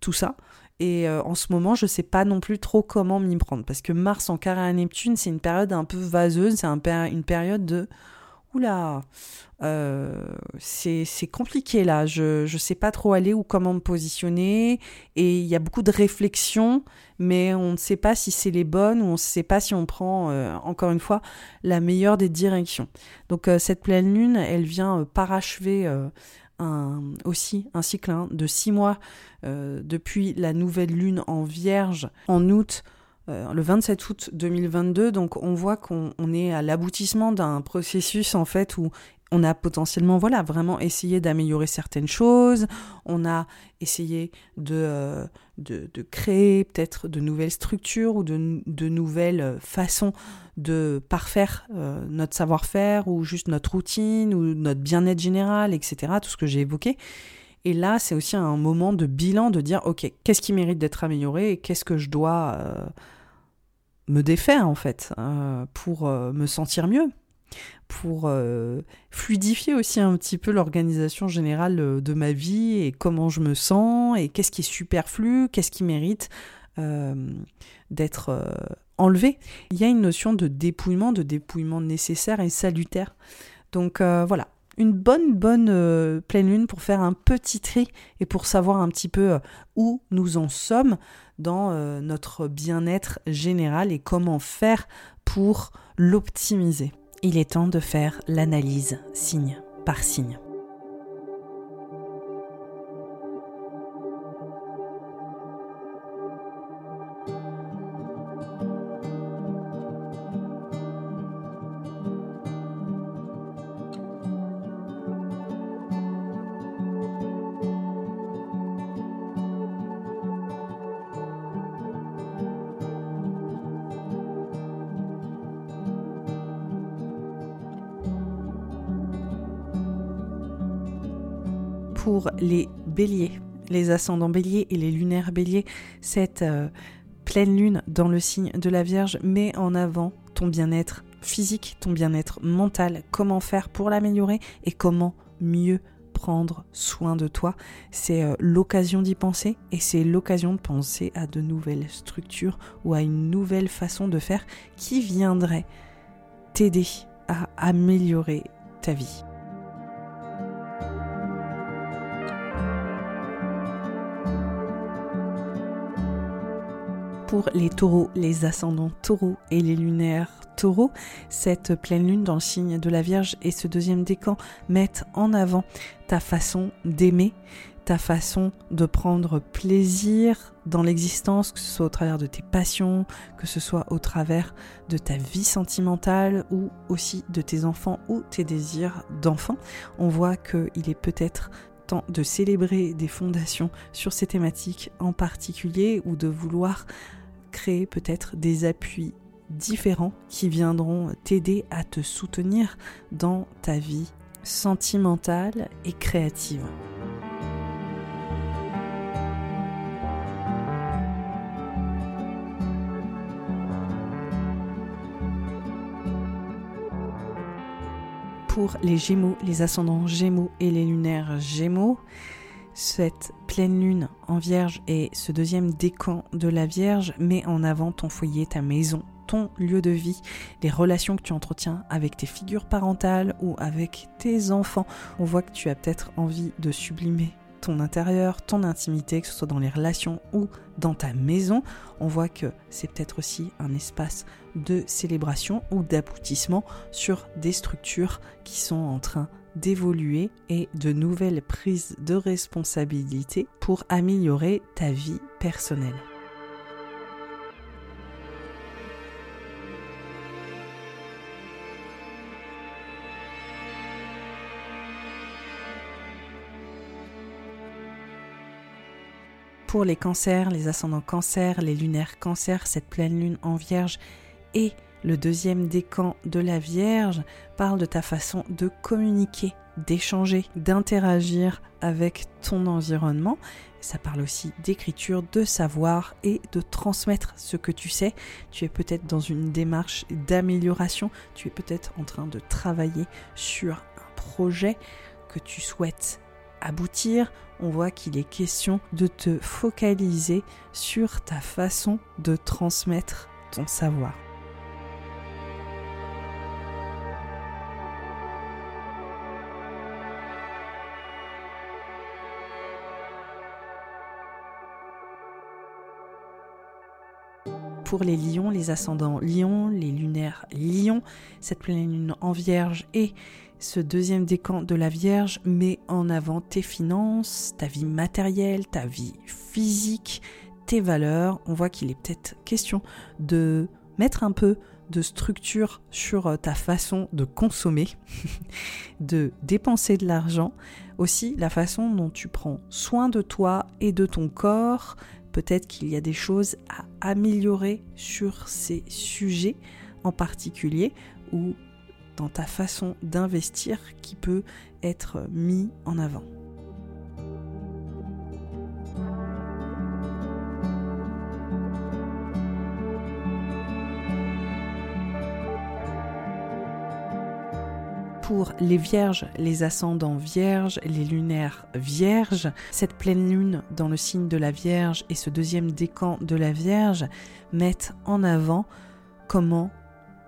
tout 0.00 0.12
ça? 0.12 0.36
Et 0.80 1.08
en 1.08 1.36
ce 1.36 1.52
moment, 1.52 1.76
je 1.76 1.84
ne 1.84 1.88
sais 1.88 2.02
pas 2.02 2.24
non 2.24 2.40
plus 2.40 2.58
trop 2.58 2.82
comment 2.82 3.20
m'y 3.20 3.36
prendre. 3.36 3.64
Parce 3.64 3.82
que 3.82 3.92
Mars 3.92 4.28
en 4.30 4.36
carré 4.36 4.62
à 4.62 4.72
Neptune, 4.72 5.16
c'est 5.16 5.30
une 5.30 5.38
période 5.38 5.72
un 5.72 5.84
peu 5.84 5.96
vaseuse, 5.96 6.56
c'est 6.56 6.66
un, 6.66 6.80
une 7.06 7.22
période 7.22 7.64
de 7.64 7.86
oula, 8.54 9.02
euh, 9.62 10.26
c'est 10.58 11.26
compliqué 11.30 11.84
là, 11.84 12.06
je 12.06 12.42
ne 12.42 12.58
sais 12.58 12.74
pas 12.74 12.90
trop 12.90 13.12
aller 13.12 13.32
ou 13.32 13.42
comment 13.42 13.74
me 13.74 13.80
positionner, 13.80 14.80
et 15.16 15.38
il 15.40 15.46
y 15.46 15.54
a 15.54 15.58
beaucoup 15.58 15.82
de 15.82 15.90
réflexions, 15.90 16.82
mais 17.18 17.54
on 17.54 17.72
ne 17.72 17.76
sait 17.76 17.96
pas 17.96 18.14
si 18.14 18.30
c'est 18.30 18.50
les 18.50 18.64
bonnes 18.64 19.00
ou 19.02 19.06
on 19.06 19.12
ne 19.12 19.16
sait 19.16 19.42
pas 19.42 19.60
si 19.60 19.74
on 19.74 19.86
prend, 19.86 20.30
euh, 20.30 20.54
encore 20.64 20.90
une 20.90 21.00
fois, 21.00 21.22
la 21.62 21.80
meilleure 21.80 22.16
des 22.16 22.28
directions. 22.28 22.88
Donc 23.28 23.48
euh, 23.48 23.58
cette 23.58 23.82
pleine 23.82 24.12
lune, 24.12 24.36
elle 24.36 24.64
vient 24.64 25.06
parachever 25.14 25.90
aussi 27.24 27.68
un 27.74 27.82
cycle 27.82 28.12
hein, 28.12 28.28
de 28.30 28.46
six 28.46 28.70
mois 28.70 28.98
depuis 29.42 30.32
la 30.34 30.52
nouvelle 30.52 30.92
lune 30.92 31.24
en 31.26 31.42
vierge 31.42 32.08
en 32.28 32.48
août 32.50 32.84
euh, 33.28 33.52
le 33.52 33.62
27 33.62 34.08
août 34.08 34.30
2022. 34.32 35.12
Donc 35.12 35.36
on 35.36 35.54
voit 35.54 35.76
qu'on 35.76 36.12
est 36.32 36.52
à 36.52 36.62
l'aboutissement 36.62 37.32
d'un 37.32 37.60
processus 37.60 38.34
en 38.34 38.44
fait 38.44 38.76
où 38.76 38.90
on 39.32 39.42
a 39.44 39.54
potentiellement 39.54 40.18
voilà 40.18 40.42
vraiment 40.42 40.78
essayé 40.78 41.20
d'améliorer 41.20 41.66
certaines 41.66 42.06
choses, 42.06 42.66
on 43.06 43.24
a 43.24 43.46
essayé 43.80 44.30
de, 44.58 44.74
euh, 44.74 45.26
de, 45.56 45.88
créer 46.02 46.64
peut-être 46.64 47.08
de 47.08 47.18
nouvelles 47.18 47.50
structures 47.50 48.16
ou 48.16 48.24
de, 48.24 48.88
nouvelles 48.88 49.56
façons 49.60 50.12
de 50.58 51.00
parfaire 51.08 51.66
euh, 51.74 52.04
notre 52.10 52.36
savoir-faire 52.36 53.08
ou 53.08 53.24
juste 53.24 53.48
notre 53.48 53.72
routine 53.72 54.34
ou 54.34 54.54
notre 54.54 54.80
bien-être 54.80 55.20
général, 55.20 55.72
etc. 55.72 56.12
Tout 56.20 56.28
ce 56.28 56.36
que 56.36 56.46
j'ai 56.46 56.60
évoqué. 56.60 56.98
Et 57.64 57.74
là, 57.74 57.98
c'est 57.98 58.14
aussi 58.14 58.36
un 58.36 58.56
moment 58.56 58.92
de 58.92 59.06
bilan, 59.06 59.50
de 59.50 59.60
dire, 59.60 59.82
OK, 59.84 60.10
qu'est-ce 60.24 60.42
qui 60.42 60.52
mérite 60.52 60.78
d'être 60.78 61.04
amélioré 61.04 61.52
et 61.52 61.56
qu'est-ce 61.58 61.84
que 61.84 61.96
je 61.96 62.10
dois 62.10 62.56
euh, 62.58 62.86
me 64.08 64.22
défaire, 64.22 64.68
en 64.68 64.74
fait, 64.74 65.12
euh, 65.18 65.64
pour 65.72 66.08
euh, 66.08 66.32
me 66.32 66.46
sentir 66.46 66.88
mieux, 66.88 67.08
pour 67.86 68.30
fluidifier 69.10 69.74
aussi 69.74 70.00
un 70.00 70.16
petit 70.16 70.38
peu 70.38 70.50
l'organisation 70.50 71.28
générale 71.28 71.76
de 72.02 72.14
ma 72.14 72.32
vie 72.32 72.78
et 72.78 72.90
comment 72.90 73.28
je 73.28 73.40
me 73.40 73.52
sens 73.52 74.18
et 74.18 74.30
qu'est-ce 74.30 74.50
qui 74.50 74.62
est 74.62 74.64
superflu, 74.64 75.50
qu'est-ce 75.52 75.70
qui 75.70 75.84
mérite 75.84 76.30
d'être 77.90 78.54
enlevé. 78.96 79.38
Il 79.70 79.78
y 79.78 79.84
a 79.84 79.88
une 79.88 80.00
notion 80.00 80.32
de 80.32 80.48
dépouillement, 80.48 81.12
de 81.12 81.22
dépouillement 81.22 81.82
nécessaire 81.82 82.40
et 82.40 82.48
salutaire. 82.48 83.14
Donc 83.72 84.00
voilà, 84.00 84.48
une 84.78 84.92
bonne, 84.92 85.34
bonne 85.34 85.68
euh, 85.68 86.20
pleine 86.20 86.48
lune 86.48 86.66
pour 86.66 86.82
faire 86.82 87.00
un 87.00 87.12
petit 87.12 87.60
tri 87.60 87.88
et 88.20 88.26
pour 88.26 88.46
savoir 88.46 88.78
un 88.78 88.88
petit 88.88 89.08
peu 89.08 89.32
euh, 89.32 89.38
où 89.76 90.02
nous 90.10 90.36
en 90.36 90.48
sommes 90.48 90.96
dans 91.38 91.70
euh, 91.70 92.00
notre 92.00 92.48
bien-être 92.48 93.18
général 93.26 93.92
et 93.92 93.98
comment 93.98 94.38
faire 94.38 94.88
pour 95.24 95.70
l'optimiser. 95.96 96.92
Il 97.22 97.36
est 97.36 97.52
temps 97.52 97.68
de 97.68 97.80
faire 97.80 98.20
l'analyse 98.26 98.98
signe 99.12 99.60
par 99.84 99.98
signe. 99.98 100.38
Les 132.92 133.06
béliers, 133.06 133.40
les 133.70 133.90
ascendants 133.90 134.28
béliers 134.28 134.66
et 134.70 134.76
les 134.76 134.90
lunaires 134.90 135.32
béliers, 135.32 135.64
cette 136.00 136.42
euh, 136.42 136.68
pleine 137.24 137.56
lune 137.56 137.82
dans 137.86 138.08
le 138.08 138.20
signe 138.20 138.50
de 138.50 138.68
la 138.68 138.82
Vierge 138.82 139.18
met 139.22 139.56
en 139.56 139.74
avant 139.74 140.12
ton 140.34 140.46
bien-être 140.46 141.04
physique, 141.22 141.76
ton 141.80 141.92
bien-être 141.92 142.40
mental, 142.42 143.02
comment 143.10 143.40
faire 143.40 143.68
pour 143.68 143.88
l'améliorer 143.88 144.40
et 144.64 144.72
comment 144.72 145.14
mieux 145.40 145.80
prendre 146.12 146.64
soin 146.72 147.16
de 147.16 147.28
toi. 147.28 147.54
C'est 147.90 148.22
euh, 148.22 148.34
l'occasion 148.38 149.00
d'y 149.00 149.14
penser 149.14 149.56
et 149.70 149.80
c'est 149.80 150.04
l'occasion 150.04 150.52
de 150.52 150.60
penser 150.60 151.12
à 151.14 151.26
de 151.26 151.40
nouvelles 151.40 151.88
structures 151.88 152.58
ou 152.84 152.94
à 152.94 153.00
une 153.00 153.30
nouvelle 153.30 153.68
façon 153.68 154.06
de 154.08 154.18
faire 154.18 154.44
qui 154.76 155.00
viendrait 155.00 155.66
t'aider 156.52 156.86
à 157.28 157.48
améliorer 157.56 158.44
ta 158.82 158.92
vie. 158.92 159.24
Pour 167.32 167.48
les 167.54 167.70
taureaux, 167.70 168.10
les 168.14 168.44
ascendants 168.44 168.90
taureaux 169.00 169.38
et 169.50 169.62
les 169.62 169.74
lunaires 169.74 170.28
taureaux. 170.54 170.90
Cette 171.30 171.74
pleine 171.80 172.06
lune 172.06 172.24
dans 172.24 172.34
le 172.34 172.40
signe 172.40 172.78
de 172.78 172.90
la 172.90 173.00
Vierge 173.00 173.36
et 173.40 173.52
ce 173.52 173.66
deuxième 173.66 174.04
décan 174.04 174.36
mettent 174.68 175.04
en 175.14 175.32
avant 175.32 175.64
ta 176.08 176.20
façon 176.20 176.72
d'aimer, 176.84 177.32
ta 177.86 177.96
façon 177.96 178.52
de 178.70 178.84
prendre 178.84 179.38
plaisir 179.38 180.52
dans 180.66 180.82
l'existence, 180.82 181.52
que 181.52 181.58
ce 181.58 181.72
soit 181.72 181.86
au 181.86 181.88
travers 181.88 182.18
de 182.18 182.26
tes 182.26 182.42
passions, 182.42 183.06
que 183.38 183.46
ce 183.46 183.60
soit 183.60 183.90
au 183.90 183.98
travers 183.98 184.54
de 184.90 184.98
ta 184.98 185.16
vie 185.16 185.44
sentimentale 185.44 186.44
ou 186.50 186.68
aussi 186.90 187.24
de 187.30 187.40
tes 187.40 187.64
enfants 187.64 187.98
ou 188.08 188.20
tes 188.28 188.44
désirs 188.44 189.04
d'enfants. 189.22 189.56
On 189.98 190.08
voit 190.08 190.36
qu'il 190.36 190.90
est 190.90 191.00
peut-être 191.00 191.50
temps 191.86 192.04
de 192.10 192.22
célébrer 192.22 192.92
des 192.92 193.08
fondations 193.08 193.70
sur 193.94 194.12
ces 194.12 194.26
thématiques 194.26 194.92
en 194.98 195.14
particulier 195.14 196.02
ou 196.04 196.14
de 196.14 196.28
vouloir 196.28 196.84
créer 197.52 197.86
peut-être 197.86 198.36
des 198.36 198.64
appuis 198.64 199.14
différents 199.50 200.12
qui 200.28 200.48
viendront 200.48 201.12
t'aider 201.24 201.64
à 201.70 201.84
te 201.84 202.00
soutenir 202.00 202.76
dans 203.12 203.46
ta 203.60 203.78
vie 203.78 204.10
sentimentale 204.42 205.68
et 205.84 205.92
créative. 205.92 206.64
Pour 218.48 218.76
les 218.82 218.98
Gémeaux, 218.98 219.38
les 219.42 219.62
ascendants 219.62 220.06
Gémeaux 220.06 220.50
et 220.60 220.70
les 220.70 220.84
lunaires 220.84 221.40
Gémeaux, 221.40 221.98
cette 222.74 223.32
pleine 223.46 223.80
lune 223.80 224.08
en 224.28 224.38
Vierge 224.38 224.82
et 224.88 225.10
ce 225.12 225.32
deuxième 225.32 225.72
décan 225.72 226.24
de 226.32 226.48
la 226.48 226.66
Vierge 226.66 227.14
met 227.18 227.44
en 227.46 227.64
avant 227.64 227.92
ton 227.92 228.08
foyer, 228.08 228.46
ta 228.46 228.62
maison, 228.62 229.02
ton 229.26 229.50
lieu 229.58 229.82
de 229.82 229.90
vie, 229.90 230.20
les 230.62 230.70
relations 230.70 231.16
que 231.16 231.22
tu 231.22 231.32
entretiens 231.32 231.84
avec 231.90 232.16
tes 232.16 232.26
figures 232.26 232.64
parentales 232.64 233.34
ou 233.40 233.54
avec 233.58 234.08
tes 234.18 234.50
enfants. 234.50 234.86
On 235.18 235.24
voit 235.24 235.42
que 235.42 235.52
tu 235.52 235.68
as 235.68 235.74
peut-être 235.74 236.12
envie 236.16 236.52
de 236.58 236.70
sublimer 236.70 237.34
ton 237.60 237.78
intérieur, 237.78 238.42
ton 238.42 238.64
intimité, 238.64 239.20
que 239.20 239.26
ce 239.26 239.32
soit 239.32 239.46
dans 239.46 239.60
les 239.60 239.68
relations 239.68 240.20
ou 240.32 240.48
dans 240.78 240.94
ta 240.94 241.14
maison. 241.14 241.62
On 242.00 242.08
voit 242.08 242.28
que 242.28 242.52
c'est 242.70 242.90
peut-être 242.90 243.18
aussi 243.18 243.52
un 243.58 243.72
espace 243.74 244.26
de 244.56 244.82
célébration 244.86 245.62
ou 245.70 245.82
d'aboutissement 245.82 246.64
sur 246.90 247.28
des 247.36 247.52
structures 247.52 248.20
qui 248.44 248.60
sont 248.60 248.74
en 248.74 248.98
train 248.98 249.28
d'évoluer 249.56 250.30
et 250.48 250.68
de 250.74 250.92
nouvelles 250.92 251.42
prises 251.42 251.96
de 251.98 252.14
responsabilité 252.14 253.46
pour 253.60 253.84
améliorer 253.88 254.62
ta 254.74 254.92
vie 254.92 255.20
personnelle. 255.38 255.94
pour 269.72 269.86
les 269.86 269.96
cancers, 269.96 270.50
les 270.50 270.68
ascendants 270.68 271.00
cancers, 271.00 271.62
les 271.62 271.74
lunaires 271.74 272.18
cancers, 272.18 272.66
cette 272.66 272.90
pleine 272.90 273.18
lune 273.18 273.38
en 273.40 273.56
vierge 273.56 273.98
et 274.52 274.72
le 275.04 275.16
deuxième 275.16 275.66
décan 275.66 276.16
de 276.24 276.40
la 276.40 276.58
Vierge 276.58 277.22
parle 277.56 277.78
de 277.78 277.86
ta 277.86 278.02
façon 278.02 278.44
de 278.48 278.70
communiquer, 278.82 279.52
d'échanger, 279.76 280.46
d'interagir 280.56 281.62
avec 281.80 282.26
ton 282.40 282.66
environnement. 282.66 283.38
Ça 283.80 283.98
parle 283.98 284.20
aussi 284.20 284.52
d'écriture, 284.62 285.24
de 285.32 285.44
savoir 285.44 286.14
et 286.22 286.40
de 286.52 286.60
transmettre 286.60 287.32
ce 287.36 287.56
que 287.56 287.72
tu 287.72 287.88
sais. 287.88 288.14
Tu 288.50 288.64
es 288.64 288.68
peut-être 288.68 289.06
dans 289.06 289.20
une 289.20 289.50
démarche 289.50 290.04
d'amélioration, 290.10 291.10
tu 291.34 291.48
es 291.48 291.50
peut-être 291.50 291.92
en 291.98 292.04
train 292.04 292.26
de 292.26 292.38
travailler 292.38 293.06
sur 293.34 293.74
un 293.98 294.14
projet 294.14 294.76
que 295.28 295.40
tu 295.40 295.60
souhaites 295.60 296.20
aboutir, 296.60 297.32
on 297.60 297.70
voit 297.70 297.90
qu'il 297.90 298.16
est 298.16 298.28
question 298.28 298.80
de 298.92 299.06
te 299.06 299.38
focaliser 299.38 300.42
sur 300.72 301.20
ta 301.22 301.40
façon 301.40 301.98
de 302.18 302.36
transmettre 302.36 303.28
ton 303.50 303.66
savoir. 303.66 304.14
Pour 317.92 318.04
les 318.04 318.16
lions, 318.16 318.48
les 318.48 318.70
ascendants 318.70 319.20
lions, 319.20 319.68
les 319.68 319.90
lunaires 319.90 320.46
lions, 320.50 321.02
cette 321.42 321.58
pleine 321.58 321.92
lune 321.92 322.14
en 322.22 322.32
vierge 322.32 322.86
et 322.94 323.12
ce 323.58 323.80
deuxième 323.80 324.24
décan 324.24 324.62
de 324.62 324.74
la 324.74 324.88
Vierge 324.88 325.40
met 325.44 325.78
en 325.88 326.08
avant 326.08 326.40
tes 326.40 326.62
finances, 326.62 327.52
ta 327.58 327.66
vie 327.66 327.84
matérielle, 327.84 328.66
ta 328.66 328.86
vie 328.86 329.12
physique, 329.26 330.22
tes 330.64 330.80
valeurs. 330.80 331.42
On 331.44 331.52
voit 331.52 331.68
qu'il 331.68 331.90
est 331.90 332.02
peut-être 332.02 332.34
question 332.46 332.80
de 333.20 333.68
mettre 333.98 334.24
un 334.24 334.32
peu 334.32 334.56
de 334.88 335.02
structure 335.02 335.82
sur 335.90 336.38
ta 336.40 336.54
façon 336.54 337.10
de 337.12 337.24
consommer, 337.24 337.88
de 339.00 339.32
dépenser 339.42 339.98
de 339.98 340.06
l'argent, 340.06 340.54
aussi 340.96 341.36
la 341.36 341.50
façon 341.50 341.90
dont 341.90 342.08
tu 342.08 342.28
prends 342.28 342.60
soin 342.70 343.10
de 343.10 343.20
toi 343.20 343.66
et 343.82 343.92
de 343.92 344.06
ton 344.06 344.30
corps. 344.30 344.96
Peut-être 345.32 345.66
qu'il 345.66 345.88
y 345.88 345.96
a 345.96 346.00
des 346.00 346.12
choses 346.12 346.56
à 346.68 346.84
améliorer 347.00 347.82
sur 347.94 348.48
ces 348.48 348.84
sujets 348.88 349.56
en 350.04 350.12
particulier 350.12 350.92
ou 351.32 351.54
dans 352.16 352.28
ta 352.28 352.44
façon 352.44 352.96
d'investir 353.02 353.78
qui 354.02 354.16
peut 354.16 354.42
être 354.82 355.26
mis 355.30 355.70
en 355.84 355.98
avant. 355.98 356.24
Les 368.60 368.76
vierges, 368.76 369.26
les 369.36 369.62
ascendants 369.62 370.16
vierges, 370.16 370.80
les 370.84 371.04
lunaires 371.04 371.66
vierges, 371.74 372.50
cette 372.70 372.94
pleine 372.94 373.28
lune 373.28 373.62
dans 373.76 373.88
le 373.88 373.96
signe 373.96 374.28
de 374.28 374.36
la 374.36 374.50
Vierge 374.50 375.04
et 375.10 375.14
ce 375.14 375.30
deuxième 375.30 375.70
décan 375.70 376.18
de 376.20 376.36
la 376.36 376.52
Vierge 376.52 377.06
mettent 377.52 377.94
en 378.04 378.22
avant 378.22 378.64
comment 379.28 379.70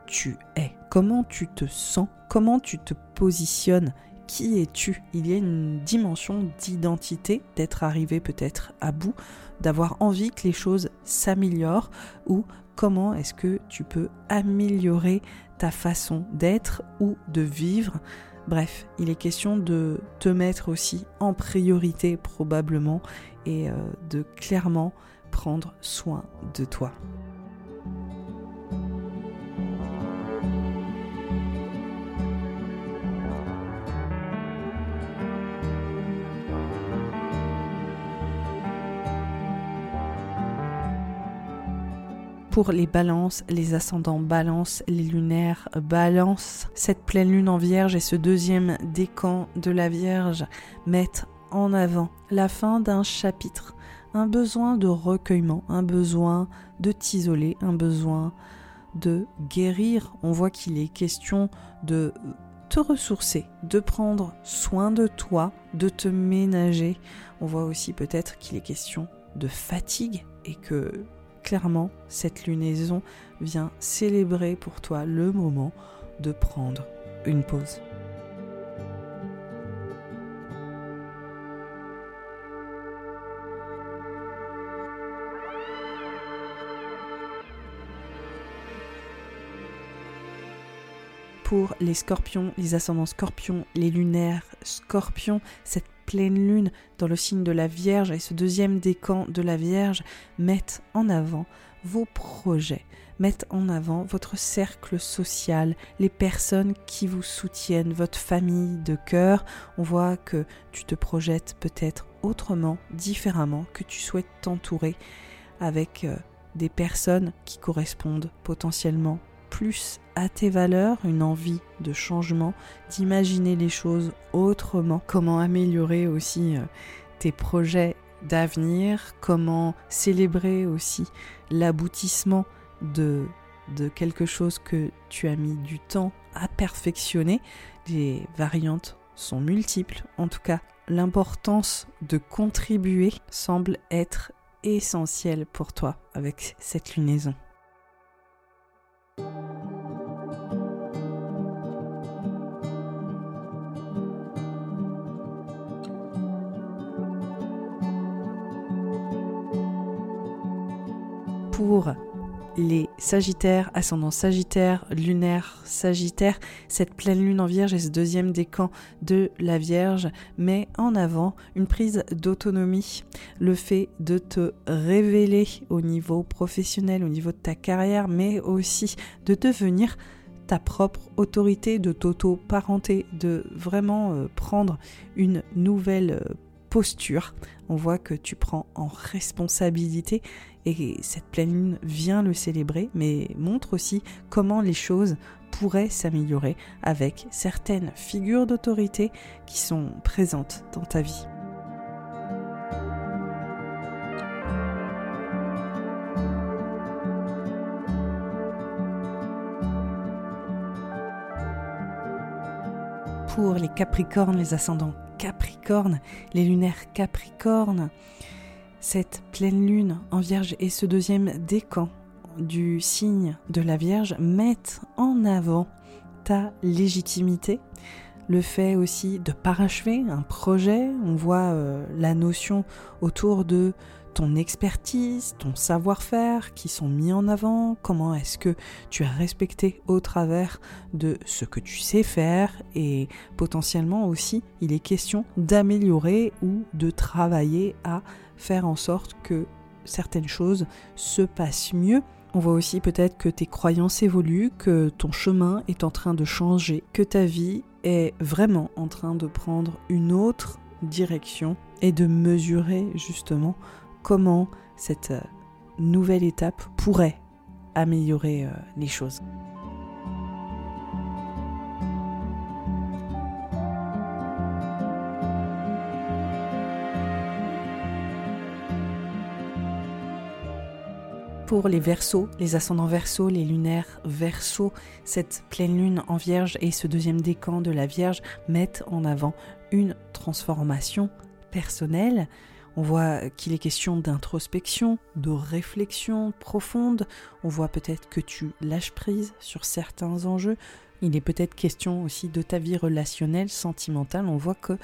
tu 0.06 0.36
es, 0.56 0.72
comment 0.90 1.24
tu 1.24 1.48
te 1.48 1.66
sens, 1.66 2.08
comment 2.28 2.60
tu 2.60 2.78
te 2.78 2.94
positionnes, 3.14 3.92
qui 4.26 4.60
es-tu? 4.60 5.02
Il 5.12 5.26
y 5.26 5.34
a 5.34 5.36
une 5.36 5.80
dimension 5.80 6.50
d'identité, 6.58 7.42
d'être 7.56 7.82
arrivé 7.82 8.20
peut-être 8.20 8.72
à 8.80 8.92
bout, 8.92 9.14
d'avoir 9.60 9.96
envie 10.00 10.30
que 10.30 10.42
les 10.44 10.52
choses 10.52 10.90
s'améliorent 11.04 11.90
ou 12.26 12.44
comment 12.76 13.14
est-ce 13.14 13.34
que 13.34 13.60
tu 13.68 13.84
peux 13.84 14.08
améliorer 14.28 15.22
ta 15.58 15.70
façon 15.70 16.24
d'être 16.32 16.82
ou 17.00 17.16
de 17.28 17.40
vivre? 17.40 18.00
Bref, 18.48 18.86
il 18.98 19.08
est 19.08 19.14
question 19.14 19.56
de 19.56 20.00
te 20.18 20.28
mettre 20.28 20.68
aussi 20.68 21.06
en 21.18 21.32
priorité 21.32 22.16
probablement 22.16 23.00
et 23.46 23.70
euh, 23.70 23.74
de 24.10 24.22
clairement 24.36 24.92
prendre 25.30 25.74
soin 25.80 26.24
de 26.54 26.64
toi. 26.64 26.92
Pour 42.54 42.70
les 42.70 42.86
balances, 42.86 43.42
les 43.48 43.74
ascendants 43.74 44.20
balance, 44.20 44.84
les 44.86 45.02
lunaires 45.02 45.68
balance. 45.74 46.68
Cette 46.76 47.02
pleine 47.02 47.32
lune 47.32 47.48
en 47.48 47.56
vierge 47.56 47.96
et 47.96 48.00
ce 48.00 48.14
deuxième 48.14 48.78
décan 48.94 49.48
de 49.56 49.72
la 49.72 49.88
vierge 49.88 50.46
mettent 50.86 51.26
en 51.50 51.72
avant 51.72 52.10
la 52.30 52.48
fin 52.48 52.78
d'un 52.78 53.02
chapitre, 53.02 53.74
un 54.14 54.28
besoin 54.28 54.76
de 54.76 54.86
recueillement, 54.86 55.64
un 55.68 55.82
besoin 55.82 56.48
de 56.78 56.92
t'isoler, 56.92 57.56
un 57.60 57.72
besoin 57.72 58.32
de 58.94 59.26
guérir. 59.50 60.14
On 60.22 60.30
voit 60.30 60.50
qu'il 60.50 60.78
est 60.78 60.86
question 60.86 61.50
de 61.82 62.14
te 62.68 62.78
ressourcer, 62.78 63.46
de 63.64 63.80
prendre 63.80 64.32
soin 64.44 64.92
de 64.92 65.08
toi, 65.08 65.52
de 65.74 65.88
te 65.88 66.06
ménager. 66.06 67.00
On 67.40 67.46
voit 67.46 67.64
aussi 67.64 67.92
peut-être 67.92 68.38
qu'il 68.38 68.56
est 68.56 68.64
question 68.64 69.08
de 69.34 69.48
fatigue 69.48 70.24
et 70.44 70.54
que 70.54 71.04
clairement, 71.44 71.90
cette 72.08 72.46
lunaison 72.46 73.02
vient 73.40 73.70
célébrer 73.78 74.56
pour 74.56 74.80
toi 74.80 75.04
le 75.04 75.30
moment 75.30 75.72
de 76.18 76.32
prendre 76.32 76.84
une 77.26 77.44
pause. 77.44 77.80
pour 91.44 91.76
les 91.78 91.94
scorpions, 91.94 92.52
les 92.56 92.74
ascendants 92.74 93.06
scorpions, 93.06 93.66
les 93.76 93.90
lunaires 93.90 94.42
scorpions, 94.62 95.40
cette 95.62 95.84
pleine 96.06 96.34
lune 96.34 96.70
dans 96.98 97.06
le 97.06 97.16
signe 97.16 97.44
de 97.44 97.52
la 97.52 97.66
Vierge 97.66 98.10
et 98.10 98.18
ce 98.18 98.34
deuxième 98.34 98.78
décan 98.78 99.26
de 99.28 99.42
la 99.42 99.56
Vierge 99.56 100.02
mettent 100.38 100.82
en 100.94 101.08
avant 101.08 101.46
vos 101.84 102.06
projets, 102.06 102.84
mettent 103.18 103.46
en 103.50 103.68
avant 103.68 104.04
votre 104.04 104.36
cercle 104.36 104.98
social, 104.98 105.76
les 105.98 106.08
personnes 106.08 106.74
qui 106.86 107.06
vous 107.06 107.22
soutiennent, 107.22 107.92
votre 107.92 108.18
famille 108.18 108.78
de 108.78 108.96
cœur. 109.06 109.44
On 109.78 109.82
voit 109.82 110.16
que 110.16 110.44
tu 110.72 110.84
te 110.84 110.94
projettes 110.94 111.56
peut-être 111.60 112.06
autrement, 112.22 112.78
différemment, 112.90 113.66
que 113.72 113.84
tu 113.84 114.00
souhaites 114.00 114.26
t'entourer 114.40 114.96
avec 115.60 116.04
euh, 116.04 116.16
des 116.54 116.68
personnes 116.68 117.32
qui 117.44 117.58
correspondent 117.58 118.30
potentiellement 118.42 119.18
plus 119.54 120.00
à 120.16 120.28
tes 120.28 120.50
valeurs, 120.50 120.98
une 121.04 121.22
envie 121.22 121.60
de 121.78 121.92
changement, 121.92 122.54
d'imaginer 122.90 123.54
les 123.54 123.68
choses 123.68 124.10
autrement, 124.32 125.00
comment 125.06 125.38
améliorer 125.38 126.08
aussi 126.08 126.56
euh, 126.56 126.62
tes 127.20 127.30
projets 127.30 127.94
d'avenir, 128.22 129.14
comment 129.20 129.76
célébrer 129.88 130.66
aussi 130.66 131.04
l'aboutissement 131.52 132.46
de, 132.82 133.28
de 133.76 133.86
quelque 133.86 134.26
chose 134.26 134.58
que 134.58 134.90
tu 135.08 135.28
as 135.28 135.36
mis 135.36 135.54
du 135.58 135.78
temps 135.78 136.10
à 136.34 136.48
perfectionner? 136.48 137.40
Les 137.86 138.26
variantes 138.36 138.98
sont 139.14 139.40
multiples, 139.40 140.02
en 140.18 140.26
tout 140.26 140.42
cas 140.42 140.58
l'importance 140.88 141.86
de 142.02 142.18
contribuer 142.18 143.12
semble 143.30 143.78
être 143.92 144.32
essentielle 144.64 145.46
pour 145.46 145.72
toi 145.72 145.96
avec 146.12 146.56
cette 146.58 146.96
lunaison. 146.96 147.36
Pour 161.56 161.94
les 162.56 162.88
Sagittaires, 162.98 163.70
ascendant 163.74 164.10
Sagittaire, 164.10 164.84
lunaire 164.90 165.60
Sagittaire, 165.64 166.38
cette 166.68 166.94
pleine 166.94 167.20
lune 167.20 167.40
en 167.40 167.46
Vierge 167.46 167.74
et 167.74 167.78
ce 167.78 167.88
deuxième 167.88 168.32
décan 168.32 168.70
de 169.02 169.30
la 169.38 169.58
Vierge 169.58 170.08
met 170.38 170.68
en 170.78 170.94
avant 170.94 171.34
une 171.56 171.66
prise 171.66 172.04
d'autonomie, 172.12 173.04
le 173.40 173.54
fait 173.54 173.88
de 174.00 174.18
te 174.18 174.52
révéler 174.66 175.46
au 175.70 175.80
niveau 175.80 176.22
professionnel, 176.22 177.04
au 177.04 177.08
niveau 177.08 177.32
de 177.32 177.36
ta 177.36 177.54
carrière, 177.54 178.08
mais 178.08 178.40
aussi 178.40 178.96
de 179.26 179.34
devenir 179.34 179.96
ta 180.46 180.58
propre 180.58 181.00
autorité, 181.16 181.78
de 181.78 181.92
t'auto-parenter, 181.92 183.06
de 183.12 183.44
vraiment 183.54 184.12
euh, 184.12 184.26
prendre 184.34 184.78
une 185.16 185.42
nouvelle 185.56 186.20
euh, 186.22 186.34
posture. 186.68 187.34
On 187.68 187.76
voit 187.76 187.98
que 187.98 188.14
tu 188.14 188.36
prends 188.36 188.66
en 188.74 188.88
responsabilité 188.88 190.22
et 190.66 190.96
cette 191.02 191.26
pleine 191.26 191.52
lune 191.52 191.78
vient 191.82 192.22
le 192.22 192.34
célébrer, 192.34 192.90
mais 192.94 193.28
montre 193.36 193.74
aussi 193.74 194.02
comment 194.30 194.60
les 194.60 194.72
choses 194.72 195.16
pourraient 195.50 195.88
s'améliorer 195.88 196.56
avec 196.82 197.26
certaines 197.30 197.92
figures 197.94 198.46
d'autorité 198.46 199.12
qui 199.46 199.58
sont 199.58 199.92
présentes 200.02 200.64
dans 200.72 200.84
ta 200.84 201.00
vie. 201.00 201.26
Pour 213.34 213.54
les 213.54 213.68
Capricornes, 213.68 214.36
les 214.36 214.54
ascendants 214.54 214.94
Capricornes, 215.18 216.00
les 216.34 216.44
lunaires 216.44 216.92
Capricornes, 216.92 217.90
cette 218.84 219.22
pleine 219.32 219.66
lune 219.66 219.98
en 220.10 220.20
Vierge 220.20 220.56
et 220.60 220.68
ce 220.68 220.84
deuxième 220.84 221.32
décan 221.46 221.88
du 222.36 222.82
signe 222.82 223.38
de 223.48 223.62
la 223.62 223.78
Vierge 223.78 224.14
mettent 224.18 224.82
en 224.98 225.24
avant 225.24 225.66
ta 226.22 226.52
légitimité, 226.62 227.60
le 228.28 228.42
fait 228.42 228.76
aussi 228.76 229.20
de 229.20 229.32
parachever 229.32 230.04
un 230.10 230.20
projet, 230.20 230.90
on 231.02 231.14
voit 231.14 231.52
euh, 231.54 231.86
la 231.96 232.14
notion 232.14 232.62
autour 233.00 233.46
de 233.46 233.72
ton 234.12 234.36
expertise, 234.36 235.34
ton 235.38 235.54
savoir-faire 235.54 236.52
qui 236.52 236.68
sont 236.68 236.88
mis 236.88 237.12
en 237.12 237.26
avant, 237.26 237.78
comment 237.80 238.14
est-ce 238.14 238.36
que 238.36 238.54
tu 238.90 239.02
as 239.02 239.08
respecté 239.10 239.80
au 239.86 240.00
travers 240.00 240.60
de 240.92 241.16
ce 241.24 241.46
que 241.46 241.58
tu 241.58 241.78
sais 241.78 242.02
faire? 242.02 242.52
Et 242.74 243.08
potentiellement 243.38 244.06
aussi 244.08 244.42
il 244.60 244.74
est 244.74 244.78
question 244.78 245.24
d'améliorer 245.38 246.34
ou 246.42 246.64
de 246.74 246.90
travailler 246.90 247.76
à 247.82 248.02
faire 248.36 248.66
en 248.66 248.76
sorte 248.76 249.16
que 249.22 249.46
certaines 249.84 250.28
choses 250.28 250.66
se 250.94 251.22
passent 251.22 251.72
mieux. 251.72 252.02
On 252.34 252.40
voit 252.40 252.54
aussi 252.54 252.80
peut-être 252.80 253.16
que 253.16 253.28
tes 253.28 253.46
croyances 253.46 254.02
évoluent, 254.02 254.50
que 254.58 254.88
ton 254.88 255.12
chemin 255.12 255.62
est 255.68 255.84
en 255.84 255.90
train 255.90 256.14
de 256.14 256.24
changer, 256.24 256.82
que 256.92 257.02
ta 257.02 257.24
vie 257.24 257.62
est 257.84 258.14
vraiment 258.18 258.70
en 258.76 258.88
train 258.88 259.14
de 259.14 259.26
prendre 259.26 259.78
une 259.88 260.10
autre 260.10 260.58
direction 260.82 261.56
et 261.80 261.92
de 261.92 262.06
mesurer 262.06 262.86
justement 262.94 263.54
comment 264.02 264.48
cette 264.76 265.12
euh, 265.12 265.20
nouvelle 265.78 266.24
étape 266.24 266.62
pourrait 266.76 267.20
améliorer 267.74 268.46
euh, 268.46 268.50
les 268.76 268.86
choses. 268.86 269.20
Pour 281.46 281.68
les 281.68 281.80
versos, 281.80 282.28
les 282.38 282.56
ascendants 282.56 282.86
versos, 282.86 283.28
les 283.28 283.44
lunaires 283.44 284.00
versos, 284.04 284.72
cette 285.04 285.44
pleine 285.50 285.76
lune 285.76 286.02
en 286.08 286.16
vierge 286.16 286.56
et 286.60 286.70
ce 286.70 286.86
deuxième 286.86 287.20
décan 287.20 287.60
de 287.60 287.70
la 287.70 287.86
vierge 287.86 288.22
mettent 288.48 288.82
en 288.86 289.04
avant 289.04 289.34
une 289.70 289.94
transformation 290.12 291.10
personnelle. 291.50 292.28
On 292.76 292.82
voit 292.82 293.28
qu'il 293.30 293.52
est 293.52 293.58
question 293.58 293.96
d'introspection, 293.96 294.98
de 295.16 295.30
réflexion 295.30 296.32
profonde. 296.40 297.06
On 297.42 297.48
voit 297.48 297.68
peut-être 297.68 298.08
que 298.08 298.20
tu 298.20 298.52
lâches 298.60 298.92
prise 298.92 299.34
sur 299.38 299.64
certains 299.64 300.24
enjeux. 300.24 300.56
Il 301.02 301.14
est 301.14 301.20
peut-être 301.20 301.54
question 301.54 302.02
aussi 302.04 302.28
de 302.28 302.42
ta 302.42 302.58
vie 302.58 302.76
relationnelle, 302.76 303.50
sentimentale. 303.50 304.26
On 304.26 304.36
voit 304.36 304.54
que 304.54 304.78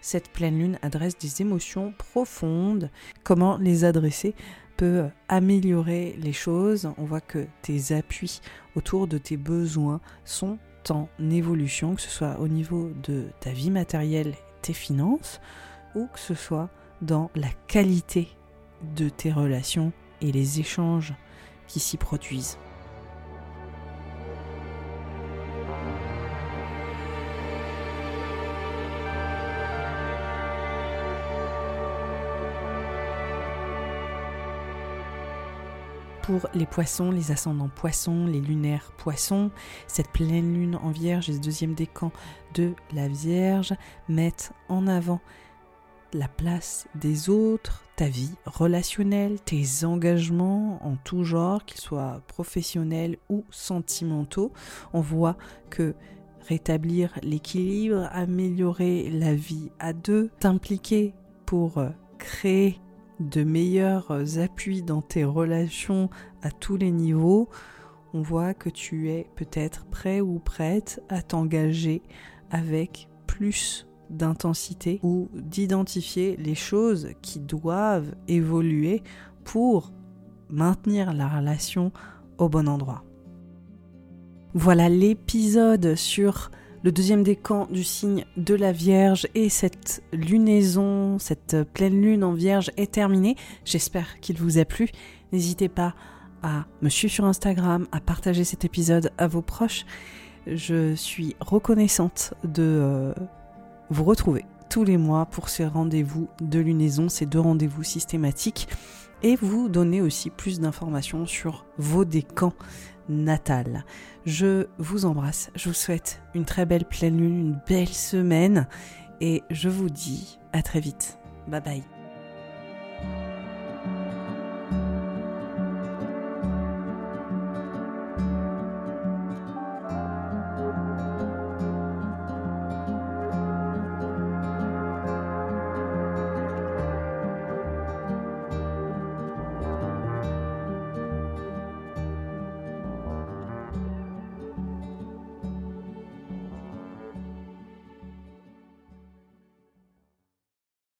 cette 0.00 0.30
pleine 0.30 0.58
lune 0.58 0.78
adresse 0.82 1.18
des 1.18 1.42
émotions 1.42 1.92
profondes. 1.98 2.90
Comment 3.22 3.58
les 3.58 3.84
adresser 3.84 4.34
peut 4.76 5.06
améliorer 5.28 6.16
les 6.20 6.32
choses. 6.32 6.90
On 6.98 7.04
voit 7.04 7.20
que 7.20 7.46
tes 7.62 7.92
appuis 7.92 8.40
autour 8.74 9.06
de 9.06 9.18
tes 9.18 9.36
besoins 9.36 10.00
sont 10.24 10.58
en 10.90 11.08
évolution, 11.30 11.94
que 11.94 12.00
ce 12.02 12.10
soit 12.10 12.38
au 12.38 12.48
niveau 12.48 12.90
de 13.02 13.24
ta 13.40 13.50
vie 13.50 13.70
matérielle, 13.70 14.34
tes 14.62 14.72
finances, 14.72 15.40
ou 15.94 16.06
que 16.06 16.18
ce 16.18 16.34
soit 16.34 16.70
dans 17.02 17.30
la 17.34 17.48
qualité 17.66 18.28
de 18.96 19.08
tes 19.08 19.32
relations 19.32 19.92
et 20.20 20.32
les 20.32 20.60
échanges 20.60 21.14
qui 21.66 21.80
s'y 21.80 21.96
produisent. 21.96 22.58
Pour 36.26 36.48
les 36.54 36.66
poissons, 36.66 37.12
les 37.12 37.30
ascendants 37.30 37.70
poissons, 37.72 38.26
les 38.26 38.40
lunaires 38.40 38.90
poissons. 38.98 39.52
Cette 39.86 40.10
pleine 40.10 40.54
lune 40.54 40.74
en 40.74 40.90
vierge 40.90 41.30
et 41.30 41.34
ce 41.34 41.38
deuxième 41.38 41.74
décan 41.74 42.10
de 42.54 42.74
la 42.92 43.06
vierge 43.06 43.74
mettent 44.08 44.52
en 44.68 44.88
avant 44.88 45.20
la 46.12 46.26
place 46.26 46.88
des 46.96 47.30
autres, 47.30 47.84
ta 47.94 48.08
vie 48.08 48.34
relationnelle, 48.44 49.38
tes 49.40 49.84
engagements 49.84 50.80
en 50.84 50.96
tout 50.96 51.22
genre, 51.22 51.64
qu'ils 51.64 51.80
soient 51.80 52.20
professionnels 52.26 53.18
ou 53.28 53.44
sentimentaux. 53.50 54.52
On 54.92 55.00
voit 55.00 55.36
que 55.70 55.94
rétablir 56.48 57.12
l'équilibre, 57.22 58.08
améliorer 58.10 59.10
la 59.10 59.34
vie 59.34 59.70
à 59.78 59.92
deux, 59.92 60.30
t'impliquer 60.40 61.14
pour 61.44 61.80
créer 62.18 62.80
de 63.20 63.44
meilleurs 63.44 64.38
appuis 64.38 64.82
dans 64.82 65.02
tes 65.02 65.24
relations 65.24 66.10
à 66.42 66.50
tous 66.50 66.76
les 66.76 66.90
niveaux, 66.90 67.48
on 68.12 68.22
voit 68.22 68.54
que 68.54 68.68
tu 68.68 69.10
es 69.10 69.26
peut-être 69.36 69.86
prêt 69.86 70.20
ou 70.20 70.38
prête 70.38 71.02
à 71.08 71.22
t'engager 71.22 72.02
avec 72.50 73.08
plus 73.26 73.86
d'intensité 74.10 75.00
ou 75.02 75.28
d'identifier 75.34 76.36
les 76.36 76.54
choses 76.54 77.08
qui 77.22 77.40
doivent 77.40 78.14
évoluer 78.28 79.02
pour 79.44 79.92
maintenir 80.48 81.12
la 81.12 81.28
relation 81.28 81.92
au 82.38 82.48
bon 82.48 82.68
endroit. 82.68 83.04
Voilà 84.54 84.88
l'épisode 84.88 85.96
sur 85.96 86.50
le 86.86 86.92
deuxième 86.92 87.24
décan 87.24 87.66
du 87.68 87.82
signe 87.82 88.24
de 88.36 88.54
la 88.54 88.70
Vierge 88.70 89.26
et 89.34 89.48
cette 89.48 90.04
lunaison, 90.12 91.18
cette 91.18 91.56
pleine 91.74 92.00
lune 92.00 92.22
en 92.22 92.32
Vierge 92.32 92.70
est 92.76 92.92
terminée. 92.92 93.34
J'espère 93.64 94.20
qu'il 94.20 94.38
vous 94.38 94.58
a 94.58 94.64
plu. 94.64 94.90
N'hésitez 95.32 95.68
pas 95.68 95.96
à 96.44 96.66
me 96.82 96.88
suivre 96.88 97.12
sur 97.12 97.24
Instagram, 97.24 97.88
à 97.90 97.98
partager 97.98 98.44
cet 98.44 98.64
épisode 98.64 99.10
à 99.18 99.26
vos 99.26 99.42
proches. 99.42 99.84
Je 100.46 100.94
suis 100.94 101.34
reconnaissante 101.40 102.34
de 102.44 102.62
euh, 102.62 103.14
vous 103.90 104.04
retrouver 104.04 104.44
tous 104.70 104.84
les 104.84 104.96
mois 104.96 105.26
pour 105.26 105.48
ces 105.48 105.66
rendez-vous 105.66 106.28
de 106.40 106.60
lunaison, 106.60 107.08
ces 107.08 107.26
deux 107.26 107.40
rendez-vous 107.40 107.82
systématiques, 107.82 108.68
et 109.24 109.34
vous 109.34 109.68
donner 109.68 110.02
aussi 110.02 110.30
plus 110.30 110.60
d'informations 110.60 111.26
sur 111.26 111.66
vos 111.78 112.04
décans 112.04 112.52
natales. 113.08 113.84
Je 114.26 114.66
vous 114.78 115.04
embrasse, 115.04 115.50
je 115.54 115.68
vous 115.68 115.74
souhaite 115.74 116.20
une 116.34 116.44
très 116.44 116.66
belle 116.66 116.84
pleine 116.84 117.16
lune, 117.16 117.38
une 117.38 117.60
belle 117.68 117.88
semaine 117.88 118.66
et 119.20 119.44
je 119.50 119.68
vous 119.68 119.88
dis 119.88 120.40
à 120.52 120.62
très 120.62 120.80
vite. 120.80 121.18
Bye 121.46 121.60
bye. 121.60 121.95